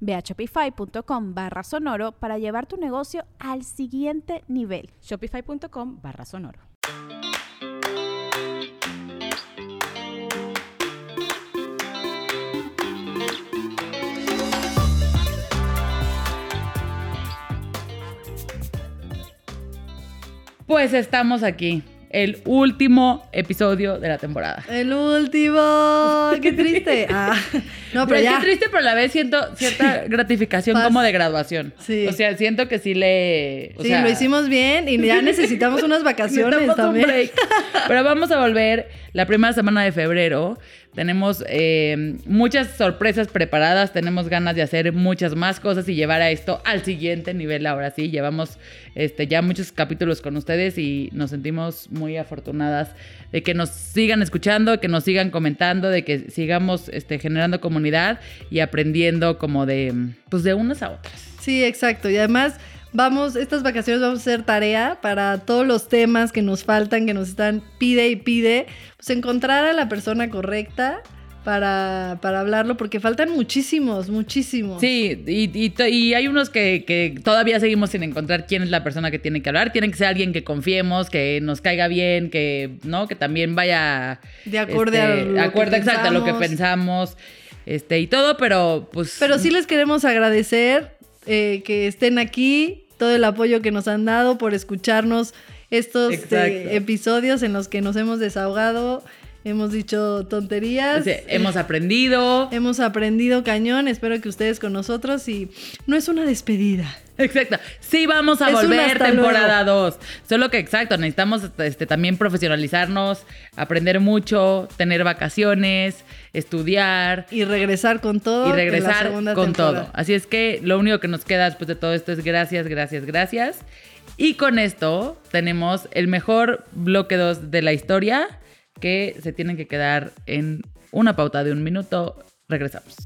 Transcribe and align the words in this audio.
Ve 0.00 0.14
a 0.14 0.20
shopify.com 0.20 1.34
barra 1.34 1.62
sonoro 1.62 2.12
para 2.12 2.38
llevar 2.38 2.66
tu 2.66 2.76
negocio 2.76 3.24
al 3.38 3.64
siguiente 3.64 4.44
nivel. 4.48 4.90
Shopify.com 5.02 6.00
barra 6.02 6.24
sonoro. 6.24 6.60
Pues 20.66 20.92
estamos 20.92 21.42
aquí 21.42 21.82
el 22.10 22.42
último 22.44 23.22
episodio 23.32 23.98
de 23.98 24.08
la 24.08 24.18
temporada. 24.18 24.64
El 24.68 24.92
último. 24.92 26.30
Qué 26.42 26.52
triste. 26.52 27.06
Ah, 27.10 27.34
no, 27.94 28.06
pero, 28.06 28.20
ya. 28.20 28.38
Qué 28.38 28.44
triste, 28.44 28.66
pero 28.66 28.78
a 28.78 28.82
la 28.82 28.94
vez 28.94 29.12
siento 29.12 29.54
cierta 29.56 30.04
gratificación 30.06 30.80
como 30.82 31.02
de 31.02 31.12
graduación. 31.12 31.74
Sí. 31.80 32.06
O 32.06 32.12
sea, 32.12 32.36
siento 32.36 32.68
que 32.68 32.78
sí 32.78 32.94
le. 32.94 33.74
sí, 33.80 33.88
lo 33.88 34.10
hicimos 34.10 34.48
bien 34.48 34.88
y 34.88 34.98
ya 34.98 35.22
necesitamos 35.22 35.82
unas 35.82 36.02
vacaciones 36.04 36.74
también. 36.76 37.30
Pero 37.86 38.04
vamos 38.04 38.30
a 38.30 38.38
volver 38.38 38.88
la 39.12 39.26
primera 39.26 39.52
semana 39.52 39.82
de 39.82 39.92
febrero. 39.92 40.58
Tenemos 40.94 41.44
eh, 41.48 42.16
muchas 42.26 42.76
sorpresas 42.76 43.28
preparadas, 43.28 43.92
tenemos 43.92 44.28
ganas 44.28 44.56
de 44.56 44.62
hacer 44.62 44.92
muchas 44.92 45.36
más 45.36 45.60
cosas 45.60 45.88
y 45.88 45.94
llevar 45.94 46.22
a 46.22 46.30
esto 46.30 46.60
al 46.64 46.84
siguiente 46.84 47.34
nivel 47.34 47.66
ahora 47.66 47.90
sí. 47.90 48.10
Llevamos 48.10 48.58
este, 48.94 49.26
ya 49.26 49.42
muchos 49.42 49.70
capítulos 49.70 50.20
con 50.20 50.36
ustedes 50.36 50.76
y 50.78 51.10
nos 51.12 51.30
sentimos 51.30 51.88
muy 51.90 52.16
afortunadas 52.16 52.90
de 53.30 53.42
que 53.42 53.54
nos 53.54 53.70
sigan 53.70 54.22
escuchando, 54.22 54.72
de 54.72 54.80
que 54.80 54.88
nos 54.88 55.04
sigan 55.04 55.30
comentando, 55.30 55.88
de 55.88 56.04
que 56.04 56.30
sigamos 56.30 56.88
este, 56.88 57.18
generando 57.18 57.60
comunidad 57.60 58.20
y 58.50 58.60
aprendiendo 58.60 59.38
como 59.38 59.66
de, 59.66 59.94
pues 60.30 60.42
de 60.42 60.54
unas 60.54 60.82
a 60.82 60.90
otras. 60.90 61.14
Sí, 61.40 61.64
exacto. 61.64 62.10
Y 62.10 62.16
además 62.16 62.58
vamos, 62.92 63.36
estas 63.36 63.62
vacaciones 63.62 64.02
vamos 64.02 64.18
a 64.18 64.22
hacer 64.22 64.42
tarea 64.42 64.98
para 65.00 65.38
todos 65.38 65.66
los 65.66 65.88
temas 65.88 66.32
que 66.32 66.42
nos 66.42 66.64
faltan, 66.64 67.06
que 67.06 67.14
nos 67.14 67.28
están 67.28 67.62
pide 67.78 68.08
y 68.08 68.16
pide, 68.16 68.66
pues 68.96 69.10
encontrar 69.10 69.64
a 69.64 69.72
la 69.72 69.88
persona 69.88 70.30
correcta. 70.30 71.02
Para, 71.44 72.18
para 72.20 72.40
hablarlo, 72.40 72.76
porque 72.76 73.00
faltan 73.00 73.30
muchísimos, 73.30 74.10
muchísimos. 74.10 74.82
Sí, 74.82 75.24
y, 75.26 75.72
y, 75.82 76.12
hay 76.12 76.28
unos 76.28 76.50
que, 76.50 76.84
que, 76.86 77.14
todavía 77.24 77.58
seguimos 77.58 77.88
sin 77.88 78.02
encontrar 78.02 78.46
quién 78.46 78.62
es 78.62 78.68
la 78.68 78.84
persona 78.84 79.10
que 79.10 79.18
tiene 79.18 79.40
que 79.40 79.48
hablar. 79.48 79.72
Tiene 79.72 79.90
que 79.90 79.96
ser 79.96 80.08
alguien 80.08 80.34
que 80.34 80.44
confiemos, 80.44 81.08
que 81.08 81.38
nos 81.40 81.62
caiga 81.62 81.88
bien, 81.88 82.28
que, 82.28 82.76
¿no? 82.82 83.08
Que 83.08 83.14
también 83.14 83.54
vaya... 83.54 84.20
De 84.44 84.58
acorde 84.58 85.00
a 85.00 85.14
este, 85.14 85.32
lo 85.32 85.52
que 85.54 85.76
exacto, 85.76 86.08
a 86.08 86.10
lo 86.10 86.24
que 86.24 86.34
pensamos. 86.34 87.16
Este, 87.64 87.98
y 87.98 88.08
todo, 88.08 88.36
pero 88.36 88.90
pues... 88.92 89.16
Pero 89.18 89.38
sí 89.38 89.50
les 89.50 89.66
queremos 89.66 90.04
agradecer 90.04 90.97
eh, 91.28 91.62
que 91.64 91.86
estén 91.86 92.18
aquí, 92.18 92.84
todo 92.98 93.14
el 93.14 93.22
apoyo 93.24 93.62
que 93.62 93.70
nos 93.70 93.86
han 93.86 94.04
dado 94.04 94.38
por 94.38 94.54
escucharnos 94.54 95.34
estos 95.70 96.14
eh, 96.32 96.74
episodios 96.74 97.42
en 97.42 97.52
los 97.52 97.68
que 97.68 97.80
nos 97.80 97.96
hemos 97.96 98.18
desahogado. 98.18 99.04
Hemos 99.48 99.72
dicho 99.72 100.26
tonterías. 100.26 101.04
hemos 101.06 101.56
aprendido. 101.56 102.50
Hemos 102.52 102.80
aprendido 102.80 103.42
cañón. 103.44 103.88
Espero 103.88 104.20
que 104.20 104.28
ustedes 104.28 104.60
con 104.60 104.74
nosotros 104.74 105.26
y 105.26 105.50
no 105.86 105.96
es 105.96 106.08
una 106.08 106.24
despedida. 106.24 106.98
Exacto. 107.16 107.56
Sí 107.80 108.06
vamos 108.06 108.42
a 108.42 108.50
volver 108.50 108.98
temporada 108.98 109.64
2. 109.64 109.96
Solo 110.28 110.50
que 110.50 110.58
exacto, 110.58 110.98
necesitamos 110.98 111.42
este, 111.58 111.86
también 111.86 112.18
profesionalizarnos, 112.18 113.24
aprender 113.56 114.00
mucho, 114.00 114.68
tener 114.76 115.02
vacaciones, 115.02 116.04
estudiar. 116.34 117.26
Y 117.30 117.44
regresar 117.44 118.02
con 118.02 118.20
todo. 118.20 118.50
Y 118.50 118.52
regresar 118.52 119.10
con 119.34 119.54
todo. 119.54 119.88
Así 119.94 120.12
es 120.12 120.26
que 120.26 120.60
lo 120.62 120.78
único 120.78 121.00
que 121.00 121.08
nos 121.08 121.24
queda 121.24 121.46
después 121.46 121.68
de 121.68 121.74
todo 121.74 121.94
esto 121.94 122.12
es 122.12 122.22
gracias, 122.22 122.68
gracias, 122.68 123.06
gracias. 123.06 123.60
Y 124.18 124.34
con 124.34 124.58
esto 124.58 125.18
tenemos 125.30 125.88
el 125.92 126.06
mejor 126.06 126.66
bloque 126.72 127.16
2 127.16 127.50
de 127.50 127.62
la 127.62 127.72
historia 127.72 128.28
que 128.80 129.16
se 129.22 129.32
tienen 129.32 129.56
que 129.56 129.66
quedar 129.66 130.12
en 130.26 130.62
una 130.90 131.16
pauta 131.16 131.44
de 131.44 131.52
un 131.52 131.62
minuto. 131.62 132.24
Regresamos. 132.48 132.96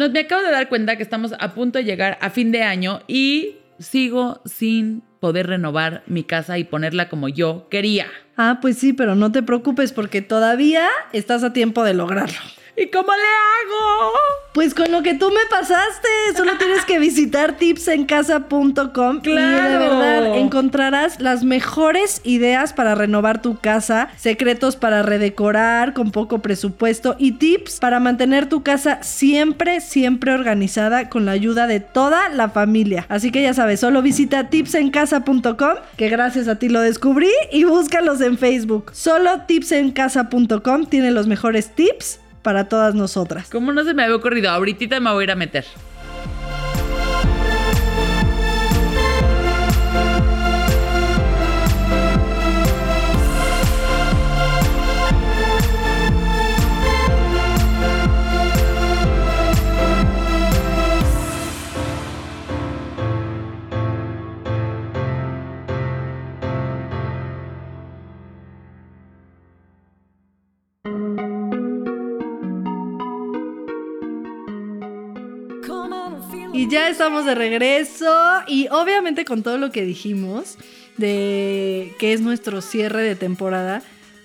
Nos, 0.00 0.12
me 0.12 0.20
acabo 0.20 0.40
de 0.40 0.50
dar 0.50 0.70
cuenta 0.70 0.96
que 0.96 1.02
estamos 1.02 1.34
a 1.38 1.52
punto 1.52 1.78
de 1.78 1.84
llegar 1.84 2.16
a 2.22 2.30
fin 2.30 2.52
de 2.52 2.62
año 2.62 3.02
y 3.06 3.56
sigo 3.78 4.40
sin 4.46 5.02
poder 5.20 5.48
renovar 5.48 6.04
mi 6.06 6.24
casa 6.24 6.56
y 6.56 6.64
ponerla 6.64 7.10
como 7.10 7.28
yo 7.28 7.68
quería. 7.68 8.06
Ah, 8.34 8.60
pues 8.62 8.78
sí, 8.78 8.94
pero 8.94 9.14
no 9.14 9.30
te 9.30 9.42
preocupes 9.42 9.92
porque 9.92 10.22
todavía 10.22 10.88
estás 11.12 11.44
a 11.44 11.52
tiempo 11.52 11.84
de 11.84 11.92
lograrlo. 11.92 12.38
¿Y 12.78 12.86
cómo 12.86 13.12
le 13.12 13.20
hago? 13.20 13.99
Pues 14.60 14.74
con 14.74 14.92
lo 14.92 15.02
que 15.02 15.14
tú 15.14 15.30
me 15.30 15.40
pasaste, 15.48 16.08
solo 16.36 16.58
tienes 16.58 16.84
que 16.84 16.98
visitar 16.98 17.56
tipsencasa.com 17.56 19.20
claro. 19.22 19.24
y 19.24 19.72
de 19.72 19.78
verdad 19.78 20.36
encontrarás 20.36 21.18
las 21.18 21.44
mejores 21.44 22.20
ideas 22.24 22.74
para 22.74 22.94
renovar 22.94 23.40
tu 23.40 23.56
casa, 23.56 24.10
secretos 24.18 24.76
para 24.76 25.02
redecorar 25.02 25.94
con 25.94 26.10
poco 26.10 26.40
presupuesto 26.40 27.16
y 27.18 27.32
tips 27.32 27.80
para 27.80 28.00
mantener 28.00 28.50
tu 28.50 28.62
casa 28.62 29.02
siempre, 29.02 29.80
siempre 29.80 30.34
organizada 30.34 31.08
con 31.08 31.24
la 31.24 31.32
ayuda 31.32 31.66
de 31.66 31.80
toda 31.80 32.28
la 32.28 32.50
familia. 32.50 33.06
Así 33.08 33.32
que 33.32 33.40
ya 33.40 33.54
sabes, 33.54 33.80
solo 33.80 34.02
visita 34.02 34.50
tipsencasa.com, 34.50 35.76
que 35.96 36.10
gracias 36.10 36.48
a 36.48 36.56
ti 36.56 36.68
lo 36.68 36.82
descubrí, 36.82 37.30
y 37.50 37.64
búscalos 37.64 38.20
en 38.20 38.36
Facebook. 38.36 38.90
Solo 38.92 39.40
tipsencasa.com 39.46 40.84
tiene 40.84 41.12
los 41.12 41.26
mejores 41.26 41.74
tips 41.74 42.20
para 42.42 42.68
todas 42.68 42.94
nosotras. 42.94 43.48
¿Cómo 43.50 43.72
no 43.72 43.84
se 43.84 43.94
me 43.94 44.02
había 44.02 44.16
ocurrido? 44.16 44.50
Ahorita 44.50 45.00
me 45.00 45.10
voy 45.10 45.22
a 45.22 45.24
ir 45.24 45.30
a 45.30 45.36
meter. 45.36 45.64
Y 76.60 76.68
ya 76.68 76.90
estamos 76.90 77.24
de 77.24 77.34
regreso 77.34 78.14
y 78.46 78.68
obviamente 78.70 79.24
con 79.24 79.42
todo 79.42 79.56
lo 79.56 79.70
que 79.70 79.82
dijimos 79.82 80.58
de 80.98 81.94
que 81.98 82.12
es 82.12 82.20
nuestro 82.20 82.60
cierre 82.60 83.00
de 83.02 83.16
temporada, 83.16 83.80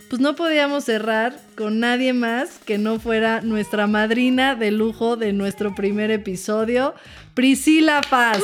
pues 0.10 0.22
no 0.22 0.36
podíamos 0.36 0.84
cerrar 0.84 1.40
con 1.56 1.80
nadie 1.80 2.12
más 2.12 2.60
que 2.66 2.78
no 2.78 3.00
fuera 3.00 3.40
nuestra 3.40 3.88
madrina 3.88 4.56
de 4.56 4.72
lujo 4.72 5.16
de 5.16 5.32
nuestro 5.32 5.76
primer 5.76 6.12
episodio, 6.12 6.94
Priscila 7.36 8.02
Paz. 8.10 8.42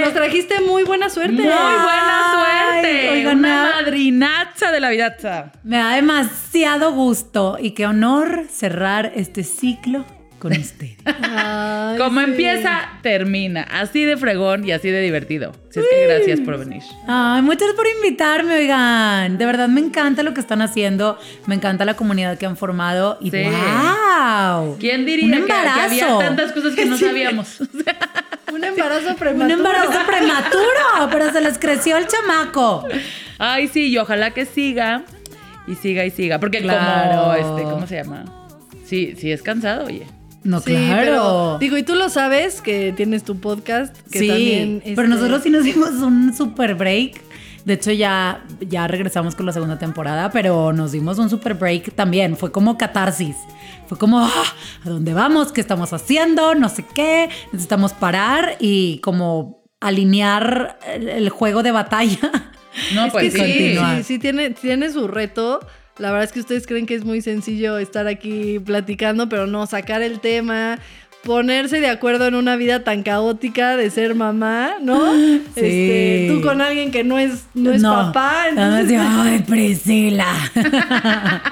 Nos 0.00 0.12
trajiste 0.12 0.60
muy 0.60 0.82
buena 0.82 1.08
suerte. 1.08 1.32
Muy 1.32 1.44
buena 1.44 2.72
Ay, 2.74 2.82
suerte. 2.82 3.10
oigan, 3.12 3.38
Una 3.38 3.72
madrinaza 3.76 4.70
de 4.70 4.80
la 4.80 4.90
vidaza. 4.90 5.52
Me 5.64 5.78
da 5.78 5.94
demasiado 5.96 6.92
gusto 6.92 7.56
y 7.58 7.70
qué 7.70 7.86
honor 7.86 8.44
cerrar 8.52 9.10
este 9.16 9.42
ciclo 9.42 10.04
con 10.40 10.50
ustedes. 10.52 10.96
Ay, 11.04 11.96
Como 11.98 12.18
sí. 12.20 12.26
empieza, 12.30 12.88
termina. 13.02 13.62
Así 13.70 14.04
de 14.04 14.16
fregón 14.16 14.66
y 14.66 14.72
así 14.72 14.90
de 14.90 15.00
divertido. 15.00 15.52
Así 15.70 15.78
es 15.80 15.86
que 15.88 16.06
gracias 16.08 16.40
por 16.40 16.58
venir. 16.58 16.82
Ay, 17.06 17.42
muchas 17.42 17.72
por 17.74 17.86
invitarme, 17.86 18.56
oigan. 18.56 19.38
De 19.38 19.46
verdad 19.46 19.68
me 19.68 19.80
encanta 19.80 20.24
lo 20.24 20.34
que 20.34 20.40
están 20.40 20.62
haciendo. 20.62 21.16
Me 21.46 21.54
encanta 21.54 21.84
la 21.84 21.94
comunidad 21.94 22.36
que 22.38 22.46
han 22.46 22.56
formado. 22.56 23.18
Y 23.20 23.30
Sí. 23.30 23.44
wow. 23.44 24.76
¿Quién 24.80 25.06
diría 25.06 25.36
Un 25.38 25.46
que, 25.46 25.52
había 25.52 26.18
tantas 26.18 26.50
cosas 26.52 26.74
que 26.74 26.84
no 26.86 26.96
sabíamos? 26.98 27.60
Un 28.52 28.64
embarazo 28.64 29.10
Un 29.10 29.16
prematuro. 29.16 29.54
embarazo 29.58 29.98
prematuro, 30.08 31.08
pero 31.12 31.30
se 31.30 31.40
les 31.40 31.56
creció 31.58 31.96
el 31.96 32.06
chamaco. 32.08 32.84
Ay, 33.38 33.68
sí, 33.68 33.86
y 33.88 33.98
ojalá 33.98 34.32
que 34.32 34.44
siga. 34.44 35.04
Y 35.68 35.76
siga 35.76 36.04
y 36.04 36.10
siga. 36.10 36.40
Porque 36.40 36.60
Claro. 36.60 37.20
como, 37.22 37.34
este, 37.34 37.62
¿cómo 37.70 37.86
se 37.86 37.94
llama? 38.02 38.24
Sí, 38.84 39.14
sí 39.16 39.30
es 39.30 39.40
cansado, 39.42 39.86
oye. 39.86 40.04
No, 40.42 40.60
Sí, 40.60 40.72
claro. 40.74 41.00
pero 41.00 41.58
digo, 41.60 41.76
y 41.76 41.82
tú 41.82 41.94
lo 41.94 42.08
sabes 42.08 42.62
que 42.62 42.92
tienes 42.96 43.24
tu 43.24 43.38
podcast, 43.40 43.94
que 44.10 44.18
sí, 44.20 44.28
también 44.28 44.80
pero 44.84 45.02
este, 45.02 45.08
nosotros 45.08 45.42
sí 45.42 45.50
nos 45.50 45.64
dimos 45.64 45.90
un 45.96 46.34
super 46.34 46.74
break. 46.74 47.20
De 47.66 47.74
hecho, 47.74 47.92
ya, 47.92 48.42
ya 48.60 48.86
regresamos 48.86 49.34
con 49.34 49.44
la 49.44 49.52
segunda 49.52 49.78
temporada, 49.78 50.30
pero 50.30 50.72
nos 50.72 50.92
dimos 50.92 51.18
un 51.18 51.28
super 51.28 51.52
break 51.54 51.94
también. 51.94 52.36
Fue 52.38 52.50
como 52.50 52.78
catarsis. 52.78 53.36
Fue 53.86 53.98
como, 53.98 54.18
"Ah, 54.20 54.30
¿a 54.84 54.88
dónde 54.88 55.12
vamos? 55.12 55.52
¿Qué 55.52 55.60
estamos 55.60 55.92
haciendo? 55.92 56.54
No 56.54 56.70
sé 56.70 56.86
qué. 56.94 57.28
Necesitamos 57.52 57.92
parar 57.92 58.56
y 58.60 58.98
como 59.00 59.62
alinear 59.78 60.78
el, 60.90 61.08
el 61.10 61.28
juego 61.28 61.62
de 61.62 61.72
batalla. 61.72 62.18
No, 62.94 63.04
Es 63.06 63.12
pues 63.12 63.34
que 63.34 63.44
sí, 63.44 63.76
sí, 63.98 64.02
sí 64.04 64.18
tiene, 64.18 64.50
tiene 64.50 64.90
su 64.90 65.06
reto. 65.06 65.60
La 65.98 66.10
verdad 66.12 66.24
es 66.24 66.32
que 66.32 66.40
ustedes 66.40 66.66
creen 66.66 66.86
que 66.86 66.94
es 66.94 67.04
muy 67.04 67.20
sencillo 67.20 67.76
estar 67.78 68.06
aquí 68.06 68.58
platicando, 68.58 69.28
pero 69.28 69.46
no, 69.46 69.66
sacar 69.66 70.00
el 70.02 70.20
tema, 70.20 70.78
ponerse 71.24 71.80
de 71.80 71.88
acuerdo 71.88 72.26
en 72.26 72.34
una 72.34 72.56
vida 72.56 72.84
tan 72.84 73.02
caótica 73.02 73.76
de 73.76 73.90
ser 73.90 74.14
mamá, 74.14 74.72
¿no? 74.80 75.12
Sí. 75.54 75.60
Este, 75.66 76.28
tú 76.32 76.40
con 76.40 76.60
alguien 76.62 76.90
que 76.90 77.04
no 77.04 77.18
es, 77.18 77.44
no 77.54 77.72
es 77.72 77.82
papá, 77.82 78.46
Nada 78.54 78.82
más 78.82 78.88
entonces- 78.88 78.88
de, 78.88 78.96
Ay, 79.30 79.38
Priscila. 79.40 80.26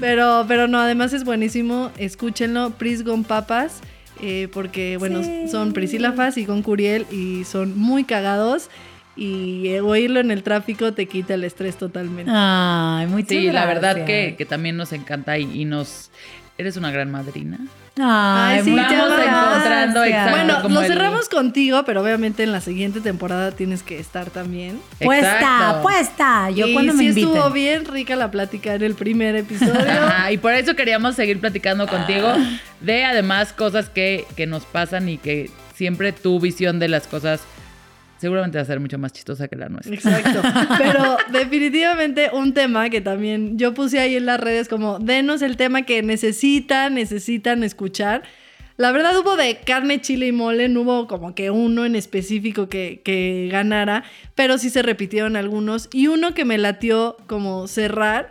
pero, 0.00 0.44
pero 0.48 0.68
no, 0.68 0.78
además 0.80 1.12
es 1.12 1.24
buenísimo, 1.24 1.90
escúchenlo, 1.98 2.70
Pris 2.70 3.04
Gon 3.04 3.24
Papas, 3.24 3.80
eh, 4.20 4.48
porque 4.52 4.96
bueno, 4.98 5.20
son 5.50 5.72
Priscila 5.72 6.12
Faz 6.12 6.36
y 6.38 6.44
Gon 6.44 6.62
Curiel 6.62 7.06
y 7.10 7.44
son 7.44 7.76
muy 7.78 8.04
cagados 8.04 8.70
y 9.16 9.68
oírlo 9.78 10.20
en 10.20 10.30
el 10.30 10.42
tráfico 10.42 10.92
te 10.92 11.06
quita 11.06 11.34
el 11.34 11.44
estrés 11.44 11.76
totalmente. 11.76 12.30
Ay, 12.34 13.06
muchas 13.06 13.28
Sí, 13.28 13.50
la 13.50 13.66
verdad 13.66 14.04
que, 14.04 14.34
que 14.38 14.46
también 14.46 14.76
nos 14.76 14.92
encanta 14.92 15.38
y, 15.38 15.60
y 15.60 15.64
nos... 15.64 16.10
Eres 16.58 16.76
una 16.76 16.90
gran 16.90 17.10
madrina. 17.10 17.58
Ay, 17.98 18.58
Ay, 18.58 18.64
sí, 18.64 18.70
Vamos 18.74 19.18
encontrando 19.18 20.04
exacto 20.04 20.30
Bueno, 20.30 20.62
como 20.62 20.74
lo 20.76 20.80
el- 20.82 20.86
cerramos 20.86 21.28
contigo, 21.28 21.82
pero 21.84 22.02
obviamente 22.02 22.42
en 22.42 22.52
la 22.52 22.60
siguiente 22.60 23.00
temporada 23.00 23.52
tienes 23.52 23.82
que 23.82 23.98
estar 23.98 24.30
también. 24.30 24.78
Puesta, 25.02 25.34
Exacto. 25.40 25.82
puesta. 25.82 26.50
Yo 26.50 26.68
y 26.68 26.72
cuando 26.74 26.92
me 26.92 27.00
sí 27.00 27.08
inviten. 27.08 27.30
estuvo 27.34 27.50
bien 27.50 27.84
rica 27.86 28.16
la 28.16 28.30
plática 28.30 28.74
en 28.74 28.82
el 28.82 28.94
primer 28.94 29.34
episodio. 29.34 29.74
Ajá, 29.90 30.30
y 30.32 30.38
por 30.38 30.52
eso 30.52 30.74
queríamos 30.76 31.16
seguir 31.16 31.40
platicando 31.40 31.86
contigo 31.86 32.32
de 32.80 33.04
además 33.04 33.52
cosas 33.54 33.88
que, 33.88 34.26
que 34.36 34.46
nos 34.46 34.64
pasan 34.64 35.08
y 35.08 35.16
que 35.18 35.50
siempre 35.74 36.12
tu 36.12 36.38
visión 36.38 36.78
de 36.78 36.88
las 36.88 37.06
cosas 37.06 37.40
seguramente 38.22 38.56
va 38.56 38.62
a 38.62 38.64
ser 38.64 38.78
mucho 38.78 38.98
más 38.98 39.12
chistosa 39.12 39.48
que 39.48 39.56
la 39.56 39.68
nuestra. 39.68 39.92
Exacto. 39.92 40.42
Pero 40.78 41.16
definitivamente 41.32 42.30
un 42.32 42.54
tema 42.54 42.88
que 42.88 43.00
también 43.00 43.58
yo 43.58 43.74
puse 43.74 43.98
ahí 43.98 44.14
en 44.14 44.26
las 44.26 44.38
redes 44.38 44.68
como 44.68 45.00
denos 45.00 45.42
el 45.42 45.56
tema 45.56 45.82
que 45.82 46.04
necesitan, 46.04 46.94
necesitan 46.94 47.64
escuchar. 47.64 48.22
La 48.76 48.92
verdad 48.92 49.18
hubo 49.18 49.34
de 49.34 49.56
carne, 49.56 50.00
chile 50.00 50.28
y 50.28 50.32
mole, 50.32 50.68
no 50.68 50.82
hubo 50.82 51.08
como 51.08 51.34
que 51.34 51.50
uno 51.50 51.84
en 51.84 51.96
específico 51.96 52.68
que, 52.68 53.02
que 53.04 53.48
ganara, 53.50 54.04
pero 54.36 54.56
sí 54.56 54.70
se 54.70 54.82
repitieron 54.82 55.34
algunos. 55.34 55.88
Y 55.92 56.06
uno 56.06 56.32
que 56.32 56.44
me 56.44 56.58
latió 56.58 57.16
como 57.26 57.66
cerrar, 57.66 58.30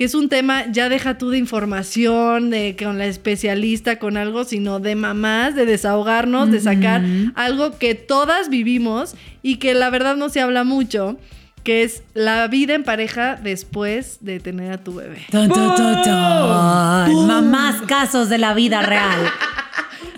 que 0.00 0.06
es 0.06 0.14
un 0.14 0.30
tema, 0.30 0.64
ya 0.72 0.88
deja 0.88 1.18
tú 1.18 1.28
de 1.28 1.36
información, 1.36 2.48
de 2.48 2.74
con 2.82 2.96
la 2.96 3.04
especialista, 3.04 3.98
con 3.98 4.16
algo, 4.16 4.44
sino 4.44 4.80
de 4.80 4.94
mamás, 4.94 5.54
de 5.54 5.66
desahogarnos, 5.66 6.50
de 6.50 6.58
sacar 6.58 7.02
algo 7.34 7.76
que 7.76 7.94
todas 7.94 8.48
vivimos 8.48 9.14
y 9.42 9.56
que 9.56 9.74
la 9.74 9.90
verdad 9.90 10.16
no 10.16 10.30
se 10.30 10.40
habla 10.40 10.64
mucho, 10.64 11.18
que 11.64 11.82
es 11.82 12.02
la 12.14 12.48
vida 12.48 12.72
en 12.72 12.82
pareja 12.82 13.38
después 13.42 14.16
de 14.22 14.40
tener 14.40 14.72
a 14.72 14.78
tu 14.78 14.94
bebé. 14.94 15.18
Tun. 15.30 15.50
Mamás 17.26 17.82
casos 17.86 18.30
de 18.30 18.38
la 18.38 18.54
vida 18.54 18.80
real. 18.80 19.20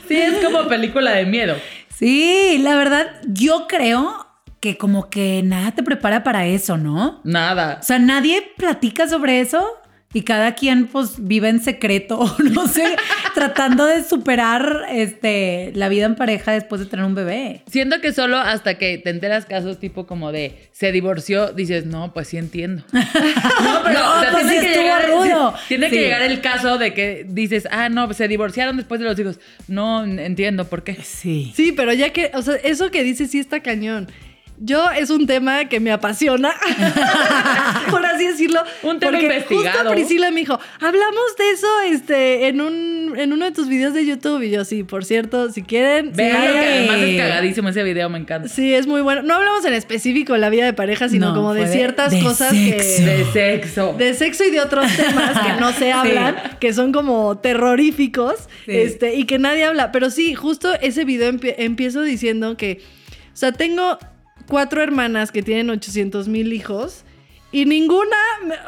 Sí, 0.07 0.15
es 0.15 0.45
como 0.45 0.69
película 0.69 1.11
de 1.11 1.27
miedo. 1.27 1.57
Sí, 1.89 2.61
la 2.63 2.77
verdad, 2.77 3.07
yo 3.27 3.67
creo 3.67 4.22
que 4.63 4.79
como 4.79 5.11
que 5.11 5.43
nada 5.45 5.73
te 5.73 5.83
prepara 5.83 6.23
para 6.23 6.47
eso, 6.47 6.77
¿no? 6.77 7.21
Nada. 7.25 7.79
O 7.81 7.83
sea, 7.83 7.99
nadie 7.99 8.53
platica 8.57 9.09
sobre 9.09 9.41
eso 9.41 9.69
y 10.15 10.23
cada 10.23 10.55
quien 10.55 10.87
pues 10.87 11.15
vive 11.19 11.49
en 11.49 11.61
secreto, 11.61 12.17
o 12.21 12.37
no 12.39 12.69
sé, 12.69 12.85
tratando 13.35 13.87
de 13.87 14.05
superar 14.05 14.85
este, 14.89 15.73
la 15.75 15.89
vida 15.89 16.07
en 16.07 16.15
pareja 16.15 16.53
después 16.53 16.81
de 16.81 16.87
tener 16.87 17.05
un 17.05 17.17
bebé. 17.17 17.63
Siento 17.69 18.01
que 18.01 18.13
solo 18.13 18.37
hasta 18.39 18.79
que 18.79 18.99
te 18.99 19.11
enteras 19.11 19.47
casos 19.47 19.81
tipo 19.81 20.07
como 20.07 20.31
de 20.31 20.69
se 20.71 20.93
divorció, 20.93 21.53
dices, 21.53 21.85
no, 21.85 22.15
pues 22.15 22.29
sí 22.29 22.37
entiendo. 22.37 22.85
No, 22.93 23.81
pero 23.83 23.99
No, 24.01 24.31
pues 24.31 24.47
sí 24.47 24.55
estuvo 24.59 24.83
llegar, 24.83 25.09
rudo. 25.11 25.55
tiene 25.67 25.91
que 25.91 25.97
llegar 25.97 26.23
el 26.23 26.41
caso 26.41 26.79
de 26.79 26.95
que 26.95 27.27
dices, 27.29 27.67
ah, 27.73 27.89
no, 27.89 28.13
se 28.13 28.29
divorciaron 28.29 28.77
después 28.77 29.01
de 29.01 29.07
los 29.07 29.19
hijos. 29.19 29.41
No 29.67 30.05
entiendo 30.05 30.69
por 30.69 30.85
qué. 30.85 30.95
Sí. 31.03 31.53
Sí, 31.57 31.73
pero 31.73 31.93
ya 31.93 32.11
que, 32.13 32.31
o 32.35 32.43
sea, 32.43 32.55
eso 32.57 32.93
que 32.93 33.03
dices 33.03 33.33
sí 33.33 33.41
está 33.41 33.61
cañón. 33.61 34.09
Yo 34.59 34.91
es 34.93 35.11
un 35.11 35.27
tema 35.27 35.65
que 35.69 35.81
me 35.81 35.91
apasiona, 35.91 36.53
por 37.91 38.05
así 38.07 38.27
decirlo. 38.29 38.61
Un 38.83 39.01
tema 39.01 39.13
porque 39.13 39.25
investigado. 39.27 39.79
Justo 39.79 39.91
Priscila 39.91 40.31
me 40.31 40.41
dijo, 40.41 40.59
hablamos 40.81 41.37
de 41.39 41.51
eso 41.51 41.67
este, 41.89 42.47
en, 42.49 42.61
un, 42.61 43.15
en 43.17 43.33
uno 43.33 43.45
de 43.45 43.51
tus 43.53 43.69
videos 43.69 43.93
de 43.95 44.07
YouTube. 44.07 44.43
Y 44.43 44.51
yo, 44.51 44.65
sí, 44.65 44.85
por 44.85 45.05
cierto, 45.05 45.51
si 45.51 45.63
quieren. 45.63 46.13
Vean, 46.15 46.43
sí, 46.47 46.53
que 46.53 46.59
además 46.69 46.97
es 47.01 47.21
cagadísimo 47.21 47.69
ese 47.71 47.83
video, 47.83 48.09
me 48.09 48.19
encanta. 48.19 48.49
Sí, 48.49 48.73
es 48.75 48.87
muy 48.87 49.01
bueno. 49.01 49.23
No 49.23 49.35
hablamos 49.35 49.65
en 49.65 49.73
específico 49.75 50.33
de 50.35 50.39
la 50.39 50.49
vida 50.51 50.65
de 50.65 50.73
pareja, 50.73 51.09
sino 51.09 51.31
No, 51.31 51.35
como 51.35 51.55
de 51.55 51.67
ciertas 51.67 52.13
de 52.13 52.21
cosas 52.21 52.51
sexo. 52.51 52.99
que... 52.99 53.05
De 53.05 53.25
sexo. 53.33 53.95
De 53.99 54.15
sexo 54.15 54.45
y 54.45 54.51
de 54.51 54.61
otros 54.61 54.87
temas 54.97 55.39
que 55.41 55.61
no 55.61 55.73
se 55.73 55.93
hablan, 55.93 56.37
que 56.61 56.73
son 56.73 56.93
como 56.93 57.39
terroríficos, 57.39 58.35
Sí. 58.65 58.73
este, 58.77 59.15
y 59.17 59.25
que 59.25 59.39
nadie 59.39 59.65
habla. 59.65 59.91
Pero 59.91 60.09
sí, 60.11 60.35
justo 60.35 60.73
ese 60.81 61.05
video 61.05 61.33
empie- 61.33 61.55
empiezo 61.59 62.03
diciendo 62.03 62.57
que, 62.57 62.81
o 63.33 63.37
sea, 63.37 63.51
tengo 63.51 63.99
cuatro 64.53 64.83
hermanas 64.83 65.33
que 65.33 65.43
tienen 65.43 65.71
800 65.71 66.29
mil 66.29 66.53
hijos. 66.53 67.05
Y 67.53 67.65
ninguna 67.65 68.17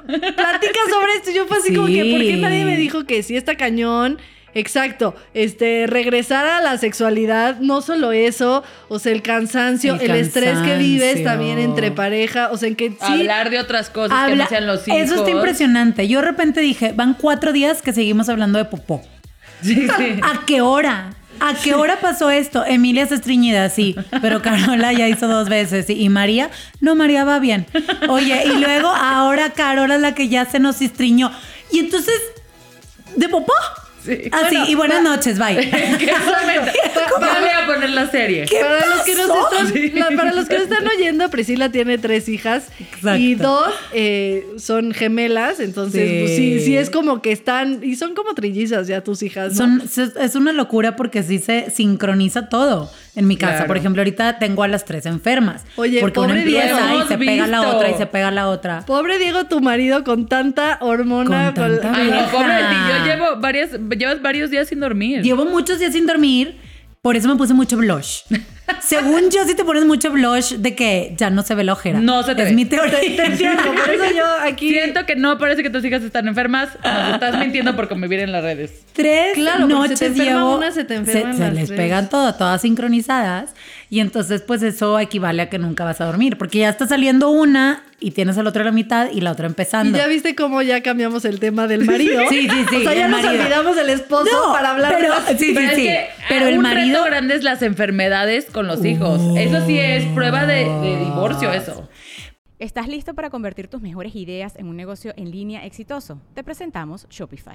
platica 0.06 0.80
sobre 0.90 1.12
esto. 1.16 1.30
Yo 1.30 1.46
fue 1.46 1.58
así 1.58 1.74
como 1.74 1.88
que, 1.88 2.10
¿por 2.10 2.20
qué 2.20 2.36
nadie 2.38 2.64
me 2.64 2.78
dijo 2.78 3.04
que 3.04 3.22
sí 3.22 3.36
está 3.36 3.56
cañón? 3.56 4.18
Exacto, 4.54 5.16
este, 5.34 5.86
regresar 5.88 6.46
a 6.46 6.60
la 6.60 6.78
sexualidad, 6.78 7.58
no 7.58 7.82
solo 7.82 8.12
eso, 8.12 8.62
o 8.88 9.00
sea, 9.00 9.10
el 9.10 9.20
cansancio, 9.20 9.96
el, 9.96 10.12
El 10.12 10.16
estrés 10.16 10.56
que 10.60 10.78
vives 10.78 11.24
también 11.24 11.58
entre 11.58 11.90
pareja, 11.90 12.50
o 12.52 12.56
sea, 12.56 12.68
en 12.68 12.76
que 12.76 12.90
sí, 12.90 12.96
Hablar 13.00 13.50
de 13.50 13.58
otras 13.58 13.90
cosas 13.90 14.30
que 14.30 14.36
no 14.36 14.46
sean 14.46 14.66
los 14.68 14.86
hijos. 14.86 15.00
Eso 15.00 15.16
está 15.16 15.30
impresionante. 15.30 16.06
Yo 16.06 16.20
de 16.20 16.26
repente 16.26 16.60
dije, 16.60 16.92
van 16.92 17.14
cuatro 17.14 17.52
días 17.52 17.82
que 17.82 17.92
seguimos 17.92 18.28
hablando 18.28 18.58
de 18.58 18.66
popó. 18.66 19.02
Sí, 19.60 19.88
sí. 19.98 20.20
¿A 20.22 20.46
qué 20.46 20.60
hora? 20.60 21.14
¿A 21.40 21.54
qué 21.54 21.74
hora 21.74 22.00
pasó 22.00 22.30
esto? 22.30 22.64
Emilia 22.64 23.02
está 23.02 23.16
estreñida, 23.16 23.68
sí, 23.68 23.94
pero 24.22 24.40
Carola 24.42 24.92
ya 24.92 25.08
hizo 25.08 25.28
dos 25.28 25.48
veces. 25.48 25.90
¿Y 25.90 26.08
María? 26.08 26.50
No, 26.80 26.94
María 26.94 27.24
va 27.24 27.38
bien. 27.38 27.66
Oye, 28.08 28.44
y 28.46 28.58
luego 28.58 28.88
ahora 28.88 29.50
Carola 29.50 29.96
es 29.96 30.00
la 30.00 30.14
que 30.14 30.28
ya 30.28 30.46
se 30.46 30.58
nos 30.58 30.80
estriñó. 30.80 31.30
Y 31.70 31.80
entonces, 31.80 32.20
¿de 33.16 33.28
popó? 33.28 33.52
Sí. 34.04 34.28
Así, 34.32 34.56
y 34.68 34.74
buenas 34.74 35.02
noches, 35.02 35.38
bye. 35.38 35.54
Vale 37.20 37.50
a 37.50 37.66
poner 37.66 37.90
la 37.90 38.10
serie. 38.10 38.46
Para 38.60 38.86
los, 38.86 39.00
que 39.04 39.14
nos 39.14 39.30
están, 39.30 39.94
la- 39.98 40.16
para 40.16 40.32
los 40.34 40.46
que 40.48 40.54
nos 40.54 40.62
están 40.64 40.86
oyendo, 40.86 41.30
Priscila 41.30 41.70
tiene 41.70 41.98
tres 41.98 42.28
hijas 42.28 42.64
Exacto. 42.80 43.18
y 43.18 43.34
dos 43.34 43.72
eh, 43.92 44.46
son 44.58 44.92
gemelas, 44.92 45.60
entonces 45.60 46.08
Sí. 46.08 46.18
pues, 46.20 46.36
sí. 46.36 46.60
sí, 46.60 46.76
es 46.76 46.90
como 46.90 47.22
que 47.22 47.32
están 47.32 47.80
y 47.82 47.96
son 47.96 48.14
como 48.14 48.34
trillizas 48.34 48.86
ya 48.86 49.02
tus 49.02 49.22
hijas. 49.22 49.54
¿no? 49.58 49.86
Son, 49.88 50.12
es 50.20 50.34
una 50.34 50.52
locura 50.52 50.96
porque 50.96 51.22
sí 51.22 51.38
se 51.38 51.70
sincroniza 51.70 52.48
todo 52.48 52.90
en 53.16 53.26
mi 53.26 53.36
casa. 53.36 53.52
Claro. 53.54 53.66
Por 53.68 53.76
ejemplo, 53.76 54.00
ahorita 54.02 54.38
tengo 54.38 54.62
a 54.62 54.68
las 54.68 54.84
tres 54.84 55.06
enfermas. 55.06 55.64
Oye, 55.76 56.00
porque 56.00 56.18
una 56.20 56.28
pobre 56.28 56.40
empieza 56.42 56.88
Diego. 56.88 57.04
y 57.04 57.08
se 57.08 57.18
pega 57.18 57.46
la 57.46 57.62
otra 57.68 57.90
y 57.90 57.94
se 57.94 58.06
pega 58.06 58.30
la 58.30 58.48
otra. 58.48 58.80
Pobre 58.86 59.18
Diego, 59.18 59.44
tu 59.44 59.60
marido 59.60 60.04
con 60.04 60.26
tanta 60.28 60.78
hormona. 60.80 61.52
Con 61.54 61.80
tanta 61.80 61.94
Ay, 61.94 62.06
no, 62.08 62.12
Vieja. 62.16 62.30
pobre 62.30 62.54
de 62.54 62.60
ti. 62.62 62.74
Yo 62.88 63.04
llevo 63.06 63.40
varias, 63.40 63.70
llevas 63.96 64.22
varios 64.22 64.50
días 64.50 64.68
sin 64.68 64.80
dormir. 64.80 65.22
Llevo 65.22 65.44
muchos 65.44 65.78
días 65.78 65.92
sin 65.92 66.06
dormir, 66.06 66.58
por 67.02 67.16
eso 67.16 67.28
me 67.28 67.36
puse 67.36 67.54
mucho 67.54 67.76
blush. 67.76 68.22
Según 68.80 69.30
yo, 69.30 69.44
si 69.44 69.54
te 69.54 69.64
pones 69.64 69.84
mucho 69.84 70.10
blush, 70.10 70.54
de 70.56 70.74
que 70.74 71.14
ya 71.16 71.28
no 71.30 71.42
se 71.42 71.54
ve 71.54 71.64
la 71.64 71.74
ojera. 71.74 72.00
No 72.00 72.22
se 72.22 72.34
te 72.34 72.42
es 72.42 72.48
ve. 72.48 72.54
mi 72.54 72.64
Te, 72.64 72.76
teoría. 72.76 72.98
te 72.98 73.24
entiendo, 73.24 73.62
por 73.62 73.90
eso 73.90 74.04
yo 74.14 74.24
aquí. 74.42 74.70
Siento 74.72 75.04
que 75.06 75.16
no 75.16 75.38
parece 75.38 75.62
que 75.62 75.70
tus 75.70 75.84
hijas 75.84 76.02
están 76.02 76.28
enfermas. 76.28 76.70
Nos 76.82 77.14
estás 77.14 77.38
mintiendo 77.38 77.76
por 77.76 77.88
convivir 77.88 78.20
en 78.20 78.32
las 78.32 78.42
redes. 78.42 78.72
Tres 78.92 79.34
Claro, 79.34 79.66
noches 79.66 79.98
se 79.98 80.06
te 80.06 80.12
enferma 80.12 80.38
llevo. 80.40 80.56
una, 80.56 80.70
se 80.70 80.84
te 80.84 80.94
enferman 80.94 81.34
se 81.34 81.40
las 81.40 81.54
les 81.54 81.66
tres. 81.66 81.76
pegan 81.78 82.08
todo, 82.08 82.34
todas 82.34 82.62
sincronizadas. 82.62 83.54
Y 83.90 84.00
entonces, 84.00 84.42
pues 84.42 84.62
eso 84.62 84.98
equivale 84.98 85.42
a 85.42 85.50
que 85.50 85.58
nunca 85.58 85.84
vas 85.84 86.00
a 86.00 86.06
dormir. 86.06 86.38
Porque 86.38 86.58
ya 86.60 86.68
está 86.70 86.86
saliendo 86.86 87.30
una 87.30 87.82
y 88.04 88.10
tienes 88.10 88.36
al 88.38 88.46
otro 88.46 88.62
a 88.62 88.64
la 88.66 88.72
mitad 88.72 89.10
y 89.10 89.20
la 89.20 89.32
otra 89.32 89.46
Y 89.46 89.50
empezando. 89.50 89.96
ya 89.98 90.06
viste 90.06 90.34
cómo 90.34 90.60
ya 90.62 90.82
cambiamos 90.82 91.24
el 91.24 91.40
tema 91.40 91.66
del 91.66 91.84
marido. 91.84 92.22
Sí, 92.28 92.48
sí, 92.48 92.64
sí, 92.70 92.76
O 92.76 92.80
sea, 92.80 92.94
ya 92.94 93.06
el 93.06 93.10
nos 93.10 93.24
olvidamos 93.24 93.76
del 93.76 93.90
esposo 93.90 94.30
No, 94.30 94.52
para 94.52 94.72
hablar 94.72 94.94
pero- 94.98 95.14
de 95.14 95.20
las- 95.32 95.40
sí, 95.40 95.52
pero 95.54 95.68
es 95.70 95.74
sí. 95.76 95.82
que 95.84 96.06
Pero 96.28 96.46
el 96.46 96.58
marido- 96.58 96.98
reto 97.02 97.04
grande 97.10 97.34
es 97.34 97.42
las 97.42 97.62
enfermedades 97.62 98.46
con 98.46 98.66
los 98.66 98.84
hijos. 98.84 99.20
Eso 99.36 99.66
sí 99.66 99.78
es 99.78 100.04
prueba 100.14 100.46
de, 100.46 100.64
de 100.68 100.98
divorcio, 100.98 101.52
eso. 101.52 101.88
¿Estás 102.58 102.88
listo 102.88 103.14
para 103.14 103.30
convertir 103.30 103.68
tus 103.68 103.82
mejores 103.82 104.14
ideas 104.14 104.54
en 104.56 104.68
un 104.68 104.76
negocio 104.76 105.12
en 105.16 105.30
línea 105.30 105.64
exitoso? 105.66 106.20
Te 106.34 106.44
presentamos 106.44 107.06
Shopify. 107.10 107.54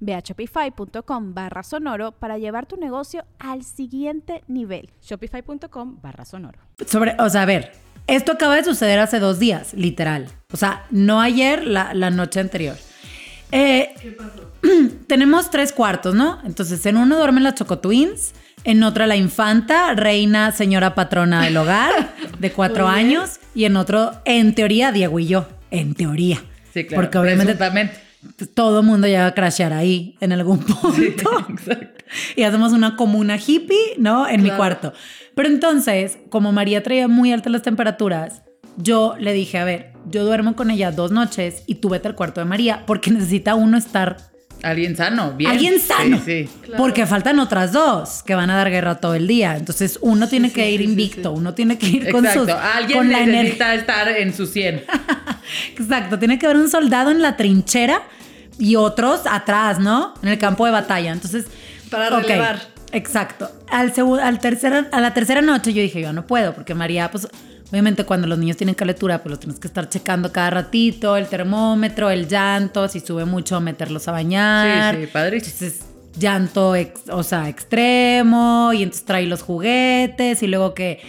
Ve 0.00 0.14
a 0.14 0.20
shopify.com 0.20 1.34
barra 1.34 1.62
sonoro 1.62 2.12
para 2.12 2.38
llevar 2.38 2.66
tu 2.66 2.76
negocio 2.76 3.24
al 3.38 3.64
siguiente 3.64 4.42
nivel. 4.48 4.90
Shopify.com 5.02 6.00
barra 6.00 6.24
sonoro. 6.24 6.58
Sobre, 6.86 7.16
o 7.18 7.28
sea, 7.28 7.42
a 7.42 7.46
ver, 7.46 7.72
esto 8.06 8.32
acaba 8.32 8.56
de 8.56 8.64
suceder 8.64 8.98
hace 8.98 9.18
dos 9.18 9.38
días, 9.38 9.74
literal. 9.74 10.28
O 10.52 10.56
sea, 10.56 10.86
no 10.90 11.20
ayer, 11.20 11.66
la, 11.66 11.94
la 11.94 12.10
noche 12.10 12.40
anterior. 12.40 12.76
Eh, 13.52 13.94
tenemos 15.06 15.50
tres 15.50 15.72
cuartos, 15.72 16.14
¿no? 16.14 16.40
Entonces, 16.44 16.84
en 16.86 16.96
uno 16.96 17.16
duermen 17.16 17.44
las 17.44 17.54
Choco 17.54 17.78
Twins, 17.78 18.32
en 18.64 18.82
otra 18.82 19.06
la 19.06 19.16
infanta, 19.16 19.94
reina, 19.94 20.52
señora 20.52 20.94
patrona 20.94 21.42
del 21.44 21.56
hogar, 21.56 22.14
de 22.38 22.52
cuatro 22.52 22.88
años, 22.88 23.40
y 23.54 23.64
en 23.64 23.76
otro, 23.76 24.12
en 24.24 24.54
teoría, 24.54 24.92
Diego 24.92 25.18
y 25.18 25.26
yo. 25.26 25.48
En 25.70 25.94
teoría. 25.94 26.42
Sí, 26.72 26.84
claro. 26.86 27.02
Porque 27.02 27.18
obviamente. 27.18 27.56
Todo 28.54 28.80
el 28.80 28.86
mundo 28.86 29.06
llega 29.06 29.26
a 29.26 29.34
crashear 29.34 29.72
ahí 29.72 30.16
en 30.20 30.32
algún 30.32 30.58
punto. 30.64 30.96
Exacto. 31.48 31.88
y 32.36 32.42
hacemos 32.42 32.72
una 32.72 32.96
comuna 32.96 33.36
hippie, 33.36 33.94
¿no? 33.98 34.28
En 34.28 34.42
mi 34.42 34.50
cuarto. 34.50 34.92
Pero 35.34 35.48
entonces, 35.48 36.18
como 36.30 36.52
María 36.52 36.82
traía 36.82 37.08
muy 37.08 37.32
altas 37.32 37.52
las 37.52 37.62
temperaturas, 37.62 38.42
yo 38.76 39.14
le 39.18 39.32
dije, 39.32 39.58
a 39.58 39.64
ver, 39.64 39.92
yo 40.10 40.24
duermo 40.24 40.54
con 40.54 40.70
ella 40.70 40.92
dos 40.92 41.10
noches 41.10 41.62
y 41.66 41.76
tú 41.76 41.88
vete 41.88 42.08
al 42.08 42.14
cuarto 42.14 42.40
de 42.40 42.44
María 42.44 42.84
porque 42.86 43.10
necesita 43.10 43.54
uno 43.54 43.76
estar 43.78 44.16
Alguien 44.62 44.96
sano, 44.96 45.32
bien. 45.32 45.50
alguien 45.50 45.78
sano. 45.78 46.20
Sí, 46.24 46.48
sí. 46.48 46.70
Porque 46.76 47.06
faltan 47.06 47.38
otras 47.38 47.72
dos 47.72 48.22
que 48.22 48.34
van 48.34 48.50
a 48.50 48.56
dar 48.56 48.70
guerra 48.70 48.96
todo 48.96 49.14
el 49.14 49.26
día. 49.26 49.56
Entonces, 49.56 49.98
uno 50.00 50.28
tiene 50.28 50.50
que 50.50 50.64
sí, 50.66 50.70
ir 50.74 50.80
invicto, 50.80 51.30
sí. 51.32 51.38
uno 51.38 51.54
tiene 51.54 51.76
que 51.78 51.86
ir 51.86 52.10
con 52.10 52.24
Exacto. 52.24 52.52
sus 52.52 52.60
Alguien 52.74 52.98
con 52.98 53.12
la 53.12 53.18
energía. 53.20 53.42
necesita 53.42 53.74
estar 53.74 54.08
en 54.08 54.34
su 54.34 54.46
100. 54.46 54.84
Exacto, 55.78 56.18
tiene 56.18 56.38
que 56.38 56.46
haber 56.46 56.58
un 56.58 56.68
soldado 56.70 57.10
en 57.10 57.22
la 57.22 57.36
trinchera 57.36 58.02
y 58.58 58.76
otros 58.76 59.20
atrás, 59.30 59.78
¿no? 59.78 60.14
En 60.22 60.28
el 60.30 60.38
campo 60.38 60.64
de 60.66 60.72
batalla. 60.72 61.12
Entonces, 61.12 61.46
Para 61.90 62.08
relevar. 62.20 62.60
Exacto. 62.92 63.50
Al 63.68 63.92
al 64.22 64.38
tercera, 64.40 64.88
a 64.92 65.00
la 65.00 65.12
tercera 65.12 65.42
noche 65.42 65.72
yo 65.72 65.82
dije, 65.82 66.00
yo 66.00 66.12
no 66.12 66.26
puedo, 66.26 66.54
porque 66.54 66.74
María, 66.74 67.10
pues, 67.10 67.28
obviamente 67.70 68.04
cuando 68.04 68.26
los 68.28 68.38
niños 68.38 68.56
tienen 68.56 68.74
calentura, 68.74 69.18
pues 69.22 69.30
los 69.30 69.40
tienes 69.40 69.58
que 69.58 69.66
estar 69.66 69.88
checando 69.88 70.30
cada 70.32 70.50
ratito, 70.50 71.16
el 71.16 71.26
termómetro, 71.26 72.10
el 72.10 72.28
llanto, 72.28 72.88
si 72.88 73.00
sube 73.00 73.24
mucho, 73.24 73.60
meterlos 73.60 74.06
a 74.08 74.12
bañar. 74.12 74.94
Sí, 74.94 75.00
sí, 75.02 75.06
padrísimo. 75.08 75.52
Entonces, 75.52 75.84
llanto, 76.18 76.74
ex- 76.76 77.08
o 77.10 77.22
sea, 77.22 77.48
extremo, 77.48 78.72
y 78.72 78.82
entonces 78.84 79.04
trae 79.04 79.26
los 79.26 79.42
juguetes, 79.42 80.42
y 80.42 80.46
luego 80.46 80.72
que 80.74 81.00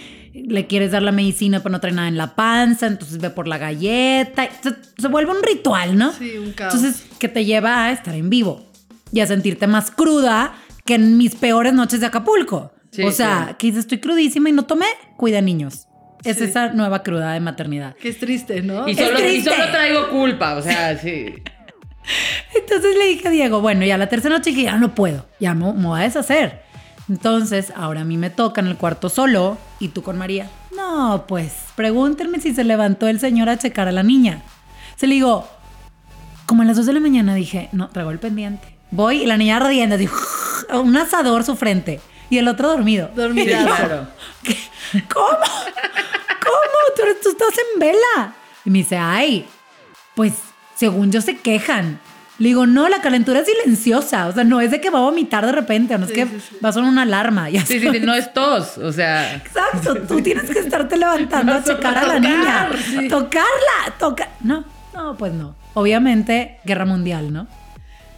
le 0.48 0.68
quieres 0.68 0.92
dar 0.92 1.02
la 1.02 1.12
medicina, 1.12 1.60
pero 1.62 1.72
no 1.72 1.80
trae 1.80 1.94
nada 1.94 2.08
en 2.08 2.18
la 2.18 2.36
panza, 2.36 2.88
entonces 2.88 3.20
ve 3.20 3.30
por 3.30 3.48
la 3.48 3.58
galleta. 3.58 4.46
y 4.46 4.50
Se, 4.62 4.76
se 5.02 5.08
vuelve 5.08 5.32
un 5.32 5.42
ritual, 5.44 5.98
¿no? 5.98 6.12
Sí, 6.14 6.38
un 6.38 6.52
caos. 6.54 6.74
Entonces, 6.76 7.06
que 7.20 7.28
te 7.30 7.46
lleva 7.46 7.86
a 7.86 7.92
estar 7.92 8.14
en 8.16 8.30
vivo 8.30 8.66
y 9.12 9.20
a 9.22 9.28
sentirte 9.28 9.68
más 9.68 9.92
cruda 9.92 10.54
que 10.86 10.96
en 10.96 11.18
mis 11.18 11.36
peores 11.36 11.74
noches 11.74 12.00
de 12.00 12.06
Acapulco. 12.08 12.72
Sí, 12.92 13.04
o 13.04 13.12
sea, 13.12 13.38
claro. 13.44 13.58
que 13.58 13.68
dices, 13.68 13.82
estoy 13.82 14.00
crudísima 14.00 14.50
y 14.50 14.54
no 14.54 14.64
tomé, 14.66 14.86
cuida 15.18 15.42
niños. 15.42 15.88
Es 16.24 16.38
Sí. 16.38 16.46
esa 16.46 16.70
nueva 16.70 17.04
cruda 17.04 17.34
de 17.34 17.40
maternidad. 17.40 17.96
Que 17.96 18.10
es 18.10 18.18
triste, 18.20 18.62
¿no? 18.62 18.88
Y 18.88 18.96
solo, 18.96 19.20
y 19.20 19.22
triste. 19.22 19.50
solo 19.52 19.70
traigo 19.72 20.10
culpa, 20.10 20.56
o 20.56 20.62
sea, 20.62 20.98
sí. 20.98 21.34
Entonces 22.56 22.96
le 22.98 23.06
dije 23.08 23.28
a 23.28 23.32
Diego, 23.32 23.62
bueno, 23.62 23.86
ya 23.86 23.98
la 23.98 24.08
tercera 24.08 24.36
noche 24.38 24.52
dije, 24.52 24.64
ya 24.64 24.78
no 24.78 24.96
puedo, 24.96 25.28
ya 25.40 25.54
me, 25.54 25.72
me 25.74 25.88
voy 25.88 26.00
a 26.00 26.04
deshacer. 26.04 26.64
Entonces, 27.10 27.72
ahora 27.76 28.02
a 28.02 28.06
mí 28.06 28.18
me 28.18 28.30
toca 28.30 28.62
en 28.62 28.68
el 28.68 28.78
cuarto 28.78 29.10
solo 29.10 29.58
y 29.80 29.90
tú 29.90 30.04
con 30.04 30.18
María. 30.18 30.50
No, 30.76 31.26
pues, 31.28 31.54
pregúntenme 31.76 32.40
si 32.40 32.54
se 32.54 32.64
levantó 32.64 33.08
el 33.08 33.20
señor 33.20 33.50
a 33.50 33.58
checar 33.58 33.88
a 33.88 33.92
la 33.92 34.04
niña. 34.04 34.42
Se 34.96 35.08
le 35.08 35.16
digo, 35.16 35.48
como 36.46 36.64
a 36.64 36.66
las 36.66 36.78
2 36.78 36.86
de 36.86 36.94
la 36.94 37.00
mañana 37.00 37.36
dije, 37.36 37.70
no, 37.72 37.90
traigo 37.90 38.12
el 38.12 38.20
pendiente. 38.20 38.76
Voy 38.92 39.24
y 39.24 39.26
la 39.26 39.38
niña 39.38 39.58
ardiendo, 39.58 39.96
así, 39.96 40.10
un 40.74 40.96
asador 40.98 41.44
su 41.44 41.56
frente 41.56 42.00
y 42.30 42.38
el 42.38 42.48
otro 42.48 42.70
dormido. 42.70 43.10
Yo, 43.16 43.30
Claro. 43.34 44.08
¿Cómo? 45.14 45.28
¿Cómo? 45.38 47.14
Tú 47.22 47.30
estás 47.30 47.54
en 47.74 47.80
vela. 47.80 48.34
Y 48.66 48.70
me 48.70 48.80
dice, 48.80 48.98
ay, 48.98 49.46
pues 50.16 50.34
según 50.76 51.12
yo 51.12 51.22
se 51.22 51.38
quejan. 51.38 52.00
Le 52.40 52.50
digo, 52.50 52.66
no, 52.68 52.88
la 52.88 53.02
calentura 53.02 53.40
es 53.40 53.48
silenciosa. 53.48 54.28
O 54.28 54.32
sea, 54.32 54.44
no 54.44 54.62
es 54.62 54.70
de 54.72 54.80
que 54.80 54.90
va 54.92 55.00
a 55.00 55.02
vomitar 55.02 55.46
de 55.46 55.52
repente, 55.52 55.98
no 55.98 56.04
es 56.06 56.10
Sí, 56.12 56.16
que 56.16 56.26
sí, 56.26 56.40
sí. 56.50 56.56
va 56.64 56.70
a 56.70 56.74
sonar 56.74 56.92
una 56.92 57.02
alarma. 57.02 57.50
Ya 57.50 57.66
Sí, 57.66 57.80
sí, 57.80 57.88
sí, 57.92 58.00
no 58.02 58.14
es 58.14 58.32
tos, 58.34 58.78
o 58.78 58.92
sea. 58.92 59.36
Exacto, 59.36 59.96
tú 60.08 60.22
tienes 60.24 60.50
que 60.50 60.60
estarte 60.60 60.98
levantando 60.98 61.54
a 61.54 61.64
checar 61.64 61.98
a 61.98 62.06
la 62.06 62.20
niña. 62.20 62.70
Tocarla, 63.10 63.98
tocar. 63.98 64.30
No, 64.42 64.64
no, 64.94 65.16
pues 65.18 65.34
no. 65.34 65.56
Obviamente, 65.74 66.60
guerra 66.64 66.86
mundial, 66.86 67.34
¿no? 67.34 67.48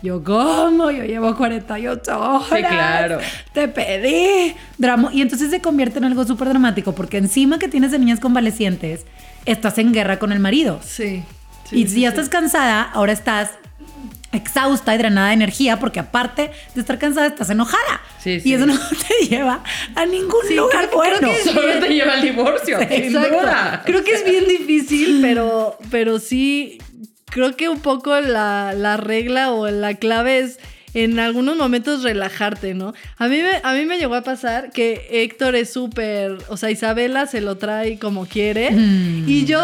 Yo, 0.02 0.24
¿cómo? 0.24 0.92
Yo 0.92 1.04
llevo 1.04 1.36
48 1.36 2.20
horas. 2.20 2.48
Sí, 2.50 2.56
claro. 2.64 3.20
Te 3.54 3.68
pedí. 3.68 4.56
Drama. 4.78 5.10
Y 5.14 5.22
entonces 5.22 5.50
se 5.50 5.60
convierte 5.62 5.98
en 5.98 6.06
algo 6.06 6.26
súper 6.26 6.48
dramático, 6.50 6.94
porque 6.94 7.18
encima 7.18 7.60
que 7.60 7.68
tienes 7.68 7.92
de 7.92 8.00
niñas 8.00 8.20
convalecientes, 8.22 9.06
estás 9.46 9.78
en 9.78 9.92
guerra 9.94 10.18
con 10.20 10.32
el 10.32 10.40
marido. 10.40 10.80
Sí. 10.84 11.24
sí, 11.70 11.76
y 11.82 11.88
sí, 11.88 11.96
si 11.96 12.02
ya 12.02 12.10
estás 12.10 12.30
cansada, 12.30 12.82
ahora 12.82 13.12
estás 13.12 13.52
exhausta 14.50 14.94
y 14.96 14.98
drenada 14.98 15.28
de 15.28 15.34
energía, 15.34 15.80
porque 15.80 16.00
aparte 16.00 16.52
de 16.76 16.82
estar 16.82 16.98
cansada, 16.98 17.28
estás 17.28 17.50
enojada. 17.50 18.02
Sí, 18.20 18.40
sí. 18.40 18.50
Y 18.50 18.54
eso 18.54 18.66
no 18.66 18.74
te 19.20 19.28
lleva 19.28 19.64
a 19.96 20.06
ningún 20.06 20.42
Sí, 20.48 20.56
lugar 20.56 20.88
creo 20.88 20.98
bueno. 20.98 21.18
creo 21.20 21.36
que. 21.36 21.44
Solo 21.50 21.80
te 21.80 21.90
lleva 21.94 22.14
al 22.14 22.22
divorcio, 22.22 22.80
sin 22.80 22.92
Exacto. 22.92 23.30
duda. 23.40 23.84
Creo 23.86 24.04
que 24.04 24.12
es 24.14 24.26
bien 24.26 24.48
difícil, 24.48 25.20
pero, 25.22 25.78
pero 25.92 26.20
sí 26.20 26.80
creo 27.26 27.56
que 27.56 27.70
un 27.70 27.80
poco 27.80 28.20
la, 28.20 28.74
la 28.76 28.98
regla 28.98 29.52
o 29.52 29.68
la 29.70 29.94
clave 29.96 30.40
es 30.40 30.60
en 30.96 31.20
algunos 31.20 31.56
momentos 31.56 32.02
relajarte, 32.02 32.74
¿no? 32.74 32.96
A 33.18 33.28
mí 33.28 33.38
me, 33.44 33.62
a 33.62 33.74
mí 33.74 33.86
me 33.86 34.00
llegó 34.00 34.16
a 34.16 34.24
pasar 34.24 34.72
que 34.72 35.08
Héctor 35.12 35.56
es 35.56 35.72
súper, 35.72 36.38
o 36.48 36.58
sea, 36.58 36.72
Isabela 36.72 37.28
se 37.28 37.42
lo 37.42 37.58
trae 37.58 38.00
como 38.00 38.26
quiere 38.26 38.72
Mm. 38.72 39.26
y 39.30 39.46
yo, 39.46 39.62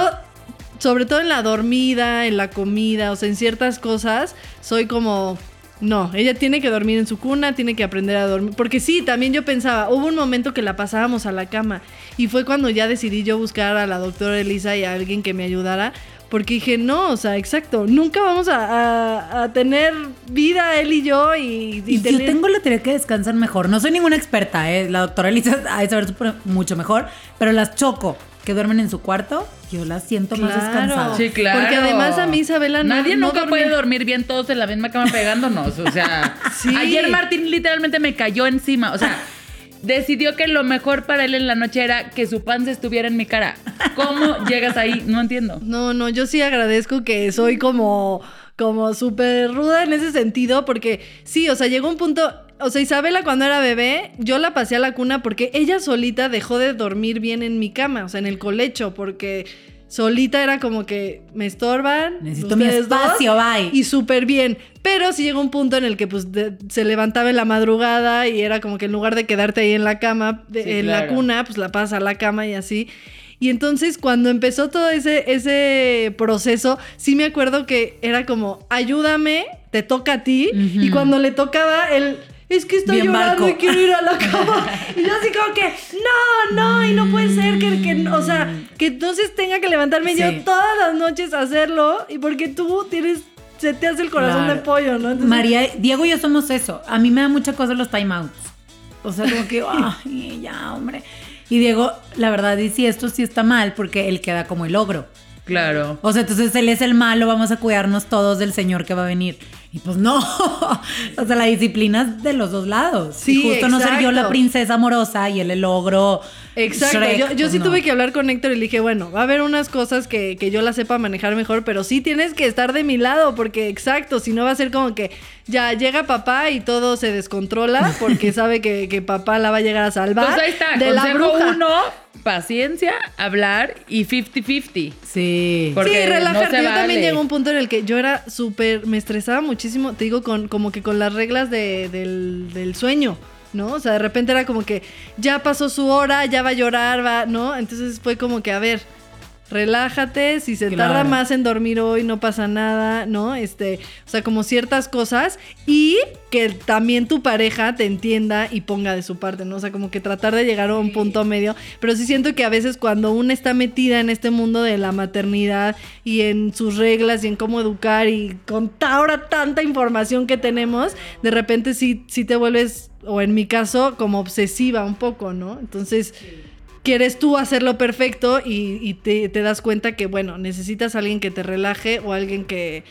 sobre 0.79 1.05
todo 1.05 1.19
en 1.21 1.29
la 1.29 1.41
dormida, 1.41 2.25
en 2.27 2.37
la 2.37 2.49
comida, 2.49 3.11
o 3.11 3.15
sea, 3.15 3.29
en 3.29 3.35
ciertas 3.35 3.79
cosas, 3.79 4.35
soy 4.61 4.85
como... 4.85 5.37
No, 5.81 6.09
ella 6.13 6.33
tiene 6.33 6.61
que 6.61 6.69
dormir 6.69 6.97
en 6.99 7.05
su 7.05 7.19
cuna, 7.19 7.53
tiene 7.53 7.75
que 7.75 7.83
aprender 7.83 8.15
a 8.15 8.27
dormir. 8.27 8.53
Porque 8.55 8.79
sí, 8.79 9.01
también 9.01 9.33
yo 9.33 9.43
pensaba, 9.43 9.89
hubo 9.89 10.05
un 10.07 10.15
momento 10.15 10.53
que 10.53 10.61
la 10.61 10.77
pasábamos 10.77 11.25
a 11.25 11.33
la 11.33 11.47
cama 11.47 11.81
y 12.15 12.27
fue 12.27 12.45
cuando 12.45 12.69
ya 12.69 12.87
decidí 12.87 13.23
yo 13.23 13.37
buscar 13.37 13.75
a 13.75 13.85
la 13.85 13.97
doctora 13.97 14.39
Elisa 14.39 14.77
y 14.77 14.85
a 14.85 14.93
alguien 14.93 15.21
que 15.21 15.33
me 15.33 15.43
ayudara. 15.43 15.91
Porque 16.29 16.55
dije, 16.55 16.77
no, 16.77 17.09
o 17.09 17.17
sea, 17.17 17.35
exacto, 17.35 17.85
nunca 17.87 18.21
vamos 18.21 18.47
a, 18.47 18.55
a- 18.65 19.43
a 19.43 19.53
tener 19.53 19.93
vida 20.31 20.79
él 20.79 20.93
y 20.93 21.03
yo 21.03 21.35
y, 21.35 21.83
y 21.85 21.95
Y 21.95 21.97
tener... 21.99 22.21
yo 22.21 22.25
tengo 22.27 22.47
la 22.47 22.61
teoría 22.61 22.81
que 22.81 22.93
descansan 22.93 23.37
mejor. 23.37 23.67
No 23.67 23.79
soy 23.81 23.91
ninguna 23.91 24.15
experta, 24.15 24.71
¿eh? 24.71 24.89
La 24.89 25.01
doctora 25.01 25.27
Elisa 25.27 25.61
ha 25.69 25.81
de 25.81 25.89
saber 25.89 26.13
mucho 26.45 26.77
mejor. 26.77 27.07
Pero 27.37 27.51
las 27.51 27.75
choco, 27.75 28.17
que 28.45 28.53
duermen 28.53 28.79
en 28.79 28.89
su 28.89 29.01
cuarto, 29.01 29.45
yo 29.75 29.85
las 29.85 30.03
siento 30.03 30.35
más 30.37 30.51
Claro. 30.51 30.63
descansadas. 30.71 31.17
Sí, 31.17 31.29
claro. 31.29 31.59
Porque 31.61 31.75
además 31.75 32.17
a 32.17 32.27
mí, 32.27 32.39
Isabela, 32.39 32.83
no- 32.83 32.95
Nadie 32.95 33.15
nunca 33.15 33.45
puede 33.47 33.69
dormir 33.69 34.05
bien 34.05 34.23
todos 34.23 34.49
en 34.49 34.59
la 34.59 34.67
misma 34.67 34.89
cama 34.91 35.11
pegándonos. 35.11 35.77
O 35.79 35.91
sea, 35.91 36.35
Sí. 36.61 36.75
ayer 36.75 37.07
Martín 37.09 37.49
literalmente 37.51 37.99
me 37.99 38.15
cayó 38.15 38.47
encima. 38.47 38.91
O 38.93 38.97
sea, 38.97 39.15
decidió 39.81 40.35
que 40.35 40.47
lo 40.47 40.63
mejor 40.63 41.03
para 41.05 41.25
él 41.25 41.35
en 41.35 41.47
la 41.47 41.55
noche 41.55 41.83
era 41.83 42.09
que 42.09 42.25
su 42.27 42.43
panza 42.43 42.71
estuviera 42.71 43.07
en 43.07 43.17
mi 43.17 43.25
cara. 43.25 43.55
¿Cómo 43.95 44.45
llegas 44.45 44.77
ahí? 44.77 45.03
No 45.05 45.21
entiendo. 45.21 45.59
No, 45.61 45.93
no, 45.93 46.09
yo 46.09 46.25
sí 46.25 46.41
agradezco 46.41 47.03
que 47.03 47.31
soy 47.31 47.57
como, 47.57 48.21
como 48.57 48.93
súper 48.93 49.53
ruda 49.53 49.83
en 49.83 49.93
ese 49.93 50.11
sentido, 50.11 50.65
porque 50.65 51.05
sí, 51.23 51.49
o 51.49 51.55
sea, 51.55 51.67
llegó 51.67 51.87
un 51.89 51.97
punto, 51.97 52.33
o 52.59 52.69
sea, 52.69 52.81
Isabela 52.81 53.23
cuando 53.23 53.45
era 53.45 53.59
bebé, 53.59 54.11
yo 54.17 54.37
la 54.37 54.53
pasé 54.53 54.75
a 54.75 54.79
la 54.79 54.93
cuna 54.93 55.21
porque 55.21 55.51
ella 55.53 55.79
solita 55.79 56.29
dejó 56.29 56.57
de 56.57 56.73
dormir 56.73 57.19
bien 57.19 57.43
en 57.43 57.59
mi 57.59 57.71
cama, 57.71 58.05
o 58.05 58.09
sea, 58.09 58.19
en 58.19 58.25
el 58.25 58.37
colecho, 58.39 58.93
porque 58.93 59.45
solita 59.87 60.41
era 60.43 60.59
como 60.59 60.85
que 60.85 61.21
me 61.33 61.45
estorban. 61.45 62.15
Necesito 62.21 62.55
mi 62.57 62.65
dos, 62.65 62.73
espacio, 62.75 63.35
bye. 63.35 63.69
Y 63.71 63.83
súper 63.83 64.25
bien. 64.25 64.57
Pero 64.81 65.13
sí 65.13 65.23
llegó 65.23 65.39
un 65.41 65.51
punto 65.51 65.77
en 65.77 65.83
el 65.85 65.95
que 65.97 66.07
pues 66.07 66.31
de- 66.31 66.53
se 66.69 66.83
levantaba 66.85 67.29
en 67.29 67.35
la 67.35 67.45
madrugada 67.45 68.27
y 68.27 68.41
era 68.41 68.59
como 68.61 68.77
que 68.77 68.85
en 68.85 68.91
lugar 68.91 69.15
de 69.15 69.25
quedarte 69.25 69.61
ahí 69.61 69.71
en 69.73 69.83
la 69.83 69.99
cama, 69.99 70.43
de- 70.47 70.63
Sí, 70.63 70.69
en 70.71 70.87
la 70.87 71.07
cuna, 71.07 71.43
pues 71.43 71.57
la 71.57 71.71
pasas 71.71 71.93
a 71.93 71.99
la 71.99 72.15
cama 72.15 72.47
y 72.47 72.53
así. 72.55 72.87
Y 73.39 73.49
entonces 73.49 73.97
cuando 73.97 74.29
empezó 74.29 74.69
todo 74.69 74.89
ese, 74.89 75.31
ese 75.31 76.13
proceso, 76.17 76.79
sí 76.97 77.15
me 77.15 77.25
acuerdo 77.25 77.65
que 77.65 77.97
era 78.01 78.25
como, 78.25 78.65
ayúdame, 78.69 79.45
te 79.71 79.83
toca 79.83 80.13
a 80.13 80.23
ti. 80.23 80.49
Y 80.53 80.89
cuando 80.89 81.19
le 81.19 81.31
tocaba, 81.31 81.89
él, 81.91 82.17
es 82.49 82.65
que 82.65 82.77
está 82.77 82.93
Bien 82.93 83.07
llorando 83.07 83.43
barco. 83.43 83.49
y 83.49 83.53
quiero 83.55 83.79
ir 83.81 83.93
a 83.93 84.01
la 84.01 84.17
cama. 84.17 84.67
y 84.95 85.01
yo 85.03 85.13
así 85.19 85.29
como 85.31 85.53
que, 85.53 85.73
no, 86.53 86.55
no, 86.55 86.85
y 86.85 86.93
no 86.93 87.09
puede 87.11 87.33
ser 87.33 87.57
que, 87.59 87.81
que- 87.81 88.07
o 88.09 88.21
sea, 88.21 88.53
que 88.77 88.87
entonces 88.87 89.33
tenga 89.35 89.59
que 89.59 89.69
levantarme 89.69 90.13
Sí. 90.13 90.21
yo 90.21 90.43
todas 90.43 90.77
las 90.79 90.93
noches 90.95 91.33
a 91.33 91.41
hacerlo. 91.41 92.05
Y 92.09 92.17
porque 92.19 92.47
tú 92.47 92.85
tienes, 92.89 93.19
se 93.57 93.73
te 93.73 93.87
hace 93.87 94.01
el 94.03 94.09
corazón 94.11 94.45
Claro. 94.45 94.55
de 94.55 94.61
pollo, 94.61 94.91
¿no? 94.99 95.11
Entonces, 95.11 95.25
María, 95.27 95.67
Diego 95.77 96.05
y 96.05 96.09
yo 96.09 96.17
somos 96.19 96.49
eso. 96.49 96.81
A 96.87 96.99
mí 96.99 97.09
me 97.11 97.21
da 97.21 97.29
mucha 97.29 97.53
cosa 97.53 97.73
los 97.73 97.89
timeouts. 97.89 98.31
O 99.03 99.11
sea, 99.11 99.29
como 99.29 99.47
que, 99.47 99.63
ay, 100.05 100.39
ya, 100.41 100.73
hombre. 100.73 101.03
Y 101.49 101.59
Diego, 101.59 101.91
la 102.15 102.29
verdad, 102.31 102.57
dice 102.57 102.87
esto 102.87 103.07
sí 103.09 103.21
está 103.23 103.43
mal 103.43 103.73
porque 103.73 104.09
él 104.09 104.19
queda 104.21 104.45
como 104.45 104.65
el 104.65 104.75
ogro. 104.75 105.07
Claro. 105.45 105.99
O 106.01 106.11
sea, 106.11 106.21
entonces 106.21 106.55
él 106.55 106.69
es 106.69 106.81
el 106.81 106.95
malo, 106.95 107.27
vamos 107.27 107.51
a 107.51 107.57
cuidarnos 107.57 108.05
todos 108.05 108.39
del 108.39 108.51
señor 108.51 108.83
que 108.83 108.95
va 108.95 109.03
a 109.03 109.07
venir. 109.07 109.37
Y 109.75 109.79
pues 109.79 109.97
no. 109.97 110.19
o 111.17 111.25
sea, 111.27 111.35
la 111.35 111.43
disciplina 111.43 112.03
es 112.03 112.23
de 112.23 112.31
los 112.31 112.49
dos 112.49 112.65
lados. 112.65 113.13
Sí, 113.19 113.45
y 113.45 113.49
justo 113.49 113.67
no 113.67 113.77
ser 113.79 113.99
yo 113.99 114.09
la 114.13 114.21
exacto. 114.21 114.29
princesa 114.29 114.73
amorosa 114.75 115.29
y 115.29 115.41
él 115.41 115.51
el 115.51 115.65
ogro. 115.65 116.21
Exacto, 116.55 116.99
Shrek, 116.99 117.17
yo, 117.17 117.31
yo 117.33 117.49
sí 117.49 117.59
no. 117.59 117.65
tuve 117.65 117.81
que 117.81 117.91
hablar 117.91 118.11
con 118.13 118.29
Héctor 118.29 118.51
y 118.51 118.55
le 118.55 118.61
dije, 118.61 118.79
bueno, 118.79 119.11
va 119.11 119.21
a 119.21 119.23
haber 119.23 119.41
unas 119.41 119.67
cosas 119.69 120.07
que, 120.07 120.37
que 120.37 120.51
yo 120.51 120.61
las 120.61 120.75
sepa 120.77 120.97
manejar 120.97 121.35
mejor, 121.35 121.63
pero 121.65 121.83
sí 121.83 121.99
tienes 122.01 122.33
que 122.33 122.45
estar 122.45 122.71
de 122.73 122.83
mi 122.83 122.97
lado, 122.97 123.35
porque 123.35 123.67
exacto, 123.67 124.19
si 124.19 124.31
no 124.31 124.45
va 124.45 124.51
a 124.51 124.55
ser 124.55 124.71
como 124.71 124.95
que 124.95 125.11
ya 125.47 125.73
llega 125.73 126.03
papá 126.07 126.49
y 126.51 126.61
todo 126.61 126.95
se 126.97 127.11
descontrola, 127.11 127.93
porque 127.99 128.31
sabe 128.33 128.61
que, 128.61 128.87
que 128.89 129.01
papá 129.01 129.37
la 129.39 129.51
va 129.51 129.57
a 129.57 129.61
llegar 129.61 129.83
a 129.83 129.91
salvar 129.91 130.27
Pues 130.27 130.39
ahí 130.39 130.51
está. 130.51 130.77
de 130.77 130.91
la 130.91 131.13
bruja. 131.13 131.49
uno, 131.55 131.67
paciencia, 132.23 132.93
hablar 133.17 133.75
y 133.87 134.05
50-50. 134.05 134.93
Sí. 135.05 135.71
Porque 135.75 136.03
sí, 136.03 136.09
relajarte. 136.09 136.43
no 136.45 136.57
se 136.57 136.63
yo 136.63 136.69
también 136.69 136.99
vale. 136.99 137.01
llegó 137.01 137.21
un 137.21 137.27
punto 137.27 137.51
en 137.51 137.57
el 137.57 137.67
que 137.69 137.83
yo 137.83 137.97
era 137.97 138.23
súper, 138.29 138.85
me 138.87 138.97
estresaba 138.97 139.41
muchísimo, 139.41 139.93
te 139.93 140.05
digo, 140.05 140.23
con 140.23 140.47
como 140.47 140.71
que 140.71 140.81
con 140.81 140.99
las 140.99 141.13
reglas 141.13 141.49
de- 141.51 141.89
del, 141.89 142.47
del 142.53 142.75
sueño, 142.75 143.17
¿no? 143.55 143.73
O 143.73 143.79
sea, 143.79 143.93
de 143.93 143.99
repente 143.99 144.31
era 144.31 144.45
como 144.45 144.63
que 144.63 144.83
ya 145.17 145.41
pasó 145.41 145.69
su 145.69 145.87
hora, 145.87 146.25
ya 146.25 146.43
va 146.43 146.49
a 146.49 146.53
llorar, 146.53 147.05
va, 147.05 147.25
¿no? 147.25 147.55
Entonces 147.55 147.99
fue 148.01 148.17
como 148.17 148.41
que, 148.43 148.51
a 148.51 148.59
ver, 148.59 148.81
relájate, 149.49 150.39
si 150.39 150.55
se 150.55 150.67
Claro. 150.69 150.93
tarda 150.93 151.09
más 151.09 151.31
en 151.31 151.43
dormir 151.43 151.79
hoy 151.79 152.03
no 152.03 152.19
pasa 152.19 152.47
nada, 152.47 153.05
¿no? 153.05 153.35
Este, 153.35 153.79
o 154.05 154.09
sea, 154.09 154.23
como 154.23 154.43
ciertas 154.43 154.87
cosas 154.87 155.37
y 155.65 155.97
que 156.31 156.49
también 156.49 157.07
tu 157.07 157.21
pareja 157.21 157.75
te 157.75 157.85
entienda 157.85 158.47
y 158.51 158.61
ponga 158.61 158.95
de 158.95 159.03
su 159.03 159.17
parte, 159.17 159.45
¿no? 159.45 159.57
O 159.57 159.59
sea, 159.59 159.71
como 159.71 159.91
que 159.91 159.99
tratar 160.01 160.33
de 160.35 160.45
llegar 160.45 160.69
a 160.71 160.77
un 160.77 160.91
punto 160.91 161.23
medio, 161.25 161.55
pero 161.79 161.95
sí 161.95 162.05
siento 162.05 162.33
que 162.35 162.43
a 162.43 162.49
veces 162.49 162.77
cuando 162.77 163.11
una 163.11 163.33
está 163.33 163.53
metida 163.53 163.99
en 163.99 164.09
este 164.09 164.31
mundo 164.31 164.63
de 164.63 164.77
la 164.77 164.91
maternidad 164.91 165.75
y 166.03 166.21
en 166.21 166.53
sus 166.53 166.77
reglas 166.77 167.23
y 167.23 167.27
en 167.27 167.35
cómo 167.35 167.61
educar 167.61 168.07
y 168.09 168.37
con 168.47 168.71
ahora 168.81 169.29
tanta 169.29 169.61
información 169.63 170.27
que 170.27 170.37
tenemos, 170.37 170.93
de 171.21 171.31
repente 171.31 171.73
sí, 171.73 172.03
sí 172.07 172.25
te 172.25 172.35
vuelves, 172.35 172.89
o 173.05 173.21
en 173.21 173.33
mi 173.35 173.45
caso, 173.45 173.95
como 173.97 174.19
obsesiva 174.19 174.83
un 174.83 174.95
poco, 174.95 175.33
¿no? 175.33 175.59
Entonces 175.59 176.13
quieres 176.85 177.19
tú 177.19 177.35
hacerlo 177.37 177.77
perfecto 177.77 178.39
y, 178.45 178.79
y 178.81 178.93
te, 178.93 179.27
te 179.27 179.41
das 179.41 179.61
cuenta 179.61 179.97
que, 179.97 180.05
bueno, 180.05 180.37
necesitas 180.37 180.95
a 180.95 180.99
alguien 180.99 181.19
que 181.19 181.31
te 181.31 181.43
relaje 181.43 181.99
o 181.99 182.13
alguien 182.13 182.45
que, 182.45 182.85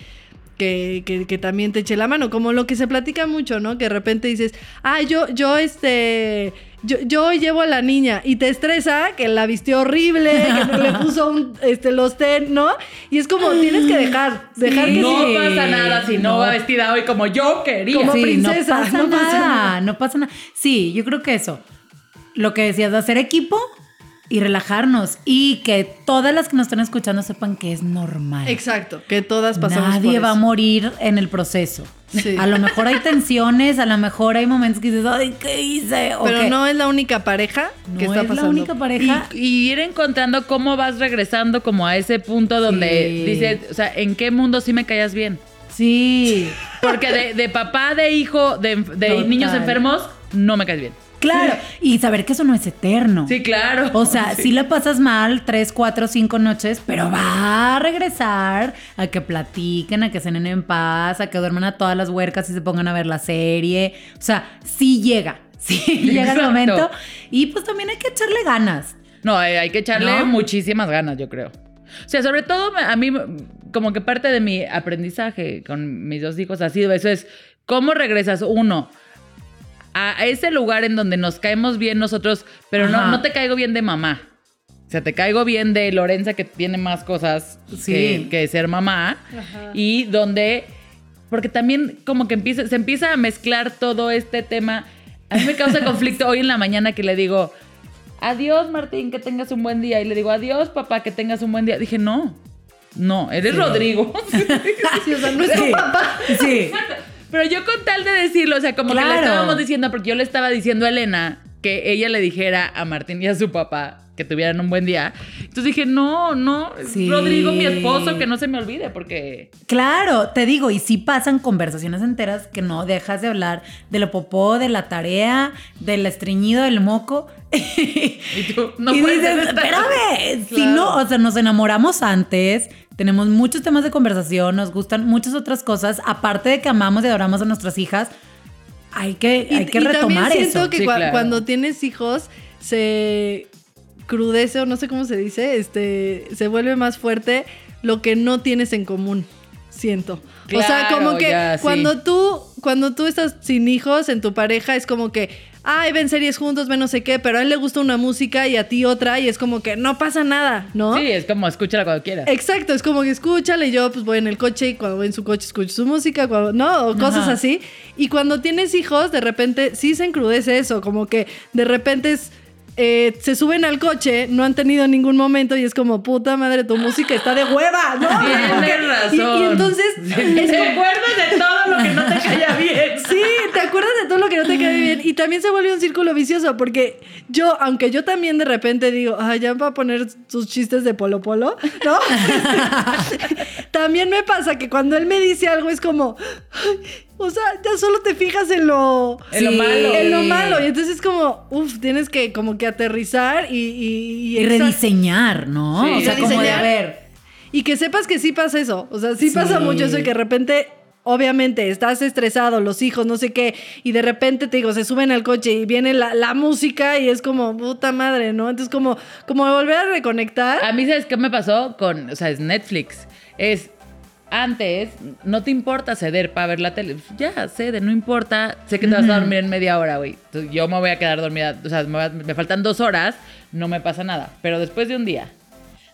que, 0.58 1.02
que- 1.06 1.26
que 1.26 1.38
también 1.38 1.72
te 1.72 1.80
eche 1.80 1.96
la 1.96 2.06
mano. 2.06 2.28
Como 2.28 2.52
lo 2.52 2.66
que 2.66 2.76
se 2.76 2.86
platica 2.86 3.26
mucho, 3.26 3.58
¿no? 3.60 3.78
Que 3.78 3.86
de 3.86 3.88
repente 3.88 4.28
dices, 4.28 4.52
ah, 4.82 5.00
yo, 5.00 5.28
yo, 5.30 5.56
este, 5.56 6.52
yo, 6.82 6.98
yo 7.06 7.32
llevo 7.32 7.62
a 7.62 7.66
la 7.66 7.82
niña 7.82 8.20
y 8.24 8.36
te 8.36 8.48
estresa 8.48 9.12
que 9.16 9.26
la 9.28 9.46
vistió 9.46 9.80
horrible, 9.80 10.30
que 10.32 10.64
no 10.72 10.78
le 10.82 10.92
puso 10.98 11.28
un, 11.30 11.54
este, 11.62 11.90
los 11.90 12.16
ten, 12.18 12.52
¿no? 12.54 12.68
Y 13.10 13.18
es 13.18 13.26
como, 13.28 13.50
tienes 13.52 13.86
que 13.86 13.96
dejar, 13.96 14.50
dejar 14.56 14.86
que 14.86 15.00
No 15.00 15.26
sí. 15.26 15.34
pasa 15.36 15.66
nada 15.66 16.04
si 16.06 16.18
no, 16.18 16.22
No. 16.34 16.38
va 16.38 16.50
vestida 16.50 16.92
hoy 16.92 17.02
como 17.02 17.26
yo 17.26 17.62
quería. 17.64 17.96
Como 17.96 18.12
sí, 18.12 18.22
princesa, 18.22 18.78
no 18.78 18.84
pasa 18.84 18.98
no 19.02 19.10
pasa 19.10 19.32
nada, 19.32 19.48
nada. 19.48 19.80
no 19.80 19.98
pasa 19.98 20.18
nada. 20.18 20.32
Sí, 20.54 20.92
yo 20.92 21.04
creo 21.04 21.22
que 21.22 21.34
eso. 21.34 21.58
Lo 22.36 22.52
que 22.52 22.62
decías 22.62 22.90
de 22.90 22.98
hacer 22.98 23.16
equipo 23.16 23.56
y 24.28 24.40
relajarnos 24.40 25.18
y 25.24 25.56
que 25.64 25.84
todas 26.06 26.34
las 26.34 26.48
que 26.48 26.56
nos 26.56 26.66
están 26.66 26.80
escuchando 26.80 27.22
sepan 27.22 27.56
que 27.56 27.72
es 27.72 27.82
normal. 27.82 28.48
Exacto, 28.48 29.02
que 29.06 29.20
todas 29.22 29.58
pasamos 29.58 29.90
Nadie 29.90 30.14
por 30.14 30.24
va 30.24 30.30
a 30.30 30.34
morir 30.34 30.92
en 30.98 31.18
el 31.18 31.28
proceso. 31.28 31.84
Sí. 32.08 32.36
A 32.38 32.46
lo 32.46 32.58
mejor 32.58 32.86
hay 32.86 33.00
tensiones, 33.00 33.78
a 33.78 33.86
lo 33.86 33.98
mejor 33.98 34.36
hay 34.36 34.46
momentos 34.46 34.80
que 34.80 34.90
dices, 34.90 35.04
ay, 35.06 35.34
¿qué 35.38 35.60
hice? 35.60 36.14
O 36.14 36.24
Pero 36.24 36.48
no 36.48 36.66
es 36.66 36.76
la 36.76 36.86
única 36.88 37.24
pareja 37.24 37.70
que 37.98 38.06
No 38.06 38.14
está 38.14 38.32
es 38.32 38.40
la 38.40 38.48
única 38.48 38.74
pareja. 38.76 39.26
Y, 39.32 39.38
y 39.38 39.72
ir 39.72 39.78
encontrando 39.80 40.46
cómo 40.46 40.76
vas 40.76 40.98
regresando 40.98 41.62
como 41.62 41.86
a 41.86 41.96
ese 41.96 42.18
punto 42.20 42.60
donde 42.60 43.24
Sí. 43.24 43.30
dices, 43.30 43.60
o 43.70 43.74
sea, 43.74 43.92
¿en 43.94 44.14
qué 44.14 44.30
mundo 44.30 44.60
sí 44.60 44.72
me 44.72 44.84
callas 44.86 45.12
bien? 45.12 45.38
Sí. 45.70 46.48
Porque 46.80 47.10
de, 47.12 47.34
de 47.34 47.48
papá, 47.48 47.94
de 47.94 48.12
hijo, 48.12 48.58
de, 48.58 48.76
de 48.76 49.24
niños 49.24 49.52
enfermos, 49.52 50.02
no 50.32 50.56
me 50.56 50.64
caes 50.66 50.80
bien. 50.80 50.92
Claro. 51.24 51.54
Y 51.80 51.98
saber 51.98 52.24
que 52.24 52.32
eso 52.34 52.44
no 52.44 52.54
es 52.54 52.66
eterno. 52.66 53.26
Sí, 53.28 53.42
claro. 53.42 53.90
O 53.94 54.06
sea, 54.06 54.34
Sí. 54.34 54.42
sí. 54.44 54.50
la 54.52 54.68
pasas 54.68 55.00
mal 55.00 55.44
tres, 55.44 55.72
cuatro, 55.72 56.06
cinco 56.08 56.38
noches, 56.38 56.82
pero 56.86 57.10
va 57.10 57.76
a 57.76 57.78
regresar 57.80 58.74
a 58.96 59.06
que 59.08 59.20
platiquen, 59.20 60.02
a 60.02 60.10
que 60.10 60.20
cenen 60.20 60.46
en 60.46 60.62
paz, 60.62 61.20
a 61.20 61.28
que 61.28 61.38
duerman 61.38 61.64
a 61.64 61.72
todas 61.76 61.96
las 61.96 62.08
huercas 62.10 62.48
y 62.50 62.52
se 62.54 62.60
pongan 62.60 62.88
a 62.88 62.92
ver 62.92 63.06
la 63.06 63.18
serie. 63.18 63.94
O 64.18 64.22
sea, 64.22 64.58
sí 64.64 65.02
llega, 65.02 65.40
sí 65.58 65.78
llega 66.10 66.32
el 66.32 66.42
momento. 66.42 66.90
Y 67.30 67.46
pues 67.46 67.64
también 67.64 67.90
hay 67.90 67.96
que 67.96 68.08
echarle 68.08 68.42
ganas. 68.44 68.96
No, 69.22 69.36
hay 69.38 69.70
que 69.70 69.78
echarle 69.78 70.18
¿No? 70.20 70.26
muchísimas 70.26 70.88
ganas, 70.90 71.16
yo 71.16 71.28
creo. 71.28 71.48
O 71.48 72.08
sea, 72.08 72.22
sobre 72.22 72.42
todo 72.42 72.72
a 72.76 72.94
mí, 72.96 73.10
como 73.72 73.92
que 73.92 74.00
parte 74.00 74.28
de 74.28 74.40
mi 74.40 74.64
aprendizaje 74.64 75.62
con 75.66 76.08
mis 76.08 76.20
dos 76.22 76.38
hijos 76.38 76.60
ha 76.60 76.68
sido 76.68 76.92
eso, 76.92 77.08
es 77.08 77.26
cómo 77.66 77.94
regresas 77.94 78.42
uno 78.42 78.90
a 79.94 80.26
ese 80.26 80.50
lugar 80.50 80.84
en 80.84 80.96
donde 80.96 81.16
nos 81.16 81.38
caemos 81.38 81.78
bien 81.78 81.98
nosotros, 81.98 82.44
pero 82.70 82.88
no, 82.88 82.98
Ajá. 82.98 83.10
no 83.10 83.22
te 83.22 83.32
caigo 83.32 83.54
bien 83.54 83.72
de 83.74 83.80
mamá. 83.82 84.20
O 84.86 84.90
sea, 84.90 85.02
te 85.02 85.12
caigo 85.12 85.44
bien 85.44 85.72
de 85.72 85.90
Lorenza 85.92 86.34
que 86.34 86.44
tiene 86.44 86.78
más 86.78 87.02
cosas 87.04 87.58
Sí. 87.76 87.92
que, 87.92 88.26
que 88.30 88.48
ser 88.48 88.68
mamá. 88.68 89.16
Y 89.72 90.04
donde, 90.04 90.64
porque 91.30 91.48
también 91.48 91.98
como 92.04 92.28
que 92.28 92.34
empieza, 92.34 92.66
se 92.68 92.76
empieza 92.76 93.12
a 93.12 93.16
mezclar 93.16 93.70
todo 93.72 94.10
este 94.10 94.42
tema. 94.42 94.84
A 95.30 95.36
mí 95.36 95.44
me 95.46 95.54
causa 95.54 95.80
conflicto 95.84 96.28
hoy 96.28 96.40
en 96.40 96.48
la 96.48 96.58
mañana 96.58 96.92
que 96.92 97.02
le 97.02 97.16
digo, 97.16 97.52
adiós 98.20 98.70
Martín, 98.70 99.10
que 99.10 99.18
tengas 99.18 99.50
un 99.52 99.62
buen 99.62 99.80
día. 99.80 100.00
Y 100.00 100.04
le 100.04 100.14
digo, 100.14 100.30
adiós 100.30 100.68
papá, 100.68 101.02
que 101.02 101.10
tengas 101.10 101.42
un 101.42 101.50
buen 101.50 101.64
día. 101.66 101.78
Dije, 101.78 101.98
no. 101.98 102.34
No, 102.96 103.32
eres 103.32 103.52
Sí. 103.54 103.58
Rodrigo. 103.58 104.12
Sí, 105.04 105.12
o 105.14 105.18
sea, 105.18 105.32
no 105.32 105.42
es 105.44 105.52
tu 105.52 105.70
papá. 105.72 106.18
Sí. 106.40 106.70
Pero 107.34 107.50
yo 107.50 107.64
con 107.64 107.84
tal 107.84 108.04
de 108.04 108.12
decirlo, 108.12 108.56
o 108.56 108.60
sea, 108.60 108.76
como 108.76 108.94
que 108.94 109.00
le 109.00 109.14
estábamos 109.16 109.58
diciendo, 109.58 109.90
porque 109.90 110.10
yo 110.10 110.14
le 110.14 110.22
estaba 110.22 110.50
diciendo 110.50 110.86
a 110.86 110.90
Elena 110.90 111.42
que 111.64 111.90
ella 111.90 112.10
le 112.10 112.20
dijera 112.20 112.70
a 112.74 112.84
Martín 112.84 113.22
y 113.22 113.26
a 113.26 113.34
su 113.34 113.50
papá 113.50 114.02
que 114.16 114.24
tuvieran 114.24 114.60
un 114.60 114.68
buen 114.68 114.84
día. 114.84 115.14
Entonces 115.40 115.64
dije, 115.64 115.86
no, 115.86 116.34
no, 116.34 116.72
Sí. 116.86 117.08
Rodrigo, 117.10 117.52
mi 117.52 117.64
esposo, 117.64 118.18
que 118.18 118.26
no 118.26 118.36
se 118.36 118.46
me 118.48 118.58
olvide, 118.58 118.90
porque... 118.90 119.50
Claro, 119.66 120.28
te 120.28 120.44
digo, 120.44 120.70
y 120.70 120.78
sí 120.78 120.98
pasan 120.98 121.38
conversaciones 121.38 122.02
enteras 122.02 122.46
que 122.46 122.60
no 122.60 122.84
dejas 122.84 123.22
de 123.22 123.28
hablar 123.28 123.62
de 123.88 123.98
lo 123.98 124.10
popó, 124.10 124.58
de 124.58 124.68
la 124.68 124.88
tarea, 124.88 125.52
del 125.80 126.04
estreñido, 126.04 126.62
del 126.64 126.80
moco. 126.80 127.28
Y 127.56 128.52
tú, 128.54 128.72
no 128.78 128.94
y 128.94 129.00
puedes 129.00 129.20
dices, 129.22 129.38
hacer 129.48 129.54
nada". 129.54 130.16
espérame, 130.20 130.46
si 130.48 130.66
no, 130.66 130.96
o 130.96 131.06
sea, 131.08 131.16
nos 131.16 131.34
enamoramos 131.36 132.02
antes, 132.02 132.68
tenemos 132.96 133.28
muchos 133.28 133.62
temas 133.62 133.82
de 133.84 133.90
conversación, 133.90 134.54
nos 134.54 134.70
gustan 134.70 135.06
muchas 135.06 135.34
otras 135.34 135.62
cosas, 135.64 136.00
aparte 136.04 136.50
de 136.50 136.60
que 136.60 136.68
amamos 136.68 137.04
y 137.04 137.08
adoramos 137.08 137.40
a 137.42 137.46
nuestras 137.46 137.78
hijas, 137.78 138.10
hay 138.94 139.14
que, 139.14 139.48
hay 139.50 139.66
que 139.66 139.78
y 139.78 139.80
retomar 139.80 140.00
también 140.28 140.32
siento 140.50 140.58
eso. 140.60 140.70
que 140.70 140.78
Sí, 140.78 140.84
cua- 140.84 140.96
claro. 140.96 141.12
cuando 141.12 141.44
tienes 141.44 141.82
hijos 141.84 142.30
se 142.60 143.46
crudece 144.06 144.60
o 144.60 144.66
no 144.66 144.76
sé 144.76 144.88
cómo 144.88 145.04
se 145.04 145.16
dice, 145.16 145.56
este, 145.56 146.28
se 146.34 146.48
vuelve 146.48 146.76
más 146.76 146.98
fuerte 146.98 147.44
lo 147.82 148.02
que 148.02 148.16
no 148.16 148.40
tienes 148.40 148.72
en 148.72 148.84
común. 148.84 149.24
Siento. 149.70 150.22
o 150.54 150.62
sea, 150.62 150.88
como 150.92 151.16
que 151.18 151.30
ya, 151.30 151.58
sí. 151.58 151.62
cuando 151.62 152.02
tú 152.02 152.40
cuando 152.60 152.94
tú 152.94 153.06
estás 153.06 153.34
sin 153.40 153.66
hijos 153.68 154.08
en 154.08 154.20
tu 154.20 154.32
pareja 154.32 154.76
es 154.76 154.86
como 154.86 155.10
que 155.10 155.30
ay, 155.64 155.92
ven 155.92 156.08
series 156.08 156.36
juntos, 156.36 156.68
ven 156.68 156.78
no 156.78 156.88
sé 156.88 157.02
qué, 157.02 157.18
pero 157.18 157.38
a 157.38 157.42
él 157.42 157.48
le 157.48 157.56
gusta 157.56 157.80
una 157.80 157.96
música 157.96 158.46
y 158.46 158.56
a 158.56 158.68
ti 158.68 158.84
otra 158.84 159.18
y 159.18 159.28
es 159.28 159.38
como 159.38 159.62
que 159.62 159.76
no 159.76 159.96
pasa 159.98 160.22
nada, 160.22 160.68
¿no? 160.74 160.94
Sí, 160.96 161.10
es 161.10 161.24
como 161.24 161.48
escúchala 161.48 161.84
cuando 161.84 162.02
quieras. 162.02 162.26
Exacto, 162.28 162.74
es 162.74 162.82
como 162.82 163.02
que 163.02 163.10
escúchale, 163.10 163.66
y 163.68 163.70
yo 163.72 163.90
pues 163.90 164.04
voy 164.04 164.18
en 164.18 164.26
el 164.26 164.36
coche 164.38 164.68
y 164.68 164.74
cuando 164.74 164.98
voy 164.98 165.06
en 165.06 165.12
su 165.12 165.24
coche 165.24 165.46
escucho 165.46 165.72
su 165.74 165.86
música, 165.86 166.28
cuando, 166.28 166.52
no, 166.52 166.88
o 166.88 166.94
cosas 166.94 167.22
Ajá. 167.22 167.32
así. 167.32 167.60
Y 167.96 168.08
cuando 168.08 168.40
tienes 168.40 168.74
hijos, 168.74 169.10
de 169.10 169.20
repente 169.20 169.74
sí 169.74 169.94
se 169.94 170.04
encrudece 170.04 170.58
eso, 170.58 170.80
como 170.80 171.06
que 171.06 171.26
de 171.54 171.64
repente 171.64 172.12
es, 172.12 172.30
eh, 172.76 173.16
se 173.20 173.36
suben 173.36 173.64
al 173.64 173.78
coche, 173.78 174.26
no 174.28 174.42
han 174.42 174.54
tenido 174.54 174.88
ningún 174.88 175.16
momento 175.16 175.56
y 175.56 175.62
es 175.62 175.74
como, 175.74 176.02
puta 176.02 176.36
madre, 176.36 176.64
tu 176.64 176.76
música 176.76 177.14
está 177.14 177.32
de 177.34 177.44
hueva, 177.44 177.94
¿no? 178.00 178.08
Tienes 178.64 178.88
razón. 178.88 179.14
Y, 179.14 179.42
y 179.42 179.46
entonces, 179.46 179.86
es 179.96 180.14
¿Te 180.50 180.68
acuerdas 180.72 181.30
de 181.30 181.38
todo 181.38 181.76
lo 181.76 181.82
que 181.82 181.90
no 181.90 182.04
te 182.04 182.18
caía 182.20 182.56
bien? 182.58 182.98
Sí, 183.08 183.22
te 183.52 183.60
acuerdas 183.60 183.92
de 184.04 184.08
todo 184.08 184.18
lo 184.18 184.28
que 184.28 184.36
no 184.36 184.44
te 184.44 184.58
cae 184.58 184.78
bien. 184.80 185.00
Y 185.04 185.12
también 185.14 185.42
se 185.42 185.50
vuelve 185.50 185.72
un 185.74 185.80
círculo 185.80 186.14
vicioso, 186.14 186.56
porque 186.56 187.00
yo, 187.28 187.60
aunque 187.60 187.90
yo 187.90 188.04
también 188.04 188.38
de 188.38 188.44
repente 188.44 188.90
digo, 188.90 189.16
ay, 189.18 189.40
ya 189.40 189.52
va 189.54 189.68
a 189.68 189.74
poner 189.74 190.06
sus 190.28 190.46
chistes 190.48 190.84
de 190.84 190.94
polo 190.94 191.20
polo, 191.20 191.56
¿no? 191.84 191.98
también 193.70 194.08
me 194.10 194.22
pasa 194.22 194.56
que 194.58 194.68
cuando 194.68 194.96
él 194.96 195.06
me 195.06 195.20
dice 195.20 195.48
algo 195.48 195.70
es 195.70 195.80
como, 195.80 196.16
"Ay, 196.52 196.78
o 197.16 197.30
sea, 197.30 197.42
ya 197.64 197.76
solo 197.78 198.00
te 198.00 198.14
fijas 198.14 198.50
en 198.50 198.66
lo. 198.66 199.18
En 199.32 199.44
lo 199.44 199.52
malo. 199.52 199.94
En 199.94 200.10
lo 200.10 200.22
malo. 200.22 200.60
Y 200.62 200.66
entonces 200.66 200.96
es 200.96 201.02
como, 201.02 201.46
uff, 201.50 201.78
tienes 201.80 202.08
que 202.08 202.32
como 202.32 202.58
que 202.58 202.66
aterrizar 202.66 203.52
y. 203.52 204.36
Y, 204.36 204.44
rediseñar, 204.46 205.46
¿no? 205.48 205.84
Sí. 205.84 205.92
o 205.92 206.00
sea, 206.00 206.16
como 206.18 206.40
de 206.40 206.50
a 206.50 206.60
ver. 206.62 206.98
y 207.52 207.62
que 207.62 207.76
sepas 207.76 208.06
que 208.08 208.18
sí 208.18 208.32
pasa 208.32 208.58
eso. 208.58 208.88
O 208.90 208.98
sea, 208.98 209.14
sí, 209.14 209.28
Sí. 209.28 209.34
pasa 209.34 209.60
mucho 209.60 209.84
eso 209.84 209.98
y 209.98 210.02
que 210.02 210.10
de 210.10 210.14
repente, 210.14 210.68
obviamente, 211.04 211.70
estás 211.70 212.02
estresado, 212.02 212.60
los 212.60 212.82
hijos, 212.82 213.06
no 213.06 213.16
sé 213.16 213.32
qué, 213.32 213.54
y 213.84 213.92
de 213.92 214.02
repente 214.02 214.48
te 214.48 214.56
digo, 214.56 214.72
se 214.72 214.84
suben 214.84 215.12
al 215.12 215.22
coche 215.22 215.52
y 215.52 215.66
viene 215.66 215.94
la, 215.94 216.14
la 216.14 216.34
música 216.34 216.98
y 216.98 217.08
es 217.08 217.22
como, 217.22 217.56
puta 217.56 217.92
madre, 217.92 218.32
¿no? 218.32 218.50
Entonces, 218.50 218.72
como, 218.72 218.98
como 219.26 219.44
volver 219.44 219.76
a 219.76 219.84
reconectar. 219.84 220.64
A 220.64 220.72
mí, 220.72 220.86
¿sabes 220.86 221.06
qué 221.06 221.16
me 221.16 221.30
pasó 221.30 221.76
con, 221.78 222.10
o 222.10 222.16
sea, 222.16 222.30
es 222.30 222.40
Netflix? 222.40 223.06
Es, 223.38 223.70
antes, 224.30 224.88
no 225.22 225.42
te 225.44 225.50
importa 225.50 225.94
ceder 225.94 226.32
para 226.32 226.48
ver 226.48 226.60
la 226.60 226.74
tele. 226.74 226.96
Ya, 227.18 227.48
cede, 227.48 227.80
no 227.80 227.92
importa. 227.92 228.56
Sé 228.66 228.80
que 228.80 228.88
te 228.88 228.94
vas 228.94 229.08
a 229.08 229.20
dormir 229.20 229.38
en 229.38 229.48
media 229.48 229.78
hora, 229.78 229.98
güey. 229.98 230.16
Yo 230.50 230.66
me 230.66 230.78
voy 230.78 230.90
a 230.90 230.98
quedar 230.98 231.20
dormida, 231.20 231.56
o 231.64 231.68
sea, 231.68 231.84
me, 231.84 232.08
me 232.08 232.34
faltan 232.34 232.62
dos 232.62 232.80
horas, 232.80 233.14
no 233.52 233.68
me 233.68 233.80
pasa 233.80 234.02
nada. 234.02 234.30
Pero 234.42 234.58
después 234.58 234.88
de 234.88 234.96
un 234.96 235.04
día 235.04 235.28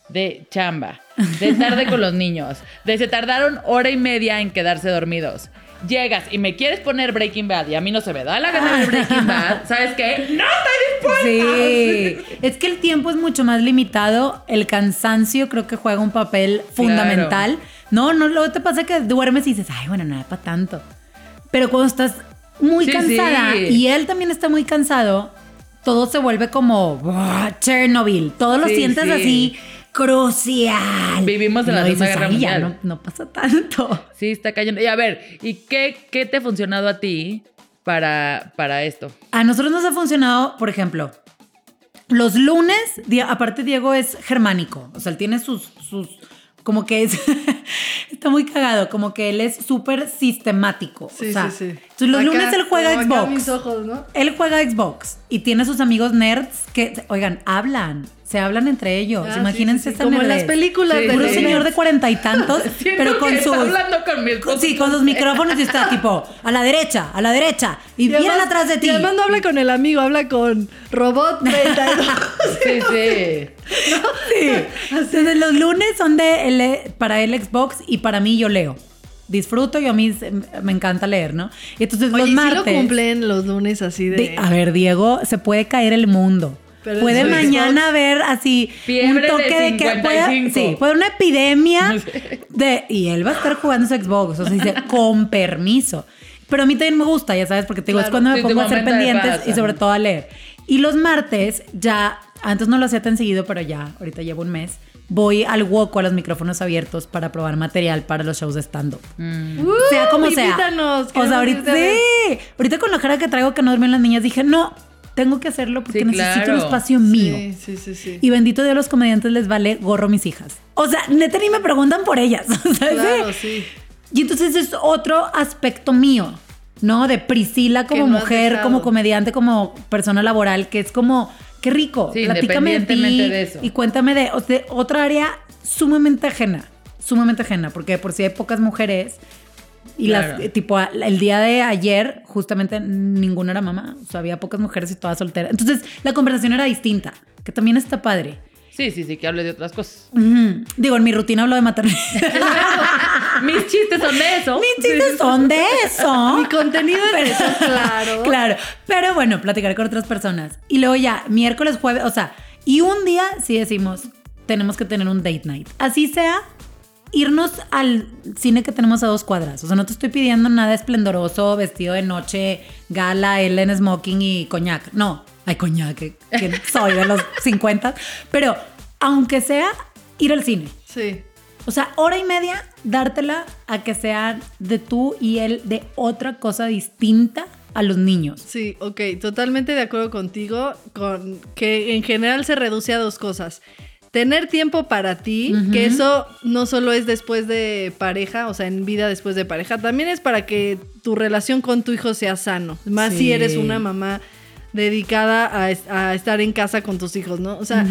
de 0.08 0.46
chamba, 0.50 1.00
de 1.40 1.52
tarde 1.54 1.86
con 1.86 2.00
los 2.00 2.12
niños, 2.14 2.58
de 2.84 2.98
se 2.98 3.08
tardaron 3.08 3.60
hora 3.64 3.90
y 3.90 3.96
media 3.96 4.40
en 4.40 4.50
quedarse 4.50 4.88
dormidos. 4.90 5.48
Llegas 5.88 6.24
y 6.30 6.36
me 6.36 6.56
quieres 6.56 6.80
poner 6.80 7.12
Breaking 7.12 7.48
Bad 7.48 7.68
y 7.68 7.74
a 7.74 7.80
mí 7.80 7.90
no 7.90 8.02
se 8.02 8.12
me 8.12 8.22
da 8.22 8.38
la 8.38 8.50
gana 8.50 8.80
de 8.80 8.86
Breaking 8.86 9.26
Bad, 9.26 9.64
¿sabes 9.68 9.94
qué? 9.96 10.26
¡No 10.30 10.44
estoy 10.44 10.86
dispuesta! 10.92 11.22
Sí, 11.24 12.36
es 12.42 12.56
que 12.58 12.66
el 12.66 12.80
tiempo 12.80 13.08
es 13.08 13.16
mucho 13.16 13.44
más 13.44 13.62
limitado, 13.62 14.44
el 14.46 14.66
cansancio 14.66 15.48
creo 15.48 15.66
que 15.66 15.76
juega 15.76 16.00
un 16.00 16.10
papel 16.10 16.60
fundamental. 16.74 17.58
No, 17.90 18.12
no, 18.12 18.28
luego 18.28 18.52
te 18.52 18.60
pasa 18.60 18.84
que 18.84 19.00
duermes 19.00 19.46
y 19.46 19.54
dices, 19.54 19.68
ay, 19.74 19.88
bueno, 19.88 20.04
nada 20.04 20.24
para 20.24 20.42
tanto. 20.42 20.82
Pero 21.50 21.70
cuando 21.70 21.86
estás 21.86 22.14
muy 22.60 22.84
Sí, 22.84 22.92
cansada 22.92 23.52
sí. 23.54 23.58
y 23.70 23.86
él 23.88 24.06
también 24.06 24.30
está 24.30 24.50
muy 24.50 24.64
cansado, 24.64 25.32
todo 25.82 26.06
se 26.06 26.18
vuelve 26.18 26.50
como. 26.50 27.00
Chernobyl. 27.60 28.32
Todo 28.32 28.58
lo 28.58 28.68
Sí, 28.68 28.76
sientes 28.76 29.04
sí. 29.04 29.10
así 29.10 29.56
crucial. 29.92 31.24
Vivimos 31.24 31.66
en 31.68 31.74
la 31.74 31.84
Segunda 31.84 32.04
dices, 32.06 32.08
Guerra 32.08 32.26
"Ay, 32.26 32.38
ya 32.38 32.50
Mundial". 32.52 32.78
no, 32.82 32.94
no 32.96 33.02
pasa 33.02 33.26
tanto. 33.32 34.06
Sí, 34.16 34.30
está 34.30 34.52
cayendo. 34.52 34.80
Y 34.80 34.86
a 34.86 34.96
ver, 34.96 35.38
¿y 35.42 35.54
qué, 35.54 35.96
qué 36.10 36.26
te 36.26 36.36
ha 36.38 36.40
funcionado 36.40 36.88
a 36.88 37.00
ti 37.00 37.42
para, 37.84 38.52
para 38.56 38.84
esto? 38.84 39.10
A 39.30 39.44
nosotros 39.44 39.72
nos 39.72 39.84
ha 39.84 39.92
funcionado, 39.92 40.56
por 40.58 40.68
ejemplo, 40.68 41.10
los 42.08 42.34
lunes, 42.34 42.76
aparte 43.26 43.62
Diego 43.64 43.94
es 43.94 44.16
germánico, 44.22 44.90
o 44.94 45.00
sea, 45.00 45.12
él 45.12 45.18
tiene 45.18 45.38
sus, 45.38 45.70
sus 45.88 46.08
como 46.62 46.84
que 46.84 47.02
es, 47.02 47.18
está 48.10 48.28
muy 48.28 48.44
cagado, 48.44 48.88
como 48.90 49.14
que 49.14 49.30
él 49.30 49.40
es 49.40 49.56
súper 49.56 50.08
sistemático. 50.08 51.10
Sí, 51.16 51.30
o 51.30 51.32
sea, 51.32 51.50
sí, 51.50 51.70
sí. 51.72 51.78
Entonces 52.02 52.08
los 52.08 52.20
Acá, 52.20 52.30
lunes 52.30 52.52
él 52.54 52.66
juega 52.68 53.02
Xbox. 53.04 53.30
mis 53.30 53.48
ojos, 53.48 53.84
¿no? 53.86 54.04
Él 54.14 54.34
juega 54.36 54.58
Xbox 54.62 55.18
y 55.28 55.40
tiene 55.40 55.64
sus 55.64 55.80
amigos 55.80 56.12
nerds 56.12 56.48
que, 56.72 57.04
oigan, 57.08 57.40
hablan, 57.44 58.06
se 58.24 58.38
hablan 58.38 58.68
entre 58.68 58.98
ellos. 58.98 59.26
Ah, 59.28 59.34
sí, 59.34 59.40
Imagínense 59.40 59.78
sí, 59.82 59.84
sí. 59.84 59.88
esta 59.90 60.04
Como 60.04 60.20
en 60.22 60.28
las 60.28 60.44
películas 60.44 60.98
Sí. 60.98 61.06
de 61.06 61.12
Puro 61.12 61.28
señor 61.28 61.64
de 61.64 61.72
cuarenta 61.72 62.08
y 62.10 62.16
tantos, 62.16 62.62
pero 62.96 63.18
con 63.18 63.30
que 63.30 63.42
sus... 63.42 63.52
está 63.52 63.60
hablando 63.62 63.96
con. 64.04 64.60
Sí, 64.60 64.76
con 64.76 64.90
sus 64.92 65.02
micrófonos 65.02 65.58
y 65.58 65.62
está 65.62 65.88
tipo, 65.88 66.24
a 66.42 66.52
la 66.52 66.62
derecha, 66.62 67.10
a 67.12 67.20
la 67.20 67.32
derecha, 67.32 67.78
y, 67.96 68.04
además- 68.08 68.22
vienen 68.22 68.40
atrás 68.40 68.68
de 68.68 68.78
ti. 68.78 68.86
Y 68.86 68.90
además 68.90 69.14
no 69.16 69.22
habla 69.24 69.40
con 69.42 69.58
el 69.58 69.68
amigo, 69.70 70.00
habla 70.00 70.28
con 70.28 70.68
Robot 70.92 71.40
32. 71.44 72.06
Sí, 72.62 72.80
sí. 72.90 73.48
Entonces 74.90 75.36
los 75.36 75.52
lunes 75.54 75.88
son 75.98 76.16
de 76.16 76.92
para 76.98 77.20
él 77.20 77.40
Xbox 77.42 77.76
y 77.86 77.98
para 77.98 78.20
mí 78.20 78.38
yo 78.38 78.48
leo. 78.48 78.76
Disfruto 79.30 79.78
y 79.78 79.86
a 79.86 79.92
mí 79.92 80.12
me 80.62 80.72
encanta 80.72 81.06
leer, 81.06 81.32
¿no? 81.34 81.50
Y 81.78 81.84
entonces 81.84 82.12
Oye, 82.12 82.18
los 82.18 82.26
¿y 82.28 82.30
sí 82.32 82.36
martes. 82.36 82.56
lo 82.56 82.64
cumplen 82.80 83.28
los 83.28 83.46
lunes 83.46 83.80
así 83.80 84.08
de... 84.08 84.16
de- 84.16 84.34
a 84.36 84.50
ver, 84.50 84.72
Diego, 84.72 85.20
se 85.24 85.38
puede 85.38 85.66
caer 85.66 85.92
el 85.92 86.06
mundo. 86.08 86.58
Pero 86.82 87.00
puede 87.00 87.24
mañana 87.24 87.90
ver 87.92 88.22
así 88.22 88.70
un 88.88 89.16
de 89.20 89.28
toque 89.28 89.60
de, 89.60 89.76
que 89.76 90.00
puede, 90.02 90.24
55. 90.26 90.54
sí, 90.54 90.76
puede 90.78 90.92
una 90.94 91.06
epidemia 91.08 91.94
de 92.48 92.84
y 92.88 93.08
él 93.08 93.24
va 93.26 93.30
a 93.30 93.34
estar 93.34 93.54
jugando 93.54 93.86
su 93.86 93.94
Xbox, 93.94 94.40
o 94.40 94.44
sea, 94.46 94.52
dice 94.52 94.74
con 94.88 95.28
permiso. 95.28 96.06
Pero 96.48 96.62
a 96.64 96.66
mí 96.66 96.74
también 96.74 96.98
me 96.98 97.04
gusta, 97.04 97.36
ya 97.36 97.46
sabes, 97.46 97.66
porque 97.66 97.82
te 97.82 97.92
digo, 97.92 98.00
es 98.00 98.06
Claro, 98.08 98.12
cuando 98.24 98.30
me 98.36 98.42
pongo 98.42 98.62
a 98.62 98.64
hacer 98.64 98.78
de 98.84 98.90
pendientes 98.90 99.42
y 99.46 99.52
sobre 99.52 99.74
todo 99.74 99.90
a 99.92 99.98
leer. 99.98 100.28
Y 100.66 100.78
los 100.78 100.96
martes 100.96 101.62
ya, 101.72 102.18
antes 102.42 102.66
no 102.66 102.78
lo 102.78 102.86
hacía 102.86 103.02
tan 103.02 103.16
seguido, 103.16 103.44
pero 103.44 103.60
ya, 103.60 103.92
ahorita 104.00 104.22
llevo 104.22 104.42
un 104.42 104.50
mes, 104.50 104.78
voy 105.10 105.44
al 105.44 105.64
Woco 105.64 105.98
a 105.98 106.02
los 106.02 106.14
micrófonos 106.14 106.62
abiertos 106.62 107.06
para 107.06 107.30
probar 107.32 107.56
material 107.56 108.02
para 108.02 108.24
los 108.24 108.38
shows 108.40 108.54
de 108.54 108.62
stand-up. 108.62 109.02
Mm. 109.18 109.60
Uh, 109.60 109.72
sea 109.90 110.08
como 110.08 110.30
sea. 110.30 110.56
O 111.14 111.26
sea, 111.26 111.38
ahorita 111.38 111.74
sí. 111.74 112.38
Ahorita 112.56 112.78
con 112.78 112.90
la 112.90 112.98
cara 112.98 113.18
que 113.18 113.28
traigo 113.28 113.52
que 113.52 113.60
no 113.60 113.72
duermen 113.72 113.90
las 113.90 114.00
niñas, 114.00 114.22
dije, 114.22 114.42
no, 114.44 114.72
tengo 115.14 115.40
que 115.40 115.48
hacerlo 115.48 115.82
porque 115.82 115.98
Sí, 115.98 116.04
necesito 116.04 116.44
claro. 116.44 116.54
un 116.54 116.64
espacio 116.64 117.00
mío. 117.00 117.34
Sí, 117.36 117.56
sí, 117.60 117.76
sí, 117.76 117.94
sí. 117.94 118.18
Y 118.22 118.30
bendito 118.30 118.62
Dios, 118.62 118.74
los 118.74 118.88
comediantes 118.88 119.32
les 119.32 119.48
vale 119.48 119.74
gorro 119.76 120.08
mis 120.08 120.24
hijas. 120.26 120.58
O 120.74 120.86
sea, 120.86 121.00
neta 121.08 121.38
ni 121.38 121.50
me 121.50 121.60
preguntan 121.60 122.04
por 122.04 122.18
ellas. 122.18 122.46
Claro, 122.78 123.32
sí. 123.32 123.64
Y 124.12 124.22
entonces 124.22 124.54
es 124.56 124.70
otro 124.80 125.26
aspecto 125.34 125.92
mío, 125.92 126.32
¿no? 126.80 127.06
De 127.06 127.18
Priscila 127.18 127.86
como 127.86 128.06
no 128.06 128.18
mujer, 128.18 128.60
como 128.62 128.82
comediante, 128.82 129.30
como 129.32 129.74
persona 129.88 130.22
laboral, 130.22 130.68
que 130.68 130.80
es 130.80 130.90
como, 130.90 131.32
qué 131.60 131.70
rico. 131.70 132.10
Sí, 132.12 132.24
Platícame 132.24 132.78
de 132.80 132.86
ti 132.86 133.28
de 133.28 133.42
eso. 133.42 133.58
y 133.62 133.70
cuéntame 133.70 134.14
de, 134.14 134.30
otra 134.68 135.04
área 135.04 135.38
sumamente 135.62 136.26
ajena, 136.26 136.64
sumamente 137.04 137.42
ajena, 137.42 137.70
porque 137.70 137.98
por 137.98 138.12
si 138.12 138.22
hay 138.24 138.30
pocas 138.30 138.60
mujeres. 138.60 139.16
Y 139.96 140.06
Claro. 140.08 140.38
las, 140.38 140.52
tipo, 140.52 140.78
el 140.78 141.18
día 141.18 141.40
de 141.40 141.62
ayer, 141.62 142.22
justamente 142.26 142.80
ninguna 142.80 143.52
era 143.52 143.60
mamá. 143.60 143.96
O 144.02 144.10
sea, 144.10 144.20
había 144.20 144.40
pocas 144.40 144.60
mujeres 144.60 144.90
y 144.90 144.94
todas 144.94 145.18
solteras. 145.18 145.50
Entonces, 145.50 145.82
la 146.04 146.12
conversación 146.14 146.52
era 146.52 146.64
distinta, 146.64 147.12
que 147.44 147.52
también 147.52 147.76
está 147.76 148.00
padre. 148.00 148.38
Sí, 148.70 148.90
sí, 148.90 149.04
sí, 149.04 149.16
que 149.16 149.26
hable 149.26 149.44
de 149.44 149.50
otras 149.50 149.72
cosas. 149.72 150.10
Digo, 150.76 150.96
en 150.96 151.04
mi 151.04 151.12
rutina 151.12 151.42
hablo 151.42 151.56
de 151.56 151.62
maternidad. 151.62 151.98
Mis 153.42 153.66
chistes 153.66 154.00
son 154.00 154.18
de 154.18 154.36
eso. 154.36 154.60
Mis 154.60 154.86
chistes 154.86 155.18
son 155.18 155.48
de 155.48 155.62
eso. 155.84 156.36
Mi 156.38 156.44
contenido 156.46 157.00
es 157.06 157.12
de 157.12 157.30
eso, 157.30 157.44
claro. 157.58 158.22
Claro. 158.22 158.56
Pero 158.86 159.14
bueno, 159.14 159.40
platicar 159.40 159.74
con 159.74 159.86
otras 159.86 160.06
personas. 160.06 160.58
Y 160.68 160.78
luego 160.78 160.96
ya, 160.96 161.24
miércoles, 161.28 161.78
jueves, 161.80 162.04
o 162.04 162.10
sea, 162.10 162.32
y 162.64 162.80
un 162.80 163.04
día 163.04 163.24
sí 163.42 163.58
decimos, 163.58 164.02
tenemos 164.46 164.76
que 164.76 164.84
tener 164.84 165.08
un 165.08 165.18
date 165.18 165.42
night. 165.44 165.68
Así 165.78 166.08
sea 166.08 166.42
irnos 167.12 167.52
al 167.70 168.08
cine 168.38 168.62
que 168.62 168.72
tenemos 168.72 169.02
a 169.02 169.06
dos 169.06 169.24
cuadras. 169.24 169.64
O 169.64 169.66
sea, 169.66 169.76
no 169.76 169.86
te 169.86 169.92
estoy 169.92 170.10
pidiendo 170.10 170.48
nada 170.48 170.74
esplendoroso, 170.74 171.56
vestido 171.56 171.94
de 171.94 172.02
noche, 172.02 172.62
gala, 172.88 173.40
Ellen 173.40 173.76
smoking 173.76 174.22
y 174.22 174.46
coñac. 174.46 174.92
No, 174.92 175.24
hay 175.50 175.56
coñac, 175.56 175.96
que, 175.96 176.16
que 176.30 176.60
soy 176.70 176.92
de 176.92 177.04
los 177.04 177.20
50. 177.42 177.94
Pero 178.30 178.56
aunque 179.00 179.40
sea 179.40 179.72
ir 180.18 180.32
al 180.32 180.44
cine. 180.44 180.68
Sí. 180.84 181.22
O 181.66 181.70
sea, 181.70 181.90
hora 181.96 182.18
y 182.18 182.24
media, 182.24 182.64
dártela 182.84 183.44
a 183.66 183.82
que 183.82 183.94
sean 183.94 184.40
de 184.58 184.78
tú 184.78 185.16
y 185.20 185.38
él 185.38 185.62
de 185.64 185.82
otra 185.94 186.38
cosa 186.38 186.66
distinta 186.66 187.46
a 187.74 187.82
los 187.82 187.96
niños. 187.96 188.42
Sí, 188.44 188.76
ok, 188.80 189.00
totalmente 189.20 189.72
de 189.72 189.82
acuerdo 189.82 190.10
contigo, 190.10 190.72
con 190.92 191.38
que 191.54 191.94
en 191.94 192.02
general 192.02 192.44
se 192.44 192.54
reduce 192.54 192.92
a 192.92 192.98
dos 192.98 193.18
cosas. 193.18 193.62
Tener 194.10 194.48
tiempo 194.48 194.88
para 194.88 195.18
ti, 195.18 195.54
que 195.70 195.86
eso 195.86 196.26
no 196.42 196.66
solo 196.66 196.90
es 196.90 197.06
después 197.06 197.46
de 197.46 197.92
pareja, 197.96 198.48
o 198.48 198.54
sea, 198.54 198.66
en 198.66 198.84
vida 198.84 199.06
después 199.06 199.36
de 199.36 199.44
pareja, 199.44 199.78
también 199.78 200.08
es 200.08 200.20
para 200.20 200.46
que 200.46 200.78
tu 201.04 201.14
relación 201.14 201.60
con 201.60 201.84
tu 201.84 201.92
hijo 201.92 202.12
sea 202.14 202.34
sano, 202.34 202.76
más 202.84 203.14
si 203.14 203.30
eres 203.30 203.56
una 203.56 203.78
mamá 203.78 204.20
dedicada 204.72 205.50
a, 205.62 205.70
es- 205.70 205.88
a 205.88 206.14
estar 206.14 206.40
en 206.40 206.52
casa 206.52 206.82
con 206.82 206.98
tus 206.98 207.16
hijos, 207.16 207.40
¿no? 207.40 207.58
O 207.58 207.64
sea, 207.64 207.82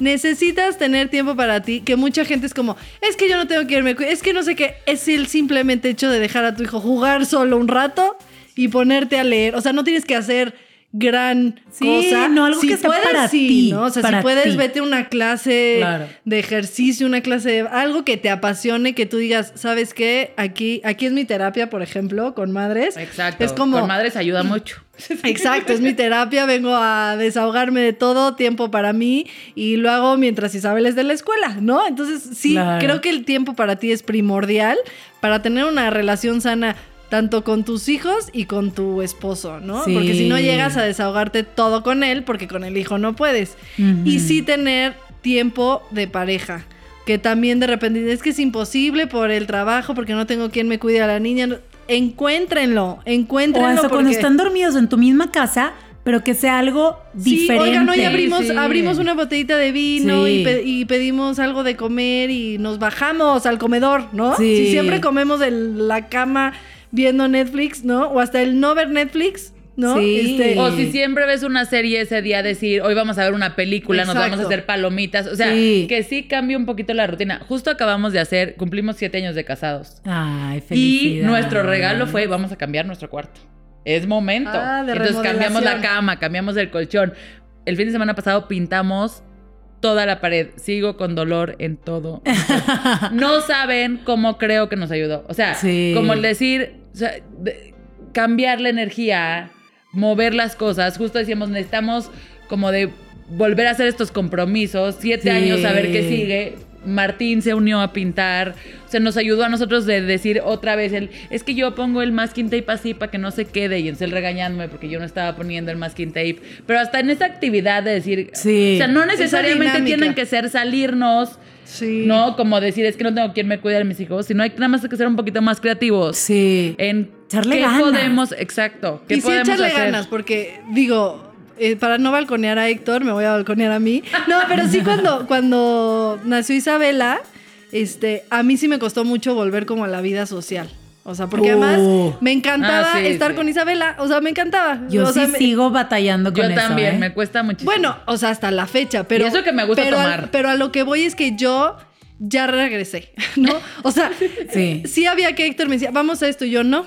necesitas 0.00 0.78
tener 0.78 1.08
tiempo 1.08 1.34
para 1.36 1.62
ti, 1.62 1.80
que 1.80 1.96
mucha 1.96 2.24
gente 2.24 2.46
es 2.46 2.54
como, 2.54 2.76
es 3.00 3.16
que 3.16 3.28
yo 3.28 3.36
no 3.36 3.46
tengo 3.46 3.66
que 3.66 3.76
irme, 3.76 3.96
es 4.08 4.22
que 4.22 4.32
no 4.32 4.42
sé 4.42 4.54
qué, 4.54 4.74
es 4.86 5.08
el 5.08 5.26
simplemente 5.26 5.88
hecho 5.90 6.10
de 6.10 6.18
dejar 6.20 6.44
a 6.44 6.54
tu 6.54 6.62
hijo 6.62 6.80
jugar 6.80 7.26
solo 7.26 7.56
un 7.56 7.68
rato 7.68 8.16
y 8.54 8.68
ponerte 8.68 9.18
a 9.18 9.24
leer, 9.24 9.54
o 9.54 9.60
sea, 9.60 9.72
no 9.72 9.84
tienes 9.84 10.04
que 10.04 10.16
hacer 10.16 10.54
gran 10.92 11.60
Sí, 11.70 11.84
cosa. 11.86 12.28
no, 12.28 12.46
algo 12.46 12.60
si 12.62 12.68
que 12.68 12.76
puedes, 12.78 13.02
para 13.04 13.28
sí, 13.28 13.46
ti, 13.46 13.70
¿no? 13.72 13.82
O 13.84 13.90
sea, 13.90 14.02
para 14.02 14.18
si 14.18 14.22
puedes, 14.22 14.44
ti. 14.52 14.56
vete 14.56 14.78
a 14.78 14.82
una 14.82 15.08
clase 15.08 15.76
Claro. 15.80 16.06
de 16.24 16.38
ejercicio, 16.38 17.06
una 17.06 17.20
clase 17.20 17.50
de 17.50 17.60
algo 17.60 18.04
que 18.04 18.16
te 18.16 18.30
apasione, 18.30 18.94
que 18.94 19.04
tú 19.04 19.18
digas, 19.18 19.52
¿sabes 19.54 19.92
qué? 19.92 20.32
Aquí, 20.38 20.80
aquí 20.84 21.04
es 21.06 21.12
mi 21.12 21.26
terapia, 21.26 21.68
por 21.68 21.82
ejemplo, 21.82 22.34
con 22.34 22.52
madres. 22.52 22.96
Exacto. 22.96 23.44
Es 23.44 23.52
como, 23.52 23.78
Con 23.80 23.88
madres 23.88 24.16
ayuda 24.16 24.42
mucho. 24.44 24.82
Exacto, 25.22 25.72
es 25.72 25.80
mi 25.80 25.92
terapia, 25.92 26.44
vengo 26.46 26.74
a 26.74 27.16
desahogarme 27.16 27.80
de 27.82 27.92
todo, 27.92 28.34
tiempo 28.34 28.70
para 28.72 28.92
mí 28.92 29.26
y 29.54 29.76
lo 29.76 29.90
hago 29.92 30.16
mientras 30.16 30.54
Isabel 30.56 30.86
es 30.86 30.96
de 30.96 31.04
la 31.04 31.12
escuela, 31.12 31.56
¿no? 31.60 31.86
Entonces, 31.86 32.36
sí, 32.36 32.54
Claro. 32.54 32.80
creo 32.84 33.00
que 33.00 33.10
el 33.10 33.24
tiempo 33.24 33.54
para 33.54 33.76
ti 33.76 33.92
es 33.92 34.02
primordial 34.02 34.76
para 35.20 35.40
tener 35.42 35.66
una 35.66 35.90
relación 35.90 36.40
sana 36.40 36.74
tanto 37.08 37.42
con 37.44 37.64
tus 37.64 37.88
hijos 37.88 38.28
y 38.32 38.44
con 38.44 38.70
tu 38.72 39.02
esposo, 39.02 39.60
¿no? 39.60 39.84
Sí. 39.84 39.94
Porque 39.94 40.12
si 40.14 40.28
no 40.28 40.38
llegas 40.38 40.76
a 40.76 40.82
desahogarte 40.82 41.42
todo 41.42 41.82
con 41.82 42.04
él, 42.04 42.22
porque 42.24 42.46
con 42.48 42.64
el 42.64 42.76
hijo 42.76 42.98
no 42.98 43.14
puedes. 43.16 43.56
Y 44.04 44.20
sí 44.20 44.42
tener 44.42 44.94
tiempo 45.22 45.82
de 45.90 46.06
pareja. 46.08 46.64
Que 47.06 47.16
también 47.18 47.58
de 47.60 47.66
repente 47.66 48.12
es 48.12 48.22
que 48.22 48.30
es 48.30 48.38
imposible 48.38 49.06
por 49.06 49.30
el 49.30 49.46
trabajo, 49.46 49.94
porque 49.94 50.12
no 50.12 50.26
tengo 50.26 50.50
quien 50.50 50.68
me 50.68 50.78
cuide 50.78 51.00
a 51.00 51.06
la 51.06 51.18
niña. 51.18 51.48
Encuéntrenlo, 51.88 52.84
O 52.84 53.00
encuéntrenlo. 53.06 53.68
hasta 53.70 53.88
cuando 53.88 54.10
están 54.10 54.36
dormidos 54.36 54.76
en 54.76 54.88
tu 54.88 54.98
misma 54.98 55.30
casa, 55.30 55.72
pero 56.04 56.22
que 56.24 56.34
sea 56.34 56.58
algo 56.58 56.98
Sí, 57.18 57.30
diferente. 57.36 57.68
oigan, 57.70 57.88
hoy 57.88 58.02
abrimos, 58.02 58.44
Sí. 58.46 58.52
abrimos 58.56 58.98
una 58.98 59.14
botellita 59.14 59.56
de 59.56 59.72
vino 59.72 60.24
Sí. 60.26 60.30
y, 60.32 60.44
pe- 60.44 60.62
y 60.64 60.84
pedimos 60.84 61.38
algo 61.38 61.64
de 61.64 61.76
comer 61.76 62.30
y 62.30 62.58
nos 62.58 62.78
bajamos 62.78 63.46
al 63.46 63.58
comedor, 63.58 64.04
¿no? 64.12 64.36
Sí. 64.36 64.56
Si 64.56 64.70
siempre 64.70 65.00
comemos 65.00 65.40
en 65.42 65.88
la 65.88 66.08
cama 66.08 66.52
viendo 66.90 67.28
Netflix, 67.28 67.84
¿no? 67.84 68.08
O 68.08 68.20
hasta 68.20 68.40
el 68.42 68.60
no 68.60 68.74
ver 68.74 68.88
Netflix, 68.90 69.52
¿no? 69.76 69.98
Sí. 69.98 70.38
Este, 70.40 70.58
O 70.58 70.70
si 70.72 70.90
siempre 70.90 71.26
ves 71.26 71.42
una 71.42 71.64
serie 71.64 72.00
ese 72.00 72.20
día, 72.22 72.42
decir, 72.42 72.82
hoy 72.82 72.94
vamos 72.94 73.18
a 73.18 73.24
ver 73.24 73.32
una 73.34 73.54
película, 73.56 74.04
nos 74.04 74.14
vamos 74.14 74.40
a 74.40 74.42
hacer 74.42 74.66
palomitas. 74.66 75.26
O 75.26 75.36
sea, 75.36 75.52
Sí. 75.52 75.86
que 75.88 76.02
sí 76.02 76.24
cambie 76.24 76.56
un 76.56 76.66
poquito 76.66 76.94
la 76.94 77.06
rutina. 77.06 77.40
Justo 77.48 77.70
acabamos 77.70 78.12
de 78.12 78.20
hacer, 78.20 78.54
cumplimos 78.56 78.96
siete 78.96 79.18
años 79.18 79.34
de 79.34 79.44
casados. 79.44 80.00
Ay, 80.04 80.58
Y 80.58 80.60
felicidades. 80.62 81.24
nuestro 81.26 81.62
regalo 81.62 82.06
fue, 82.06 82.26
vamos 82.26 82.50
a 82.52 82.56
cambiar 82.56 82.86
nuestro 82.86 83.08
cuarto. 83.10 83.40
Es 83.84 84.06
momento. 84.06 84.50
Ah, 84.52 84.82
de 84.84 84.92
Entonces 84.92 85.16
cambiamos 85.18 85.62
la 85.62 85.80
cama, 85.80 86.18
cambiamos 86.18 86.56
el 86.56 86.70
colchón. 86.70 87.14
El 87.64 87.76
fin 87.76 87.86
de 87.86 87.92
semana 87.92 88.14
pasado 88.14 88.48
pintamos 88.48 89.22
toda 89.80 90.06
la 90.06 90.20
pared. 90.20 90.48
Sigo 90.56 90.96
con 90.96 91.14
dolor 91.14 91.56
en 91.58 91.76
todo. 91.76 92.22
no 93.12 93.40
saben 93.40 94.00
cómo 94.04 94.38
creo 94.38 94.68
que 94.68 94.76
nos 94.76 94.90
ayudó. 94.90 95.24
O 95.28 95.34
sea, 95.34 95.54
Sí. 95.54 95.92
como 95.94 96.12
el 96.12 96.22
decir, 96.22 96.74
o 96.92 96.96
sea, 96.96 97.14
de- 97.38 97.74
cambiar 98.12 98.60
la 98.60 98.68
energía, 98.70 99.50
mover 99.92 100.34
las 100.34 100.56
cosas. 100.56 100.96
Justo 100.98 101.18
decíamos, 101.18 101.48
necesitamos 101.50 102.10
como 102.48 102.70
de 102.72 102.90
volver 103.30 103.66
a 103.66 103.70
hacer 103.72 103.86
estos 103.86 104.10
compromisos. 104.10 104.96
Siete 105.00 105.24
Sí. 105.24 105.28
años 105.30 105.64
a 105.64 105.72
ver 105.72 105.92
qué 105.92 106.08
sigue. 106.08 106.56
Martín 106.86 107.42
se 107.42 107.54
unió 107.54 107.80
a 107.80 107.92
pintar. 107.92 108.54
O 108.86 108.90
sea, 108.90 109.00
nos 109.00 109.16
ayudó 109.16 109.44
a 109.44 109.48
nosotros 109.48 109.84
de 109.84 110.00
decir 110.00 110.40
otra 110.44 110.76
vez 110.76 110.92
el, 110.92 111.10
es 111.30 111.42
que 111.42 111.54
yo 111.54 111.74
pongo 111.74 112.00
el 112.02 112.12
masking 112.12 112.48
tape 112.50 112.64
así 112.68 112.94
para 112.94 113.10
que 113.10 113.18
no 113.18 113.30
se 113.30 113.44
quede 113.44 113.80
y 113.80 113.88
entonces 113.88 114.10
regañándome 114.10 114.68
porque 114.68 114.88
yo 114.88 114.98
no 114.98 115.04
estaba 115.04 115.36
poniendo 115.36 115.70
el 115.70 115.76
masking 115.78 116.08
tape. 116.08 116.38
Pero 116.66 116.80
hasta 116.80 117.00
en 117.00 117.10
esa 117.10 117.26
actividad 117.26 117.82
de 117.82 117.90
decir, 117.90 118.30
Sí. 118.32 118.74
o 118.74 118.78
sea, 118.78 118.86
no 118.86 119.00
Esa 119.02 119.12
necesariamente 119.12 119.82
tienen 119.82 120.14
que 120.14 120.24
ser 120.24 120.48
salirnos, 120.48 121.38
sí. 121.64 122.04
¿no? 122.06 122.36
Como 122.36 122.60
decir, 122.60 122.86
es 122.86 122.96
que 122.96 123.04
no 123.04 123.12
tengo 123.14 123.32
quien 123.34 123.48
me 123.48 123.58
cuide 123.60 123.78
de 123.78 123.84
mis 123.84 124.00
hijos, 124.00 124.26
sino 124.26 124.42
hay 124.42 124.50
nada 124.50 124.68
más 124.68 124.86
que 124.88 124.96
ser 124.96 125.06
un 125.06 125.16
poquito 125.16 125.42
más 125.42 125.60
creativos. 125.60 126.16
Sí. 126.16 126.74
En 126.78 127.10
Echarle 127.26 127.56
qué 127.56 127.60
ganas. 127.62 127.82
podemos, 127.82 128.32
exacto, 128.38 129.02
qué 129.06 129.14
Y 129.14 129.16
sí 129.20 129.22
podemos 129.26 129.48
echarle 129.48 129.66
hacer. 129.66 129.80
ganas, 129.84 130.06
porque 130.06 130.60
digo, 130.72 131.27
eh, 131.60 131.76
para 131.76 131.98
no 131.98 132.12
balconear 132.12 132.58
a 132.58 132.68
Héctor, 132.68 133.04
me 133.04 133.12
voy 133.12 133.24
a 133.24 133.32
balconear 133.32 133.72
a 133.72 133.78
mí. 133.78 134.02
No, 134.26 134.38
pero 134.48 134.66
sí 134.68 134.80
cuando, 134.80 135.26
cuando 135.28 136.20
nació 136.24 136.54
Isabela, 136.56 137.20
este, 137.72 138.24
a 138.30 138.42
mí 138.42 138.56
sí 138.56 138.68
me 138.68 138.78
costó 138.78 139.04
mucho 139.04 139.34
volver 139.34 139.66
como 139.66 139.84
a 139.84 139.88
la 139.88 140.00
vida 140.00 140.26
social. 140.26 140.68
O 141.04 141.14
sea, 141.14 141.26
porque 141.26 141.54
Uh. 141.54 141.62
además 141.62 142.16
me 142.20 142.32
encantaba 142.32 142.92
Ah, 142.92 142.98
sí, 143.00 143.06
estar 143.06 143.30
sí. 143.30 143.36
con 143.36 143.48
Isabela. 143.48 143.96
O 143.98 144.08
sea, 144.08 144.20
me 144.20 144.28
encantaba. 144.30 144.80
Yo 144.90 145.08
o 145.08 145.12
sea, 145.12 145.24
sí 145.26 145.32
me- 145.32 145.38
sigo 145.38 145.70
batallando 145.70 146.32
con 146.34 146.42
Yo 146.42 146.48
eso. 146.50 146.54
también, 146.60 146.96
¿eh? 146.96 146.98
me 146.98 147.14
cuesta 147.14 147.42
muchísimo. 147.42 147.70
Bueno, 147.70 147.96
o 148.06 148.18
sea, 148.18 148.28
hasta 148.28 148.50
la 148.50 148.66
fecha, 148.66 149.04
pero. 149.04 149.24
Y 149.24 149.28
eso 149.28 149.42
que 149.42 149.52
me 149.52 149.64
gusta 149.64 149.82
pero 149.82 149.98
a- 149.98 150.02
tomar. 150.02 150.30
pero 150.30 150.50
a 150.50 150.54
lo 150.56 150.70
que 150.70 150.82
voy 150.82 151.04
es 151.04 151.14
que 151.14 151.34
yo 151.34 151.76
ya 152.18 152.46
regresé, 152.46 153.12
¿no? 153.36 153.54
O 153.84 153.90
sea, 153.90 154.10
Sí. 154.52 154.82
sí 154.86 155.06
había 155.06 155.34
que 155.34 155.46
Héctor 155.46 155.68
me 155.68 155.76
decía, 155.76 155.90
vamos 155.92 156.22
a 156.22 156.28
esto, 156.28 156.44
y 156.44 156.50
yo 156.50 156.62
no. 156.62 156.84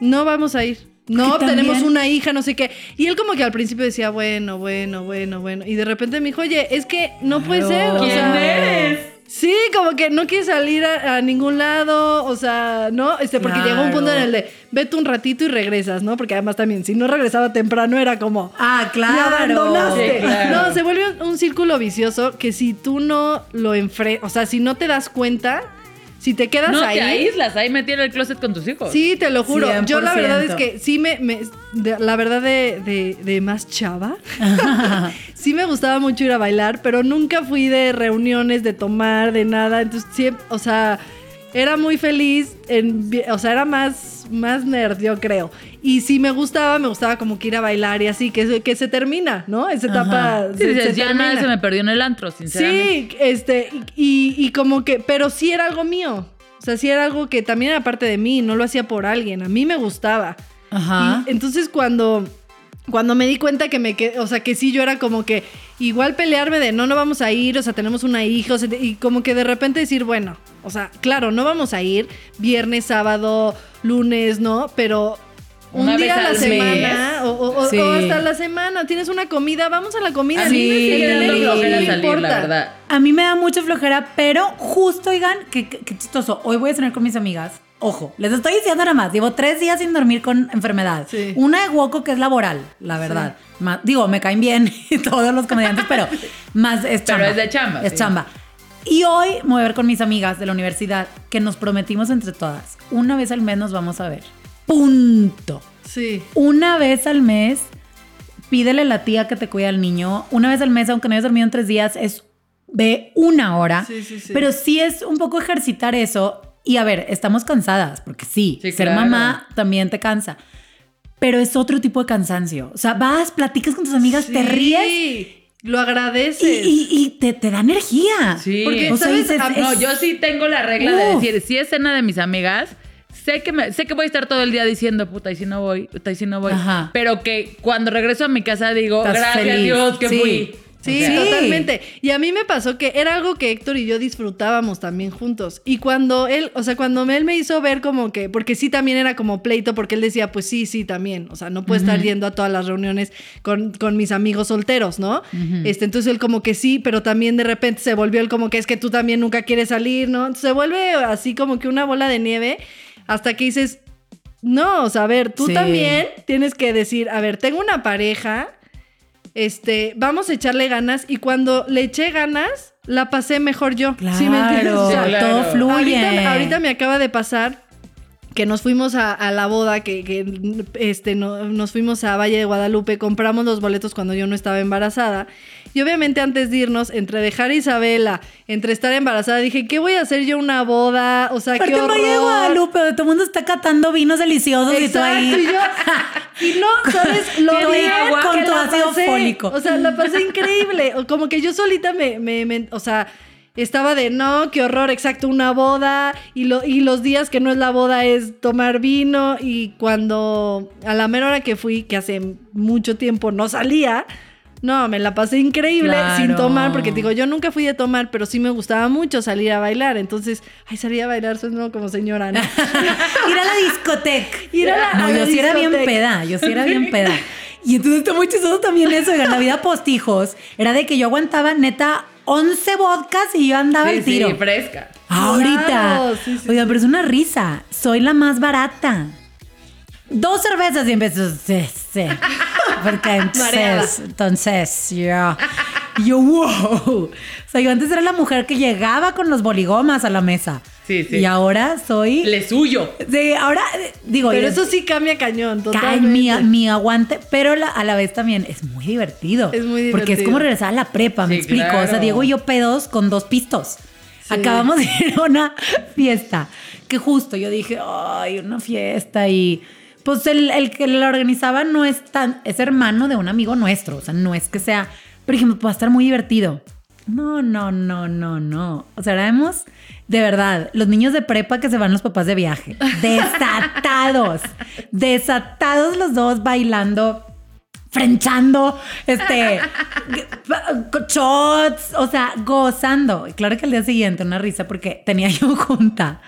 No 0.00 0.24
vamos 0.26 0.54
a 0.54 0.64
ir. 0.66 0.78
No, 1.08 1.36
tenemos 1.38 1.72
también- 1.74 1.84
una 1.84 2.08
hija, 2.08 2.32
no 2.32 2.42
sé 2.42 2.54
qué. 2.54 2.70
Y 2.96 3.06
él 3.06 3.16
como 3.16 3.32
que 3.32 3.42
al 3.44 3.52
principio 3.52 3.84
decía, 3.84 4.10
bueno, 4.10 4.58
bueno, 4.58 5.02
bueno, 5.04 5.40
bueno. 5.40 5.64
Y 5.66 5.74
de 5.74 5.84
repente 5.84 6.20
me 6.20 6.26
dijo, 6.28 6.42
oye, 6.42 6.74
es 6.74 6.86
que 6.86 7.12
no 7.22 7.42
puede 7.42 7.62
ser. 7.66 7.90
O 7.90 7.98
¿Quién 7.98 8.10
sea, 8.12 8.86
eres? 8.88 9.00
Sí, 9.26 9.54
como 9.74 9.96
que 9.96 10.10
no 10.10 10.26
quiere 10.26 10.44
salir 10.44 10.84
a, 10.84 11.16
a 11.16 11.22
ningún 11.22 11.56
lado, 11.56 12.24
o 12.26 12.36
sea, 12.36 12.90
¿no? 12.92 13.18
Este, 13.18 13.40
porque 13.40 13.56
Claro. 13.60 13.70
llegó 13.70 13.82
un 13.86 13.90
punto 13.92 14.12
en 14.12 14.22
el 14.24 14.32
de 14.32 14.50
vete 14.72 14.94
un 14.94 15.06
ratito 15.06 15.44
y 15.44 15.48
regresas, 15.48 16.02
¿no? 16.02 16.18
Porque 16.18 16.34
además 16.34 16.56
también, 16.56 16.84
si 16.84 16.94
no 16.94 17.06
regresaba 17.06 17.50
temprano 17.52 17.98
era 17.98 18.18
como, 18.18 18.52
Ah, 18.58 18.90
claro. 18.92 19.14
me 19.14 19.20
abandonaste. 19.20 20.12
Sí, 20.20 20.26
claro. 20.26 20.68
No, 20.68 20.74
se 20.74 20.82
vuelve 20.82 21.12
un, 21.12 21.22
un 21.28 21.38
círculo 21.38 21.78
vicioso 21.78 22.36
que 22.38 22.52
si 22.52 22.74
tú 22.74 23.00
no 23.00 23.42
lo 23.52 23.74
enfrentas, 23.74 24.24
o 24.24 24.28
sea, 24.32 24.44
si 24.44 24.60
no 24.60 24.74
te 24.76 24.86
das 24.86 25.08
cuenta, 25.08 25.62
si 26.22 26.34
te 26.34 26.48
quedas 26.48 26.70
No 26.70 26.80
ahí. 26.82 26.98
te 26.98 27.02
aíslas, 27.02 27.56
ahí 27.56 27.68
metí 27.68 27.92
en 27.92 28.00
el 28.00 28.10
closet 28.12 28.38
con 28.38 28.54
tus 28.54 28.66
hijos. 28.68 28.92
Sí, 28.92 29.16
te 29.18 29.28
lo 29.30 29.42
juro. 29.42 29.68
Yo 29.84 30.00
la 30.00 30.12
100%. 30.14 30.16
verdad 30.22 30.42
es 30.44 30.54
que 30.54 30.78
sí 30.78 30.98
me... 30.98 31.18
me- 31.18 31.40
de- 31.72 31.98
la 31.98 32.16
verdad 32.16 32.40
de, 32.42 32.80
de- 32.84 33.16
de 33.24 33.40
más 33.40 33.66
chava, 33.66 34.16
sí 35.34 35.54
me 35.54 35.64
gustaba 35.64 35.98
mucho 35.98 36.22
ir 36.24 36.32
a 36.32 36.38
bailar, 36.38 36.82
pero 36.82 37.02
nunca 37.02 37.42
fui 37.42 37.68
de 37.68 37.92
reuniones, 37.92 38.62
de 38.62 38.72
tomar, 38.72 39.32
de 39.32 39.44
nada. 39.44 39.80
Entonces, 39.82 40.08
siempre, 40.14 40.44
o 40.50 40.58
sea, 40.58 40.98
era 41.54 41.76
muy 41.76 41.98
feliz, 41.98 42.56
en, 42.68 43.10
o 43.30 43.38
sea, 43.38 43.52
era 43.52 43.64
más, 43.64 44.26
más 44.30 44.64
nerd, 44.64 44.98
yo 45.00 45.18
creo. 45.20 45.50
Y 45.82 46.00
si 46.02 46.18
me 46.18 46.30
gustaba, 46.30 46.78
me 46.78 46.88
gustaba 46.88 47.18
como 47.18 47.38
que 47.38 47.48
ir 47.48 47.56
a 47.56 47.60
bailar 47.60 48.00
y 48.02 48.06
así, 48.06 48.30
que, 48.30 48.62
que 48.62 48.76
se 48.76 48.88
termina, 48.88 49.44
¿no? 49.48 49.68
Esa 49.68 49.88
etapa 49.88 50.46
Sí, 50.52 50.58
se- 50.58 50.66
dices, 50.68 50.84
se 50.84 50.94
ya 50.94 51.06
termina. 51.08 51.28
nada 51.30 51.40
se 51.40 51.48
me 51.48 51.58
perdió 51.58 51.80
en 51.80 51.88
el 51.88 52.00
antro, 52.00 52.30
sinceramente. 52.30 53.08
Sí, 53.10 53.16
este, 53.20 53.68
y, 53.96 54.34
y 54.38 54.52
como 54.52 54.84
que, 54.84 55.00
pero 55.00 55.28
sí 55.30 55.52
era 55.52 55.66
algo 55.66 55.84
mío. 55.84 56.26
O 56.58 56.64
sea, 56.64 56.76
sí 56.76 56.88
era 56.88 57.04
algo 57.04 57.28
que 57.28 57.42
también 57.42 57.72
era 57.72 57.82
parte 57.82 58.06
de 58.06 58.16
mí, 58.18 58.40
no 58.40 58.54
lo 58.54 58.62
hacía 58.62 58.86
por 58.86 59.04
alguien, 59.06 59.42
a 59.42 59.48
mí 59.48 59.66
me 59.66 59.76
gustaba. 59.76 60.36
Ajá. 60.70 61.24
Y 61.26 61.30
entonces 61.30 61.68
cuando, 61.68 62.24
cuando 62.90 63.14
me 63.14 63.26
di 63.26 63.36
cuenta 63.38 63.68
que 63.68 63.78
me 63.78 63.94
quedé, 63.94 64.18
o 64.18 64.26
sea, 64.26 64.40
que 64.40 64.54
sí, 64.54 64.72
yo 64.72 64.82
era 64.82 64.98
como 64.98 65.24
que 65.24 65.44
igual 65.78 66.14
pelearme 66.16 66.58
de 66.58 66.72
no, 66.72 66.86
no 66.86 66.96
vamos 66.96 67.22
a 67.22 67.30
ir, 67.32 67.56
o 67.58 67.62
sea, 67.62 67.72
tenemos 67.72 68.02
una 68.04 68.24
hija, 68.24 68.54
o 68.54 68.58
sea, 68.58 68.68
y 68.72 68.94
como 68.96 69.22
que 69.22 69.34
de 69.34 69.44
repente 69.44 69.80
decir, 69.80 70.04
bueno, 70.04 70.36
o 70.64 70.70
sea, 70.70 70.90
claro, 71.00 71.30
no 71.30 71.44
vamos 71.44 71.74
a 71.74 71.82
ir 71.82 72.08
viernes, 72.38 72.84
sábado, 72.86 73.54
lunes, 73.82 74.40
¿no? 74.40 74.66
Pero 74.74 75.18
un 75.72 75.82
Una 75.82 75.96
día 75.96 76.16
a 76.18 76.32
la 76.32 76.34
semana 76.38 77.20
o, 77.24 77.30
o- 77.30 77.56
o- 77.62 77.68
Sí. 77.70 77.78
o 77.78 77.92
hasta 77.92 78.18
la 78.20 78.34
semana, 78.34 78.86
tienes 78.86 79.08
una 79.08 79.28
comida, 79.28 79.68
vamos 79.70 79.94
a 79.94 80.00
la 80.00 80.12
comida. 80.12 80.44
A 80.44 80.48
mí 80.50 80.68
me 80.68 80.76
Sí, 80.76 80.88
la 82.20 82.40
verdad. 82.40 82.72
A 82.88 83.00
mí 83.00 83.12
me 83.12 83.22
da 83.22 83.36
mucha 83.36 83.62
flojera, 83.62 84.12
pero 84.14 84.48
justo, 84.58 85.10
oigan, 85.10 85.38
qué- 85.50 85.68
qué 85.68 85.96
chistoso. 85.96 86.40
Hoy 86.44 86.58
voy 86.58 86.70
a 86.70 86.74
cenar 86.74 86.92
con 86.92 87.02
mis 87.02 87.16
amigas. 87.16 87.52
Ojo, 87.82 88.14
les 88.18 88.32
estoy 88.32 88.54
diciendo 88.54 88.84
nada 88.84 88.94
más. 88.94 89.12
Llevo 89.12 89.32
tres 89.32 89.60
días 89.60 89.78
sin 89.80 89.92
dormir 89.92 90.22
con 90.22 90.48
enfermedad. 90.52 91.06
Sí. 91.10 91.32
Una 91.36 91.62
de 91.62 91.68
hueco 91.68 92.04
que 92.04 92.12
es 92.12 92.18
laboral, 92.18 92.60
la 92.80 92.98
verdad. 92.98 93.36
Ma- 93.60 93.80
digo, 93.82 94.06
me 94.08 94.20
caen 94.20 94.40
bien 94.40 94.72
todos 95.04 95.34
los 95.34 95.46
comediantes, 95.46 95.84
pero 95.88 96.06
más 96.54 96.84
es 96.84 97.02
Pero 97.02 97.18
chamba. 97.18 97.28
es 97.28 97.36
de 97.36 97.48
chamba, 97.48 97.82
Es 97.82 97.90
sí. 97.92 97.98
chamba. 97.98 98.26
Y 98.84 99.04
hoy 99.04 99.28
me 99.44 99.50
voy 99.50 99.60
a 99.60 99.64
ver 99.64 99.74
con 99.74 99.86
mis 99.86 100.00
amigas 100.00 100.38
de 100.40 100.46
la 100.46 100.52
universidad 100.52 101.06
que 101.30 101.40
nos 101.40 101.56
prometimos 101.56 102.10
entre 102.10 102.32
todas. 102.32 102.78
Una 102.90 103.16
vez 103.16 103.30
al 103.30 103.40
mes 103.40 103.56
nos 103.58 103.72
vamos 103.72 104.00
a 104.00 104.08
ver. 104.08 104.22
Punto. 104.66 105.60
Sí. 105.84 106.22
Una 106.34 106.78
vez 106.78 107.06
al 107.06 107.22
mes, 107.22 107.60
pídele 108.50 108.82
a 108.82 108.84
la 108.84 109.04
tía 109.04 109.28
que 109.28 109.36
te 109.36 109.48
cuida 109.48 109.68
al 109.68 109.80
niño. 109.80 110.24
Una 110.30 110.48
vez 110.48 110.60
al 110.62 110.70
mes, 110.70 110.88
aunque 110.88 111.08
no 111.08 111.14
hayas 111.14 111.24
dormido 111.24 111.44
en 111.44 111.50
tres 111.50 111.66
días, 111.68 111.94
es 111.96 112.24
ve 112.68 113.12
una 113.14 113.58
hora. 113.58 113.84
Sí, 113.84 114.02
sí, 114.02 114.18
sí. 114.18 114.32
Pero 114.32 114.50
sí 114.52 114.80
es 114.80 115.02
un 115.02 115.16
poco 115.18 115.40
ejercitar 115.40 115.94
eso. 115.94 116.51
Y 116.64 116.76
a 116.76 116.84
ver, 116.84 117.06
estamos 117.08 117.44
cansadas, 117.44 118.00
porque 118.00 118.24
sí, 118.24 118.58
Sí, 118.62 118.72
ser 118.72 118.86
claro. 118.88 119.00
mamá 119.02 119.46
también 119.54 119.90
te 119.90 119.98
cansa. 119.98 120.36
Pero 121.18 121.38
es 121.38 121.54
otro 121.56 121.80
tipo 121.80 122.00
de 122.00 122.06
cansancio. 122.06 122.70
O 122.74 122.78
sea, 122.78 122.94
vas, 122.94 123.30
platicas 123.30 123.74
con 123.74 123.84
tus 123.84 123.94
amigas, 123.94 124.26
te 124.26 124.32
Sí, 124.42 124.46
ríes 124.48 125.26
Lo 125.62 125.78
agradeces. 125.78 126.66
y- 126.66 126.88
y 126.90 127.10
te, 127.20 127.32
te 127.32 127.50
da 127.52 127.60
energía. 127.60 128.36
Sí. 128.42 128.62
Porque, 128.64 128.90
O 128.92 128.96
¿sabes? 128.96 129.28
dices, 129.28 129.40
A- 129.40 129.48
es- 129.48 129.58
No, 129.58 129.80
yo 129.80 129.94
sí 129.96 130.14
tengo 130.20 130.48
la 130.48 130.62
regla 130.62 130.90
de 130.96 131.14
decir, 131.14 131.40
si 131.40 131.56
es 131.58 131.68
cena 131.68 131.94
de 131.94 132.02
mis 132.02 132.18
amigas, 132.18 132.70
sé 133.12 133.42
que, 133.44 133.52
me- 133.52 133.72
sé 133.72 133.86
que 133.86 133.94
voy 133.94 134.02
a 134.04 134.06
estar 134.06 134.26
todo 134.26 134.42
el 134.42 134.50
día 134.50 134.64
diciendo, 134.64 135.08
puta, 135.08 135.30
y 135.30 135.36
si 135.36 135.46
no 135.46 135.60
voy, 135.60 135.86
puta, 135.86 136.10
y 136.10 136.16
si 136.16 136.26
no 136.26 136.40
voy. 136.40 136.52
Ajá. 136.52 136.90
Pero 136.92 137.22
que 137.22 137.56
cuando 137.60 137.92
regreso 137.92 138.24
a 138.24 138.28
mi 138.28 138.42
casa 138.42 138.74
digo, 138.74 138.98
Estás 139.06 139.14
gracias 139.20 139.44
feliz. 139.44 139.64
Dios 139.64 139.98
que 139.98 140.08
Sí. 140.08 140.18
fui. 140.18 140.54
Sí, 140.82 141.02
O 141.02 141.06
sea, 141.06 141.24
totalmente. 141.24 141.80
Y 142.00 142.10
a 142.10 142.18
mí 142.18 142.32
me 142.32 142.44
pasó 142.44 142.76
que 142.76 142.92
era 142.96 143.14
algo 143.14 143.36
que 143.36 143.50
Héctor 143.52 143.76
y 143.76 143.86
yo 143.86 143.98
disfrutábamos 143.98 144.80
también 144.80 145.10
juntos. 145.10 145.62
Y 145.64 145.78
cuando 145.78 146.26
él, 146.26 146.50
o 146.54 146.62
sea, 146.62 146.74
cuando 146.76 147.02
él 147.10 147.24
me 147.24 147.36
hizo 147.36 147.60
ver 147.60 147.80
como 147.80 148.12
que, 148.12 148.28
porque 148.28 148.54
sí 148.56 148.68
también 148.68 148.98
era 148.98 149.14
como 149.16 149.42
pleito, 149.42 149.74
porque 149.74 149.94
él 149.94 150.00
decía, 150.00 150.32
pues 150.32 150.46
sí, 150.46 150.66
sí, 150.66 150.84
también. 150.84 151.28
O 151.30 151.36
sea, 151.36 151.50
no 151.50 151.64
puedo 151.64 151.80
estar 151.80 152.02
yendo 152.02 152.26
a 152.26 152.32
todas 152.32 152.50
las 152.50 152.66
reuniones 152.66 153.12
con, 153.42 153.72
con 153.72 153.96
mis 153.96 154.10
amigos 154.12 154.48
solteros, 154.48 154.98
¿no? 154.98 155.22
este, 155.64 155.84
entonces 155.84 156.10
él 156.10 156.18
como 156.18 156.42
que 156.42 156.54
sí, 156.54 156.78
pero 156.78 157.02
también 157.02 157.36
de 157.36 157.44
repente 157.44 157.80
se 157.80 157.94
volvió 157.94 158.20
él 158.20 158.28
como 158.28 158.50
que 158.50 158.58
es 158.58 158.66
que 158.66 158.76
tú 158.76 158.90
también 158.90 159.20
nunca 159.20 159.42
quieres 159.42 159.68
salir, 159.68 160.08
¿no? 160.08 160.20
Entonces, 160.26 160.42
se 160.42 160.52
vuelve 160.52 160.92
así 160.94 161.34
como 161.34 161.58
que 161.58 161.68
una 161.68 161.84
bola 161.84 162.08
de 162.08 162.18
nieve 162.18 162.58
hasta 163.06 163.34
que 163.34 163.44
dices, 163.44 163.78
no, 164.42 164.82
o 164.84 164.90
sea, 164.90 165.04
a 165.04 165.06
ver, 165.06 165.32
tú 165.32 165.46
Sí. 165.46 165.54
también 165.54 166.08
tienes 166.26 166.54
que 166.54 166.72
decir, 166.72 167.08
a 167.08 167.20
ver, 167.20 167.36
tengo 167.36 167.60
una 167.60 167.82
pareja, 167.84 168.48
este, 169.34 169.94
vamos 169.96 170.28
a 170.28 170.34
echarle 170.34 170.68
ganas 170.68 171.04
y 171.08 171.16
cuando 171.16 171.64
le 171.68 171.82
eché 171.82 172.10
ganas, 172.10 172.74
la 172.86 173.10
pasé 173.10 173.40
mejor 173.40 173.74
yo. 173.76 173.96
Claro, 173.96 174.18
¿Sí 174.18 174.28
me 174.28 174.38
entiendes? 174.38 174.74
O 174.74 174.90
sea, 174.90 175.04
claro. 175.04 175.28
todo 175.28 175.44
fluye. 175.52 175.72
Ahorita, 176.06 176.32
ahorita 176.32 176.58
me 176.60 176.68
acaba 176.68 176.98
de 176.98 177.08
pasar 177.08 177.62
que 178.34 178.46
nos 178.46 178.62
fuimos 178.62 178.94
a, 178.94 179.12
a 179.12 179.30
la 179.30 179.46
boda, 179.46 179.80
que, 179.80 180.04
que, 180.04 180.64
este, 180.80 181.14
no- 181.14 181.44
nos 181.44 181.70
fuimos 181.72 182.02
a 182.02 182.16
Valle 182.16 182.38
de 182.38 182.44
Guadalupe, 182.46 182.96
compramos 182.98 183.44
los 183.44 183.60
boletos 183.60 183.94
cuando 183.94 184.14
yo 184.14 184.26
no 184.26 184.34
estaba 184.34 184.58
embarazada. 184.58 185.26
Y 185.74 185.80
obviamente 185.82 186.20
antes 186.20 186.50
de 186.50 186.58
irnos, 186.58 186.90
entre 186.90 187.20
dejar 187.20 187.50
a 187.50 187.54
Isabela, 187.54 188.20
entre 188.46 188.72
estar 188.72 188.92
embarazada, 188.92 189.38
dije, 189.38 189.66
¿qué 189.66 189.78
voy 189.78 189.94
a 189.94 190.02
hacer 190.02 190.24
yo 190.26 190.38
una 190.38 190.62
boda? 190.62 191.30
O 191.32 191.40
sea, 191.40 191.58
qué 191.58 191.74
horror. 191.74 191.90
Valle 191.90 192.08
de 192.10 192.18
Guadalupe, 192.18 192.78
todo 192.92 193.02
el 193.02 193.08
mundo 193.08 193.24
está 193.24 193.44
catando 193.44 193.90
vinos 193.92 194.18
deliciosos 194.18 194.74
y 194.74 194.76
tú 194.88 194.98
Exacto, 194.98 195.16
ahí. 195.16 195.34
y 195.34 195.44
yo, 195.46 195.60
y 196.56 196.60
no, 196.60 196.92
¿sabes? 196.92 197.38
Lo 197.40 197.52
bien 197.70 197.90
con 198.22 198.44
tu 198.44 198.52
ácido 198.52 198.88
pasé. 198.88 199.06
fólico. 199.06 199.48
O 199.48 199.60
sea, 199.60 199.76
la 199.78 199.96
pasé 199.96 200.20
increíble. 200.22 200.92
Como 201.08 201.28
que 201.28 201.40
yo 201.40 201.52
solita 201.54 201.92
me, 201.92 202.18
me- 202.18 202.44
me- 202.44 202.68
o 202.70 202.78
sea, 202.80 203.06
estaba 203.56 203.94
de 203.94 204.08
no, 204.10 204.50
qué 204.50 204.62
horror, 204.62 204.90
exacto, 204.90 205.28
una 205.28 205.52
boda. 205.52 206.14
Y, 206.34 206.44
lo, 206.44 206.64
y 206.64 206.80
los 206.80 207.02
días 207.02 207.30
que 207.30 207.40
no 207.40 207.50
es 207.50 207.56
la 207.56 207.70
boda 207.70 208.04
es 208.04 208.40
tomar 208.40 208.78
vino. 208.78 209.36
Y 209.40 209.70
cuando, 209.78 210.70
a 210.86 210.94
la 210.94 211.08
mera 211.08 211.28
hora 211.28 211.40
que 211.40 211.56
fui, 211.56 211.82
que 211.84 211.96
hace 211.96 212.20
mucho 212.52 212.96
tiempo 212.96 213.32
no 213.32 213.48
salía. 213.48 214.04
No, 214.62 214.86
me 214.88 214.98
la 215.00 215.12
pasé 215.14 215.38
increíble 215.38 215.90
Claro. 215.92 216.16
sin 216.24 216.36
tomar, 216.36 216.70
porque 216.72 216.90
te 216.90 216.96
digo, 216.96 217.10
yo 217.10 217.26
nunca 217.26 217.50
fui 217.50 217.64
de 217.66 217.74
tomar, 217.74 218.10
pero 218.12 218.26
sí 218.26 218.38
me 218.38 218.48
gustaba 218.50 218.88
mucho 218.88 219.20
salir 219.20 219.50
a 219.52 219.58
bailar. 219.58 219.96
Entonces, 219.96 220.42
ay, 220.68 220.76
salir 220.76 221.02
a 221.02 221.08
bailar 221.08 221.36
suena 221.36 221.70
como 221.70 221.88
señora, 221.88 222.30
¿no? 222.30 222.38
Ir 223.28 223.38
a 223.38 223.44
la 223.44 223.56
discoteca. 223.66 224.38
Ir 224.52 224.70
a 224.70 224.76
la- 224.76 224.94
no, 224.94 225.04
a 225.06 225.10
la 225.10 225.18
yo 225.18 225.26
sí 225.26 225.38
era 225.38 225.52
bien 225.54 225.72
peda, 225.84 226.24
yo 226.24 226.38
sí 226.38 226.46
era 226.50 226.64
bien 226.64 226.90
peda. 226.90 227.10
Y 227.64 227.76
entonces 227.76 228.00
está 228.00 228.12
muy 228.12 228.26
chistoso 228.26 228.58
también 228.58 228.90
eso, 228.90 229.12
en 229.12 229.18
la 229.30 229.38
vida 229.38 229.62
postijos, 229.62 230.36
era 230.58 230.72
de 230.72 230.84
que 230.84 230.98
yo 230.98 231.06
aguantaba 231.06 231.54
neta 231.54 232.06
11 232.24 232.74
vodkas 232.74 233.34
y 233.34 233.46
yo 233.48 233.56
andaba 233.56 233.88
Sí, 233.90 233.98
al 233.98 234.04
tiro. 234.04 234.28
sí, 234.30 234.34
fresca. 234.34 234.90
Ahorita. 235.08 235.64
Claro, 235.66 236.16
sí, 236.24 236.38
sí, 236.38 236.48
Oigan, 236.48 236.66
pero 236.66 236.78
es 236.80 236.84
una 236.84 237.02
risa. 237.02 237.62
Soy 237.70 238.00
la 238.00 238.14
más 238.14 238.40
barata. 238.40 239.06
Dos 240.12 240.42
cervezas 240.42 240.86
y 240.88 240.92
empiezo. 240.92 241.30
Sí, 241.30 241.64
sí. 241.92 242.04
Porque 242.84 243.16
entonces, 243.16 244.00
entonces, 244.04 244.90
yo. 244.90 245.36
Yo, 246.04 246.18
wow. 246.20 246.46
O 247.04 247.10
sea, 247.50 247.60
yo 247.60 247.70
antes 247.70 247.90
era 247.90 248.00
la 248.00 248.12
mujer 248.12 248.46
que 248.46 248.56
llegaba 248.56 249.12
con 249.14 249.28
los 249.28 249.42
boligomas 249.42 250.04
a 250.04 250.10
la 250.10 250.20
mesa. 250.22 250.62
Sí, 250.86 251.04
sí. 251.04 251.18
Y 251.18 251.24
ahora 251.26 251.76
soy. 251.86 252.24
Le 252.24 252.46
suyo. 252.48 252.90
Sí, 253.10 253.34
ahora 253.34 253.60
digo. 254.04 254.30
Pero 254.30 254.42
yo- 254.42 254.48
eso 254.48 254.64
sí 254.64 254.84
cambia 254.84 255.16
cañón, 255.18 255.60
cae 255.62 255.72
totalmente. 255.72 256.08
mi, 256.08 256.48
mi 256.48 256.68
aguante, 256.68 257.20
pero 257.30 257.54
la- 257.56 257.68
a 257.68 257.84
la 257.84 257.94
vez 257.94 258.12
también 258.14 258.46
es 258.48 258.64
muy 258.64 258.84
divertido. 258.86 259.50
Es 259.52 259.64
muy 259.64 259.90
Porque 259.90 260.14
es 260.14 260.18
divertido. 260.18 260.24
como 260.26 260.38
regresar 260.38 260.68
a 260.70 260.72
la 260.72 260.86
prepa, 260.86 261.26
me 261.26 261.34
Sí, 261.34 261.40
explico. 261.40 261.76
O 261.78 261.86
sea. 261.86 261.98
Diego 261.98 262.22
y 262.22 262.28
yo 262.28 262.38
pedos 262.38 262.88
con 262.88 263.10
dos 263.10 263.24
pistos. 263.24 263.76
Sí. 264.26 264.34
Acabamos 264.34 264.76
de 264.76 264.84
ir 265.06 265.14
a 265.18 265.22
una 265.22 265.54
fiesta 265.94 266.48
que 266.88 266.96
justo 266.98 267.36
yo 267.36 267.50
dije, 267.50 267.78
ay, 267.84 268.38
una 268.38 268.60
fiesta 268.60 269.28
y 269.28 269.62
pues 270.04 270.26
el, 270.26 270.50
el 270.50 270.70
que 270.70 270.86
la 270.86 271.08
organizaba 271.08 271.64
no 271.64 271.84
es 271.84 272.04
tan, 272.04 272.40
es 272.44 272.60
hermano 272.60 273.08
de 273.08 273.16
un 273.16 273.28
amigo 273.28 273.56
nuestro, 273.56 273.96
o 273.96 274.00
sea, 274.00 274.14
no 274.14 274.34
es 274.34 274.48
que 274.48 274.58
sea, 274.58 274.88
pero 275.24 275.36
dijimos, 275.36 275.58
va 275.64 275.70
a 275.70 275.72
estar 275.72 275.90
muy 275.90 276.04
divertido. 276.04 276.60
No, 277.06 277.42
no, 277.42 277.72
no, 277.72 278.06
no, 278.08 278.38
no. 278.38 278.86
O 278.94 279.02
sea, 279.02 279.14
éramos 279.14 279.64
de 280.08 280.20
verdad 280.20 280.70
los 280.72 280.88
niños 280.88 281.12
de 281.12 281.22
prepa 281.22 281.58
que 281.58 281.68
se 281.68 281.78
van 281.78 281.92
los 281.92 282.02
papás 282.02 282.26
de 282.26 282.34
viaje. 282.34 282.76
Desatados. 283.02 284.42
desatados 284.92 285.96
los 285.96 286.14
dos 286.14 286.42
bailando 286.42 287.26
frenchando, 287.92 288.80
este, 289.06 289.60
shots, 291.08 291.94
o 291.96 292.06
sea, 292.06 292.32
gozando. 292.44 293.26
Y 293.28 293.32
claro 293.32 293.56
que 293.56 293.64
al 293.66 293.70
día 293.70 293.82
siguiente 293.84 294.22
una 294.22 294.38
risa 294.38 294.66
porque 294.66 295.02
tenía 295.04 295.28
yo 295.28 295.54
junta 295.56 296.20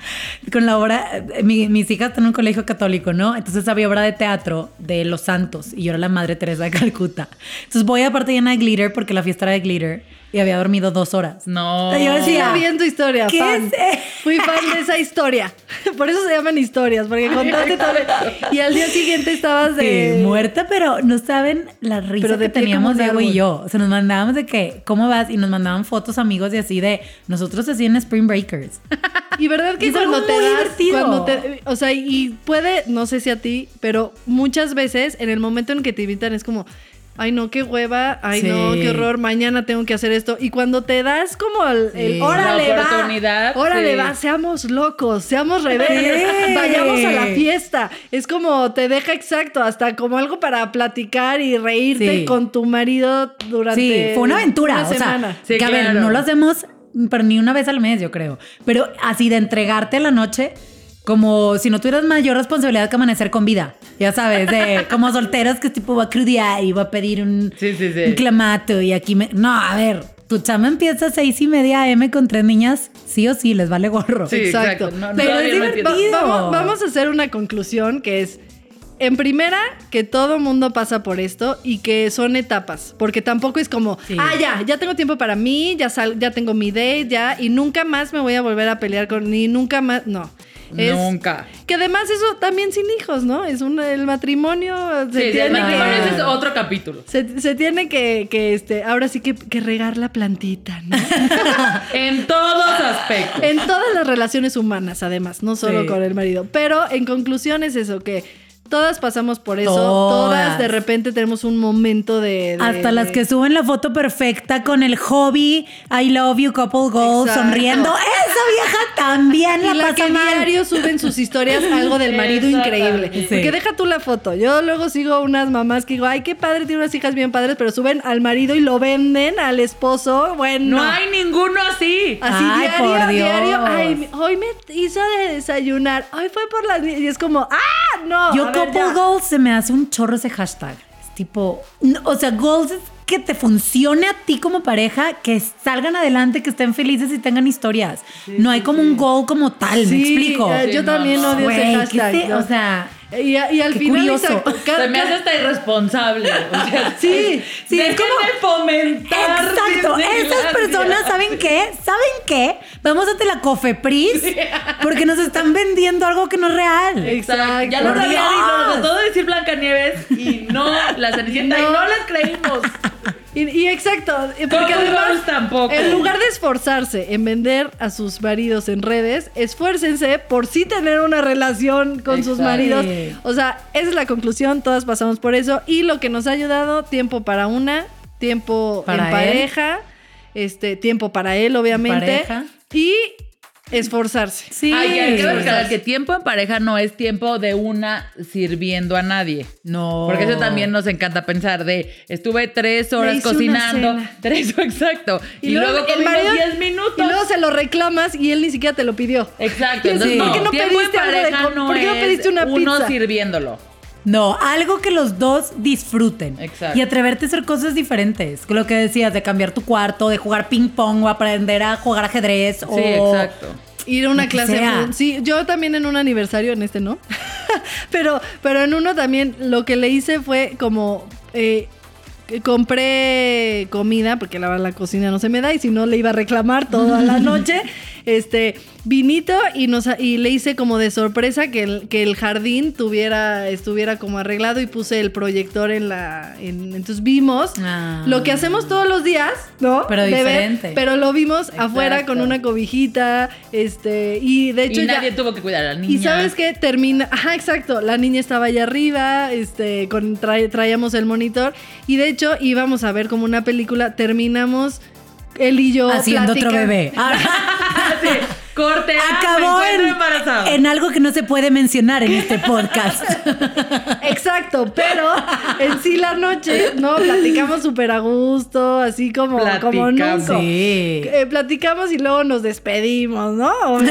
con 0.53 0.67
la 0.67 0.79
obra, 0.79 1.19
eh, 1.35 1.43
mi- 1.43 1.69
mis 1.69 1.91
hijas 1.91 2.09
están 2.11 2.25
en 2.25 2.29
un 2.29 2.33
colegio 2.35 2.65
católico, 2.67 3.13
¿no? 3.13 3.35
Entonces 3.37 3.67
había 3.69 3.89
obra 3.89 4.03
de 4.03 4.13
teatro 4.13 4.71
de 4.79 5.05
Los 5.05 5.23
Santos 5.23 5.73
y 5.75 5.85
yo 5.85 5.91
era 5.93 5.99
la 5.99 6.09
Madre 6.09 6.37
Teresa 6.37 6.65
de 6.65 6.71
Calcuta. 6.71 7.29
Entonces 7.65 7.85
voy 7.85 8.03
aparte 8.03 8.33
llena 8.33 8.51
de 8.53 8.59
glitter 8.59 8.93
porque 8.93 9.15
la 9.15 9.23
fiesta 9.23 9.47
era 9.47 9.53
de 9.53 9.61
glitter 9.61 10.14
y 10.35 10.41
había 10.41 10.57
dormido 10.59 10.91
dos 10.91 11.15
horas. 11.15 11.47
No. 11.47 11.97
Yo 11.97 12.13
decía, 12.15 12.53
bien 12.53 12.77
tu 12.77 12.83
historia, 12.83 13.29
¿Qué 13.29 13.39
fan. 13.39 13.67
es? 13.73 14.01
Fui 14.25 14.37
fan 14.39 14.57
de 14.75 14.81
esa 14.81 14.99
historia. 14.99 15.55
Por 15.97 16.11
eso 16.11 16.19
se 16.27 16.35
llaman 16.35 16.59
historias, 16.59 17.07
porque 17.07 17.29
contaste 17.29 17.77
todo. 17.77 17.93
Y 18.51 18.59
al 18.59 18.75
día 18.75 18.87
siguiente 18.89 19.33
estabas 19.33 19.77
de... 19.77 20.17
Sí, 20.19 20.23
muerta, 20.25 20.67
pero 20.69 21.01
no 21.03 21.19
saben 21.19 21.67
la 21.81 22.01
risa 22.01 22.27
Pero 22.27 22.37
de 22.39 22.47
que 22.47 22.61
teníamos 22.61 22.99
Diego 22.99 23.21
y 23.21 23.33
yo. 23.33 23.63
O 23.65 23.69
sea, 23.69 23.79
nos 23.79 23.89
mandábamos 23.89 24.35
de 24.35 24.45
que, 24.45 24.83
¿cómo 24.85 25.09
vas? 25.09 25.31
Y 25.31 25.37
nos 25.37 25.51
mandaban 25.51 25.85
fotos 25.85 26.19
amigos 26.19 26.53
y 26.53 26.57
así 26.57 26.81
de 26.81 27.01
nosotros 27.29 27.69
así 27.69 27.87
en 27.87 27.95
Spring 27.95 28.27
Breakers. 28.27 28.81
Y 29.37 29.49
verdad 29.49 29.75
Y 29.75 29.79
que 29.79 29.89
es 29.89 29.97
algo 29.97 30.13
cuando 30.13 30.27
te 30.29 30.33
muy 30.35 30.45
das, 30.45 30.53
divertido. 30.79 30.99
cuando 31.01 31.25
te, 31.25 31.61
o 31.65 31.75
sea, 31.75 31.93
y 31.93 32.39
puede, 32.45 32.85
no 32.87 33.05
sé 33.07 33.19
si 33.19 33.31
a 33.31 33.41
ti, 33.41 33.69
pero 33.81 34.13
muchas 34.27 34.75
veces 34.75 35.17
en 35.19 35.29
el 35.29 35.41
momento 35.41 35.73
en 35.73 35.83
que 35.83 35.93
te 35.93 36.03
invitan 36.03 36.35
es 36.35 36.45
como, 36.45 36.67
ay 37.17 37.31
no, 37.33 37.51
qué 37.51 37.63
hueva, 37.63 38.19
ay 38.23 38.41
Sí. 38.41 38.49
no, 38.49 38.73
qué 38.73 38.91
horror, 38.91 39.19
mañana 39.19 39.65
tengo 39.67 39.85
que 39.85 39.95
hacer 39.95 40.13
esto. 40.13 40.37
Y 40.41 40.51
cuando 40.51 40.83
te 40.83 41.03
das 41.03 41.37
como 41.37 41.67
el, 41.69 41.91
el 41.95 42.13
Sí. 42.15 42.21
órale 42.21 42.69
La 42.69 42.77
va, 42.77 42.83
oportunidad, 42.83 43.57
órale 43.57 43.93
sí. 43.93 43.97
va, 43.99 44.15
seamos 44.15 44.65
locos, 44.71 45.25
seamos 45.25 45.63
rebeldes, 45.65 46.23
Sí. 46.47 46.55
vayamos 46.55 47.05
a 47.05 47.13
la 47.13 47.27
fiesta. 47.27 47.91
Es 48.11 48.27
como 48.27 48.73
te 48.73 48.89
deja 48.89 49.13
exacto, 49.13 49.63
hasta 49.63 49.95
como 49.97 50.19
algo 50.19 50.41
para 50.41 50.73
platicar 50.73 51.41
y 51.41 51.57
reírte 51.59 52.19
Sí. 52.21 52.25
con 52.25 52.51
tu 52.51 52.65
marido 52.65 53.35
durante 53.49 53.81
Sí, 53.81 54.15
fue 54.15 54.23
una 54.25 54.37
aventura. 54.37 54.75
una 54.75 54.83
o 54.83 54.89
sea, 54.89 54.99
semana. 54.99 55.37
Sí, 55.45 55.57
que 55.59 55.65
a 55.65 55.71
ver, 55.71 55.95
no 55.95 56.11
lo 56.11 56.19
hacemos 56.19 56.67
pero 57.11 57.25
ni 57.25 57.41
una 57.41 57.53
vez 57.53 57.67
al 57.67 57.81
mes, 57.81 58.01
yo 58.01 58.13
creo. 58.13 58.39
Pero 58.65 58.89
así 59.03 59.29
de 59.29 59.35
entregarte 59.35 59.97
a 59.97 60.01
la 60.01 60.13
noche, 60.13 60.55
como 61.05 61.59
si 61.59 61.71
no 61.71 61.81
tuvieras 61.81 62.05
mayor 62.05 62.37
responsabilidad 62.37 62.89
que 62.89 62.97
amanecer 62.97 63.31
con 63.31 63.45
vida. 63.45 63.75
Ya 64.01 64.13
sabes, 64.13 64.51
de 64.51 64.87
como 64.91 65.13
solteras 65.13 65.61
que 65.61 65.71
tipo 65.71 65.95
va 65.95 66.05
a 66.05 66.09
crudear 66.11 66.65
y 66.65 66.73
va 66.73 66.83
a 66.83 66.91
pedir 66.91 67.23
un, 67.23 67.53
Sí, 67.59 67.75
sí, 67.77 67.93
sí. 67.93 68.01
un 68.07 68.13
clamato 68.15 68.81
y 68.81 68.93
aquí 68.93 69.15
me. 69.15 69.29
No, 69.33 69.53
a 69.55 69.77
ver. 69.77 70.05
Tu 70.27 70.39
chama 70.39 70.69
empieza 70.69 71.07
a 71.07 71.11
seis 71.11 71.39
y 71.43 71.47
media 71.47 71.83
AM 71.83 72.09
con 72.11 72.27
tres 72.29 72.45
niñas, 72.45 72.91
sí 73.07 73.29
o 73.29 73.35
sí, 73.35 73.53
les 73.53 73.69
vale 73.69 73.89
gorro. 73.89 74.27
Sí, 74.27 74.37
Exacto. 74.37 74.87
exacto. 74.87 74.99
No, 74.99 75.09
no, 75.11 75.17
Pero 75.17 75.39
es 75.39 75.85
va- 75.85 76.23
vamos, 76.23 76.51
vamos 76.51 76.83
a 76.83 76.87
hacer 76.87 77.11
una 77.11 77.29
conclusión 77.31 78.01
que 78.01 78.23
es 78.23 78.41
En 79.01 79.17
primera, 79.17 79.59
que 79.91 80.03
todo 80.05 80.39
mundo 80.39 80.73
pasa 80.73 81.03
por 81.03 81.19
esto 81.21 81.59
y 81.65 81.79
que 81.79 82.11
son 82.13 82.37
etapas, 82.37 82.95
porque 82.97 83.23
tampoco 83.23 83.59
es 83.59 83.69
como, 83.69 83.99
Sí. 84.07 84.17
ah, 84.19 84.31
ya, 84.41 84.63
ya 84.65 84.79
tengo 84.79 84.95
tiempo 84.95 85.19
para 85.19 85.35
mí, 85.35 85.75
ya, 85.77 85.91
sal- 85.91 86.17
ya 86.19 86.31
tengo 86.31 86.55
mi 86.55 86.71
date, 86.71 87.09
ya, 87.09 87.37
y 87.39 87.49
nunca 87.49 87.85
más 87.85 88.13
me 88.13 88.21
voy 88.21 88.35
a 88.35 88.41
volver 88.41 88.69
a 88.69 88.79
pelear 88.79 89.09
con, 89.09 89.29
ni 89.31 89.49
nunca 89.49 89.81
más, 89.83 90.07
no. 90.07 90.31
Es- 90.77 90.95
Nunca. 90.95 91.47
Que 91.67 91.75
además 91.75 92.05
eso 92.11 92.37
también 92.41 92.73
sin 92.73 92.85
hijos, 92.99 93.25
¿no? 93.25 93.45
Es 93.45 93.61
un, 93.61 93.81
el 93.81 94.05
matrimonio 94.05 94.77
se 95.13 95.27
Sí, 95.27 95.33
tiene 95.33 95.47
el 95.47 95.53
matrimonio 95.53 95.95
que... 96.09 96.15
es 96.17 96.23
otro 96.23 96.53
capítulo. 96.55 97.03
Se, 97.07 97.41
se 97.41 97.55
tiene 97.55 97.89
que, 97.89 98.29
que, 98.31 98.55
este, 98.55 98.83
ahora 98.85 99.09
sí 99.09 99.21
que, 99.21 99.35
que 99.35 99.61
regar 99.61 99.97
la 99.97 100.13
plantita, 100.13 100.83
¿no? 100.87 100.97
En 101.93 102.27
todos 102.27 102.81
aspectos. 102.81 103.43
en 103.43 103.57
todas 103.59 103.95
las 103.95 104.07
relaciones 104.07 104.57
humanas, 104.57 105.03
además, 105.03 105.43
no 105.43 105.57
solo 105.57 105.83
Sí. 105.83 105.87
con 105.87 106.03
el 106.03 106.15
marido. 106.15 106.47
Pero 106.53 106.83
en 106.91 107.05
conclusión 107.05 107.63
es 107.63 107.77
eso, 107.77 108.01
que 108.01 108.25
todas 108.69 108.99
pasamos 108.99 109.39
por 109.39 109.61
eso, 109.61 109.75
Todas. 109.75 110.47
todas, 110.47 110.59
de 110.59 110.69
repente 110.69 111.13
tenemos 111.13 111.45
un 111.45 111.57
momento 111.59 112.21
de... 112.21 112.57
de- 112.57 112.59
Hasta 112.61 112.91
las 112.93 113.11
que 113.11 113.25
suben 113.25 113.55
la 113.55 113.63
foto 113.63 113.93
perfecta 113.93 114.65
con 114.65 114.83
el 114.83 114.97
hobby 114.97 115.67
I 115.91 116.11
love 116.11 116.39
you 116.39 116.53
couple 116.53 116.91
goals 116.91 117.29
Exacto. 117.29 117.51
sonriendo. 117.51 117.89
Esa 117.91 118.41
vieja 118.63 118.79
también 118.97 119.61
Y 119.63 119.67
la, 119.67 119.75
la 119.75 119.83
pasa 119.85 119.95
que 119.95 120.11
mal. 120.13 120.35
diario 120.35 120.65
suben 120.65 120.99
sus 120.99 121.19
historias 121.19 121.63
algo 121.73 121.99
del 121.99 122.17
marido 122.17 122.49
increíble. 122.49 123.11
Sí. 123.13 123.27
Porque 123.29 123.53
deja 123.53 123.77
tú 123.77 123.87
la 123.87 124.01
foto. 124.01 124.35
Yo 124.35 124.63
luego 124.63 124.89
sigo 124.89 125.21
unas 125.21 125.51
mamás 125.51 125.87
que 125.87 125.95
digo, 125.95 126.07
ay, 126.07 126.23
qué 126.23 126.35
padre, 126.35 126.67
tiene 126.67 126.83
unas 126.83 126.95
hijas 126.95 127.15
bien 127.15 127.31
padres, 127.33 127.57
pero 127.57 127.71
suben 127.71 128.01
al 128.05 128.21
marido 128.21 128.55
y 128.55 128.61
lo 128.61 128.79
venden 128.79 129.39
al 129.39 129.61
esposo. 129.61 130.35
Bueno. 130.37 130.79
No 130.79 130.83
hay 130.83 131.05
ninguno 131.11 131.61
así. 131.71 132.19
Así 132.21 132.45
Ay, 132.45 132.61
diario, 132.69 132.79
por 132.79 132.99
Dios. 132.99 133.09
diario. 133.11 133.59
Ay, 133.67 134.09
hoy 134.13 134.37
me 134.37 134.47
hizo 134.75 135.01
de 135.19 135.35
desayunar. 135.35 136.07
Hoy 136.13 136.29
fue 136.33 136.43
por 136.51 136.67
las... 136.67 136.83
Y 136.85 137.07
es 137.07 137.19
como, 137.19 137.41
¡ah! 137.51 138.01
No. 138.07 138.35
Yo 138.35 138.51
couple 138.55 138.75
ya. 138.81 138.93
goals 138.93 139.25
se 139.25 139.39
me 139.39 139.53
hace 139.53 139.73
un 139.73 139.91
chorro 139.91 140.17
ese 140.17 140.31
hashtag. 140.31 140.77
Es 141.01 141.15
tipo, 141.15 141.61
no, 141.81 142.01
o 142.05 142.15
sea, 142.17 142.31
goals 142.31 142.71
es 142.73 142.79
que 143.07 143.19
te 143.19 143.35
funcione 143.35 144.07
a 144.07 144.15
ti 144.25 144.39
como 144.41 144.63
pareja, 144.63 145.13
que 145.23 145.39
salgan 145.41 145.95
adelante, 145.95 146.43
que 146.43 146.49
estén 146.51 146.73
felices 146.73 147.13
y 147.13 147.19
tengan 147.19 147.47
historias. 147.47 148.01
no 148.39 148.51
hay 148.51 148.63
como 148.63 148.81
un 148.81 148.97
goal 148.97 149.27
como 149.27 149.53
tal, 149.53 149.87
me 149.87 149.97
explico. 150.01 150.51
eh, 150.53 150.71
yo 150.73 150.81
Sí, 150.81 150.87
también 150.87 151.21
no, 151.21 151.33
odio 151.33 151.51
ese 151.51 151.61
Güey, 151.75 151.89
¿qué 151.89 151.99
hashtag. 151.99 152.33
o 152.39 152.47
sea, 152.47 152.89
Y, 153.21 153.37
a- 153.37 153.53
y 153.53 153.61
al 153.63 153.73
qué 153.73 153.79
final, 153.79 154.01
curioso. 154.01 154.43
Se 154.65 154.89
me 154.89 155.01
hace 155.01 155.15
hasta 155.15 155.35
irresponsable. 155.35 156.31
O 156.31 156.69
sea, 156.69 156.97
Sí, 156.99 157.43
sí, 157.69 157.81
es 157.81 157.97
como- 157.97 158.59
fomentar. 158.59 159.45
Exacto, 159.47 159.97
esas 159.99 160.15
desgracia. 160.17 160.53
personas, 160.53 161.07
¿saben 161.07 161.39
qué? 161.39 161.71
¿Saben 161.85 162.11
qué? 162.27 162.57
Vamos 162.83 163.07
a 163.09 163.25
la 163.25 163.41
Cofepris 163.41 164.23
porque 164.83 165.07
nos 165.07 165.19
están 165.19 165.53
vendiendo 165.53 166.07
algo 166.07 166.29
que 166.29 166.37
no 166.37 166.49
es 166.49 166.55
real. 166.55 167.07
Exacto. 167.09 167.71
Ya 167.71 167.81
lo 167.81 167.91
y 168.07 168.09
Dios. 168.11 168.23
nos 168.67 168.73
trató 168.81 168.95
de 168.97 169.05
decir 169.05 169.25
Blancanieves 169.25 170.11
y 170.11 170.47
no, 170.53 170.67
la 170.97 171.13
Cenicienta 171.13 171.59
y 171.59 171.63
no 171.63 171.73
las 171.73 172.01
creímos. 172.07 172.61
Y, 173.35 173.49
y 173.49 173.67
exacto, 173.69 174.13
eh, 174.39 174.47
porque 174.49 174.75
además, 174.75 175.27
tampoco. 175.27 175.75
en 175.75 175.91
lugar 175.91 176.19
de 176.19 176.27
esforzarse 176.27 177.15
en 177.15 177.25
vender 177.25 177.71
a 177.79 177.91
sus 177.91 178.23
maridos 178.23 178.69
en 178.69 178.83
redes, 178.83 179.31
esfuércense 179.35 180.19
por 180.21 180.47
sí 180.47 180.65
tener 180.65 181.01
una 181.01 181.21
relación 181.21 182.01
con 182.01 182.23
sus 182.23 182.39
maridos. 182.39 182.87
O 183.25 183.33
sea, 183.33 183.59
esa 183.73 183.89
es 183.89 183.95
la 183.95 184.07
conclusión, 184.07 184.63
todas 184.63 184.85
pasamos 184.85 185.19
por 185.19 185.35
eso. 185.35 185.63
Y 185.67 185.83
lo 185.83 185.99
que 185.99 186.09
nos 186.09 186.27
ha 186.27 186.31
ayudado, 186.31 186.85
tiempo 186.85 187.23
para 187.23 187.47
una, 187.47 187.87
tiempo 188.19 188.85
Para 188.87 188.99
en 188.99 189.05
él. 189.07 189.13
pareja, 189.13 189.81
este, 190.35 190.77
tiempo 190.77 191.13
para 191.13 191.37
él, 191.37 191.57
obviamente. 191.57 192.25
Pareja. 192.27 192.45
Y 192.73 192.95
esforzarse. 193.71 194.47
Sí. 194.51 194.73
Ay, 194.73 194.99
hay 194.99 195.17
que 195.17 195.23
recalcar 195.23 195.69
que 195.69 195.79
tiempo 195.79 196.15
en 196.15 196.23
pareja 196.23 196.61
no 196.61 196.79
es 196.79 196.97
tiempo 196.97 197.39
de 197.39 197.55
una 197.55 198.11
sirviendo 198.31 198.97
a 198.97 199.03
nadie. 199.03 199.47
No. 199.63 200.05
Porque 200.07 200.25
eso 200.25 200.39
también 200.39 200.71
nos 200.71 200.87
encanta 200.87 201.25
pensar 201.27 201.65
de 201.65 201.93
estuve 202.09 202.49
tres 202.49 202.93
horas 202.93 203.23
cocinando. 203.23 203.97
Tres, 204.21 204.55
exacto. 204.59 205.21
Y, 205.41 205.51
luego, 205.51 205.87
comimos 205.87 206.05
marido- 206.13 206.33
10 206.33 206.59
minutos. 206.59 206.95
Y 206.99 207.03
luego 207.03 207.25
se 207.27 207.39
lo 207.39 207.51
reclamas 207.51 208.15
y 208.15 208.33
él 208.33 208.43
ni 208.43 208.51
siquiera 208.51 208.75
te 208.75 208.85
lo 208.85 208.95
pidió. 208.95 209.29
Exacto. 209.39 209.89
Entonces, 209.91 210.19
¿por 210.19 210.33
qué 210.33 210.41
no 210.41 210.51
tiempo 210.51 210.79
pediste 210.79 210.97
en 210.97 211.03
algo 211.03 211.17
de 211.17 211.23
pareja 211.31 211.51
no 211.55 211.67
por 211.67 211.77
qué 211.77 211.85
no 211.87 211.95
es 211.95 212.05
pediste 212.05 212.29
una 212.29 212.45
uno 212.47 212.73
pizza? 212.75 212.87
sirviéndolo. 212.89 213.74
No, 214.05 214.37
algo 214.41 214.81
que 214.81 214.91
los 214.91 215.19
dos 215.19 215.53
disfruten. 215.57 216.37
Exacto. 216.39 216.79
Y 216.79 216.83
atreverte 216.83 217.25
a 217.25 217.29
hacer 217.29 217.45
cosas 217.45 217.75
diferentes. 217.75 218.43
Lo 218.49 218.67
que 218.67 218.75
decías, 218.75 219.13
de 219.13 219.23
cambiar 219.23 219.53
tu 219.53 219.63
cuarto, 219.63 220.09
de 220.09 220.19
jugar 220.19 220.49
ping 220.49 220.69
pong 220.69 221.05
o 221.05 221.09
aprender 221.09 221.63
a 221.63 221.77
jugar 221.77 222.05
ajedrez. 222.05 222.59
Sí, 222.59 222.67
o... 222.69 223.15
exacto. 223.15 223.47
Ir 223.87 224.07
a 224.07 224.11
una 224.11 224.29
clase 224.29 224.57
sea. 224.59 224.89
Sí, 224.93 225.19
yo 225.23 225.45
también 225.45 225.75
en 225.75 225.85
un 225.87 225.97
aniversario, 225.97 226.53
en 226.53 226.63
este 226.63 226.81
no. 226.81 226.99
pero, 227.91 228.21
pero 228.43 228.63
en 228.63 228.75
uno 228.75 228.95
también 228.95 229.37
lo 229.41 229.65
que 229.65 229.77
le 229.77 229.89
hice 229.89 230.21
fue 230.21 230.55
como. 230.59 231.07
eh, 231.33 231.69
compré 232.43 233.67
comida, 233.71 234.19
porque 234.19 234.39
la, 234.39 234.57
la 234.59 234.73
cocina 234.73 235.11
no 235.11 235.19
se 235.19 235.29
me 235.29 235.41
da, 235.41 235.53
y 235.53 235.59
si 235.59 235.69
no 235.71 235.87
le 235.87 235.97
iba 235.97 236.11
a 236.11 236.13
reclamar 236.15 236.69
toda 236.69 237.03
la 237.03 237.19
noche. 237.21 237.61
Este, 238.07 238.57
vinito 238.85 239.33
y 239.55 239.67
nos 239.67 239.89
y 239.99 240.19
le 240.19 240.29
hice 240.29 240.57
como 240.57 240.77
de 240.77 240.91
sorpresa 240.91 241.49
que 241.49 241.63
el, 241.63 241.89
que 241.89 242.03
el 242.03 242.17
jardín 242.17 242.73
tuviera, 242.75 243.49
estuviera 243.49 243.99
como 243.99 244.19
arreglado 244.19 244.61
y 244.61 244.67
puse 244.67 245.01
el 245.01 245.11
proyector 245.11 245.71
en 245.71 245.89
la. 245.89 246.37
en- 246.41 246.75
entonces 246.75 247.03
vimos 247.03 247.53
Ah. 247.63 248.05
lo 248.07 248.23
que 248.23 248.31
hacemos 248.33 248.69
todos 248.69 248.87
los 248.87 249.05
días, 249.05 249.33
¿no? 249.61 249.87
Pero 249.89 250.03
ver, 250.03 250.11
diferente. 250.15 250.73
pero 250.75 250.97
lo 250.97 251.13
vimos 251.15 251.51
afuera 251.57 252.05
con 252.05 252.21
una 252.21 252.43
cobijita, 252.43 253.31
este, 253.53 254.19
y 254.21 254.53
de 254.53 254.65
hecho 254.65 254.83
y 254.83 254.87
ya- 254.87 254.97
nadie 254.97 255.13
tuvo 255.13 255.33
que 255.35 255.41
cuidar 255.41 255.65
a 255.65 255.75
la 255.75 255.81
niña. 255.81 255.95
y 255.95 256.03
sabes 256.03 256.35
qué 256.35 256.53
termina, 256.53 257.09
ajá, 257.11 257.35
exacto, 257.35 257.81
la 257.81 257.97
niña 257.97 258.21
estaba 258.21 258.47
allá 258.47 258.65
arriba, 258.65 259.33
este, 259.33 259.89
con 259.89 260.17
traíamos 260.17 260.93
el 260.95 261.07
monitor 261.07 261.55
y 261.87 261.97
de 261.97 262.09
hecho 262.09 262.33
íbamos 262.41 262.85
a 262.85 262.93
ver 262.93 263.09
como 263.09 263.25
una 263.25 263.45
película, 263.45 263.97
terminamos 263.97 264.81
él 265.39 265.61
y 265.61 265.73
yo 265.73 265.91
Haciendo 265.91 266.33
otro 266.33 266.51
bebé. 266.51 266.93
Ah, 266.97 267.13
Sí, 268.03 268.09
Corte. 268.55 268.93
ah, 268.97 269.19
Acabó 269.19 269.61
en, 269.63 269.89
embarazada. 269.89 270.51
en 270.55 270.67
algo 270.67 270.91
que 270.91 271.01
no 271.01 271.13
se 271.13 271.23
puede 271.25 271.51
mencionar 271.51 272.03
en 272.05 272.13
este 272.13 272.39
podcast. 272.39 273.03
Exacto, 274.03 274.73
pero 274.75 275.11
en 275.59 275.81
sí 275.83 275.97
la 275.97 276.15
noche, 276.15 276.73
no, 276.77 276.97
platicamos 276.97 277.63
súper 277.63 277.91
a 277.91 277.99
gusto, 277.99 278.81
así 278.81 279.13
como, 279.13 279.39
como 279.61 279.91
nunca. 279.91 280.21
Sí. 280.21 281.03
Eh, 281.05 281.27
platicamos 281.29 281.91
y 281.93 281.99
luego 281.99 282.23
nos 282.25 282.43
despedimos, 282.43 283.35
¿no? 283.35 283.53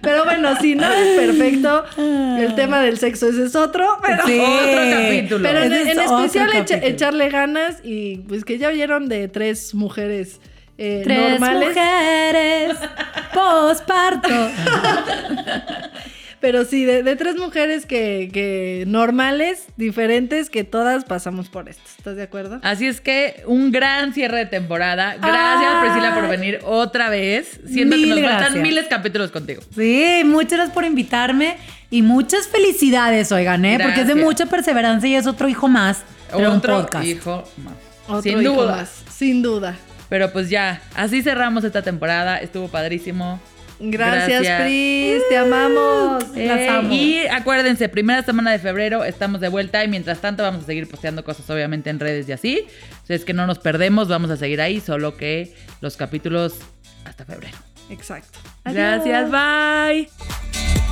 Pero 0.00 0.24
bueno, 0.24 0.56
si 0.60 0.74
no 0.74 0.90
es 0.92 1.18
perfecto, 1.20 1.84
el 1.96 2.54
tema 2.56 2.80
del 2.80 2.98
sexo 2.98 3.28
ese 3.28 3.44
es 3.44 3.54
otro, 3.54 3.86
pero... 4.04 4.26
Sí. 4.26 4.38
Otro 4.40 4.90
capítulo. 4.90 5.42
Pero 5.48 5.62
en, 5.62 5.72
es 5.72 5.86
especial 5.96 6.50
echa- 6.54 6.82
echarle 6.84 7.28
ganas 7.28 7.76
y 7.84 8.16
pues 8.28 8.44
que 8.44 8.58
ya 8.58 8.70
vieron 8.70 9.08
de 9.08 9.28
tres 9.28 9.74
mujeres 9.74 10.40
eh, 10.78 11.02
Tres 11.04 11.30
normales. 11.40 11.68
mujeres 11.68 12.76
posparto. 13.34 14.50
Pero 16.40 16.64
sí, 16.64 16.84
de, 16.84 17.04
de 17.04 17.14
tres 17.14 17.36
mujeres 17.36 17.86
que, 17.86 18.28
que 18.32 18.82
normales, 18.88 19.66
diferentes, 19.76 20.50
que 20.50 20.64
todas 20.64 21.04
pasamos 21.04 21.48
por 21.48 21.68
esto. 21.68 21.82
¿Estás 21.98 22.16
de 22.16 22.24
acuerdo? 22.24 22.58
Así 22.64 22.88
es 22.88 23.00
que 23.00 23.44
un 23.46 23.70
gran 23.70 24.12
cierre 24.12 24.38
de 24.38 24.46
temporada. 24.46 25.14
Gracias, 25.22 25.70
Ay. 25.72 25.80
Priscila, 25.88 26.14
por 26.16 26.28
venir 26.28 26.58
otra 26.64 27.10
vez. 27.10 27.60
Siento 27.64 27.94
que 27.94 28.02
Mil 28.02 28.10
nos 28.10 28.20
faltan 28.22 28.38
gracias. 28.40 28.62
miles 28.62 28.86
capítulos 28.88 29.30
contigo. 29.30 29.62
Sí, 29.72 30.22
muchas 30.24 30.52
gracias 30.54 30.74
por 30.74 30.84
invitarme 30.84 31.58
y 31.90 32.02
muchas 32.02 32.48
felicidades, 32.48 33.30
oigan, 33.30 33.64
¿eh? 33.64 33.78
Porque 33.80 34.00
es 34.00 34.08
de 34.08 34.16
mucha 34.16 34.46
perseverancia 34.46 35.08
y 35.08 35.14
es 35.14 35.28
otro 35.28 35.48
hijo 35.48 35.68
más 35.68 36.02
un 36.34 36.44
Otro 36.46 36.80
podcast. 36.80 37.04
hijo 37.06 37.44
más. 37.58 37.74
Otro 38.08 38.22
Sin 38.22 38.42
hijo 38.42 38.52
duda. 38.54 38.76
más, 38.78 39.04
sin 39.14 39.42
duda. 39.42 39.76
Pero 40.12 40.30
pues 40.30 40.50
ya, 40.50 40.82
así 40.94 41.22
cerramos 41.22 41.64
esta 41.64 41.80
temporada. 41.80 42.36
Estuvo 42.36 42.68
padrísimo. 42.68 43.40
Gracias, 43.80 44.42
Gracias. 44.42 44.60
Pris, 44.60 45.22
te 45.30 45.38
amamos. 45.38 46.22
Las 46.36 46.36
Eh, 46.36 46.68
amo. 46.68 46.92
Y 46.92 47.26
acuérdense, 47.28 47.88
primera 47.88 48.22
semana 48.22 48.52
de 48.52 48.58
febrero 48.58 49.04
estamos 49.04 49.40
de 49.40 49.48
vuelta 49.48 49.82
y 49.82 49.88
mientras 49.88 50.20
tanto 50.20 50.42
vamos 50.42 50.64
a 50.64 50.66
seguir 50.66 50.86
posteando 50.86 51.24
cosas 51.24 51.48
obviamente 51.48 51.88
en 51.88 51.98
redes 51.98 52.28
y 52.28 52.32
así. 52.32 52.66
Si 53.06 53.14
es 53.14 53.24
que 53.24 53.32
no 53.32 53.46
nos 53.46 53.58
perdemos, 53.58 54.08
vamos 54.08 54.30
a 54.30 54.36
seguir 54.36 54.60
ahí, 54.60 54.80
solo 54.80 55.16
que 55.16 55.54
los 55.80 55.96
capítulos 55.96 56.58
hasta 57.06 57.24
febrero. 57.24 57.56
Exacto. 57.88 58.38
Gracias, 58.66 59.30
bye. 59.30 60.91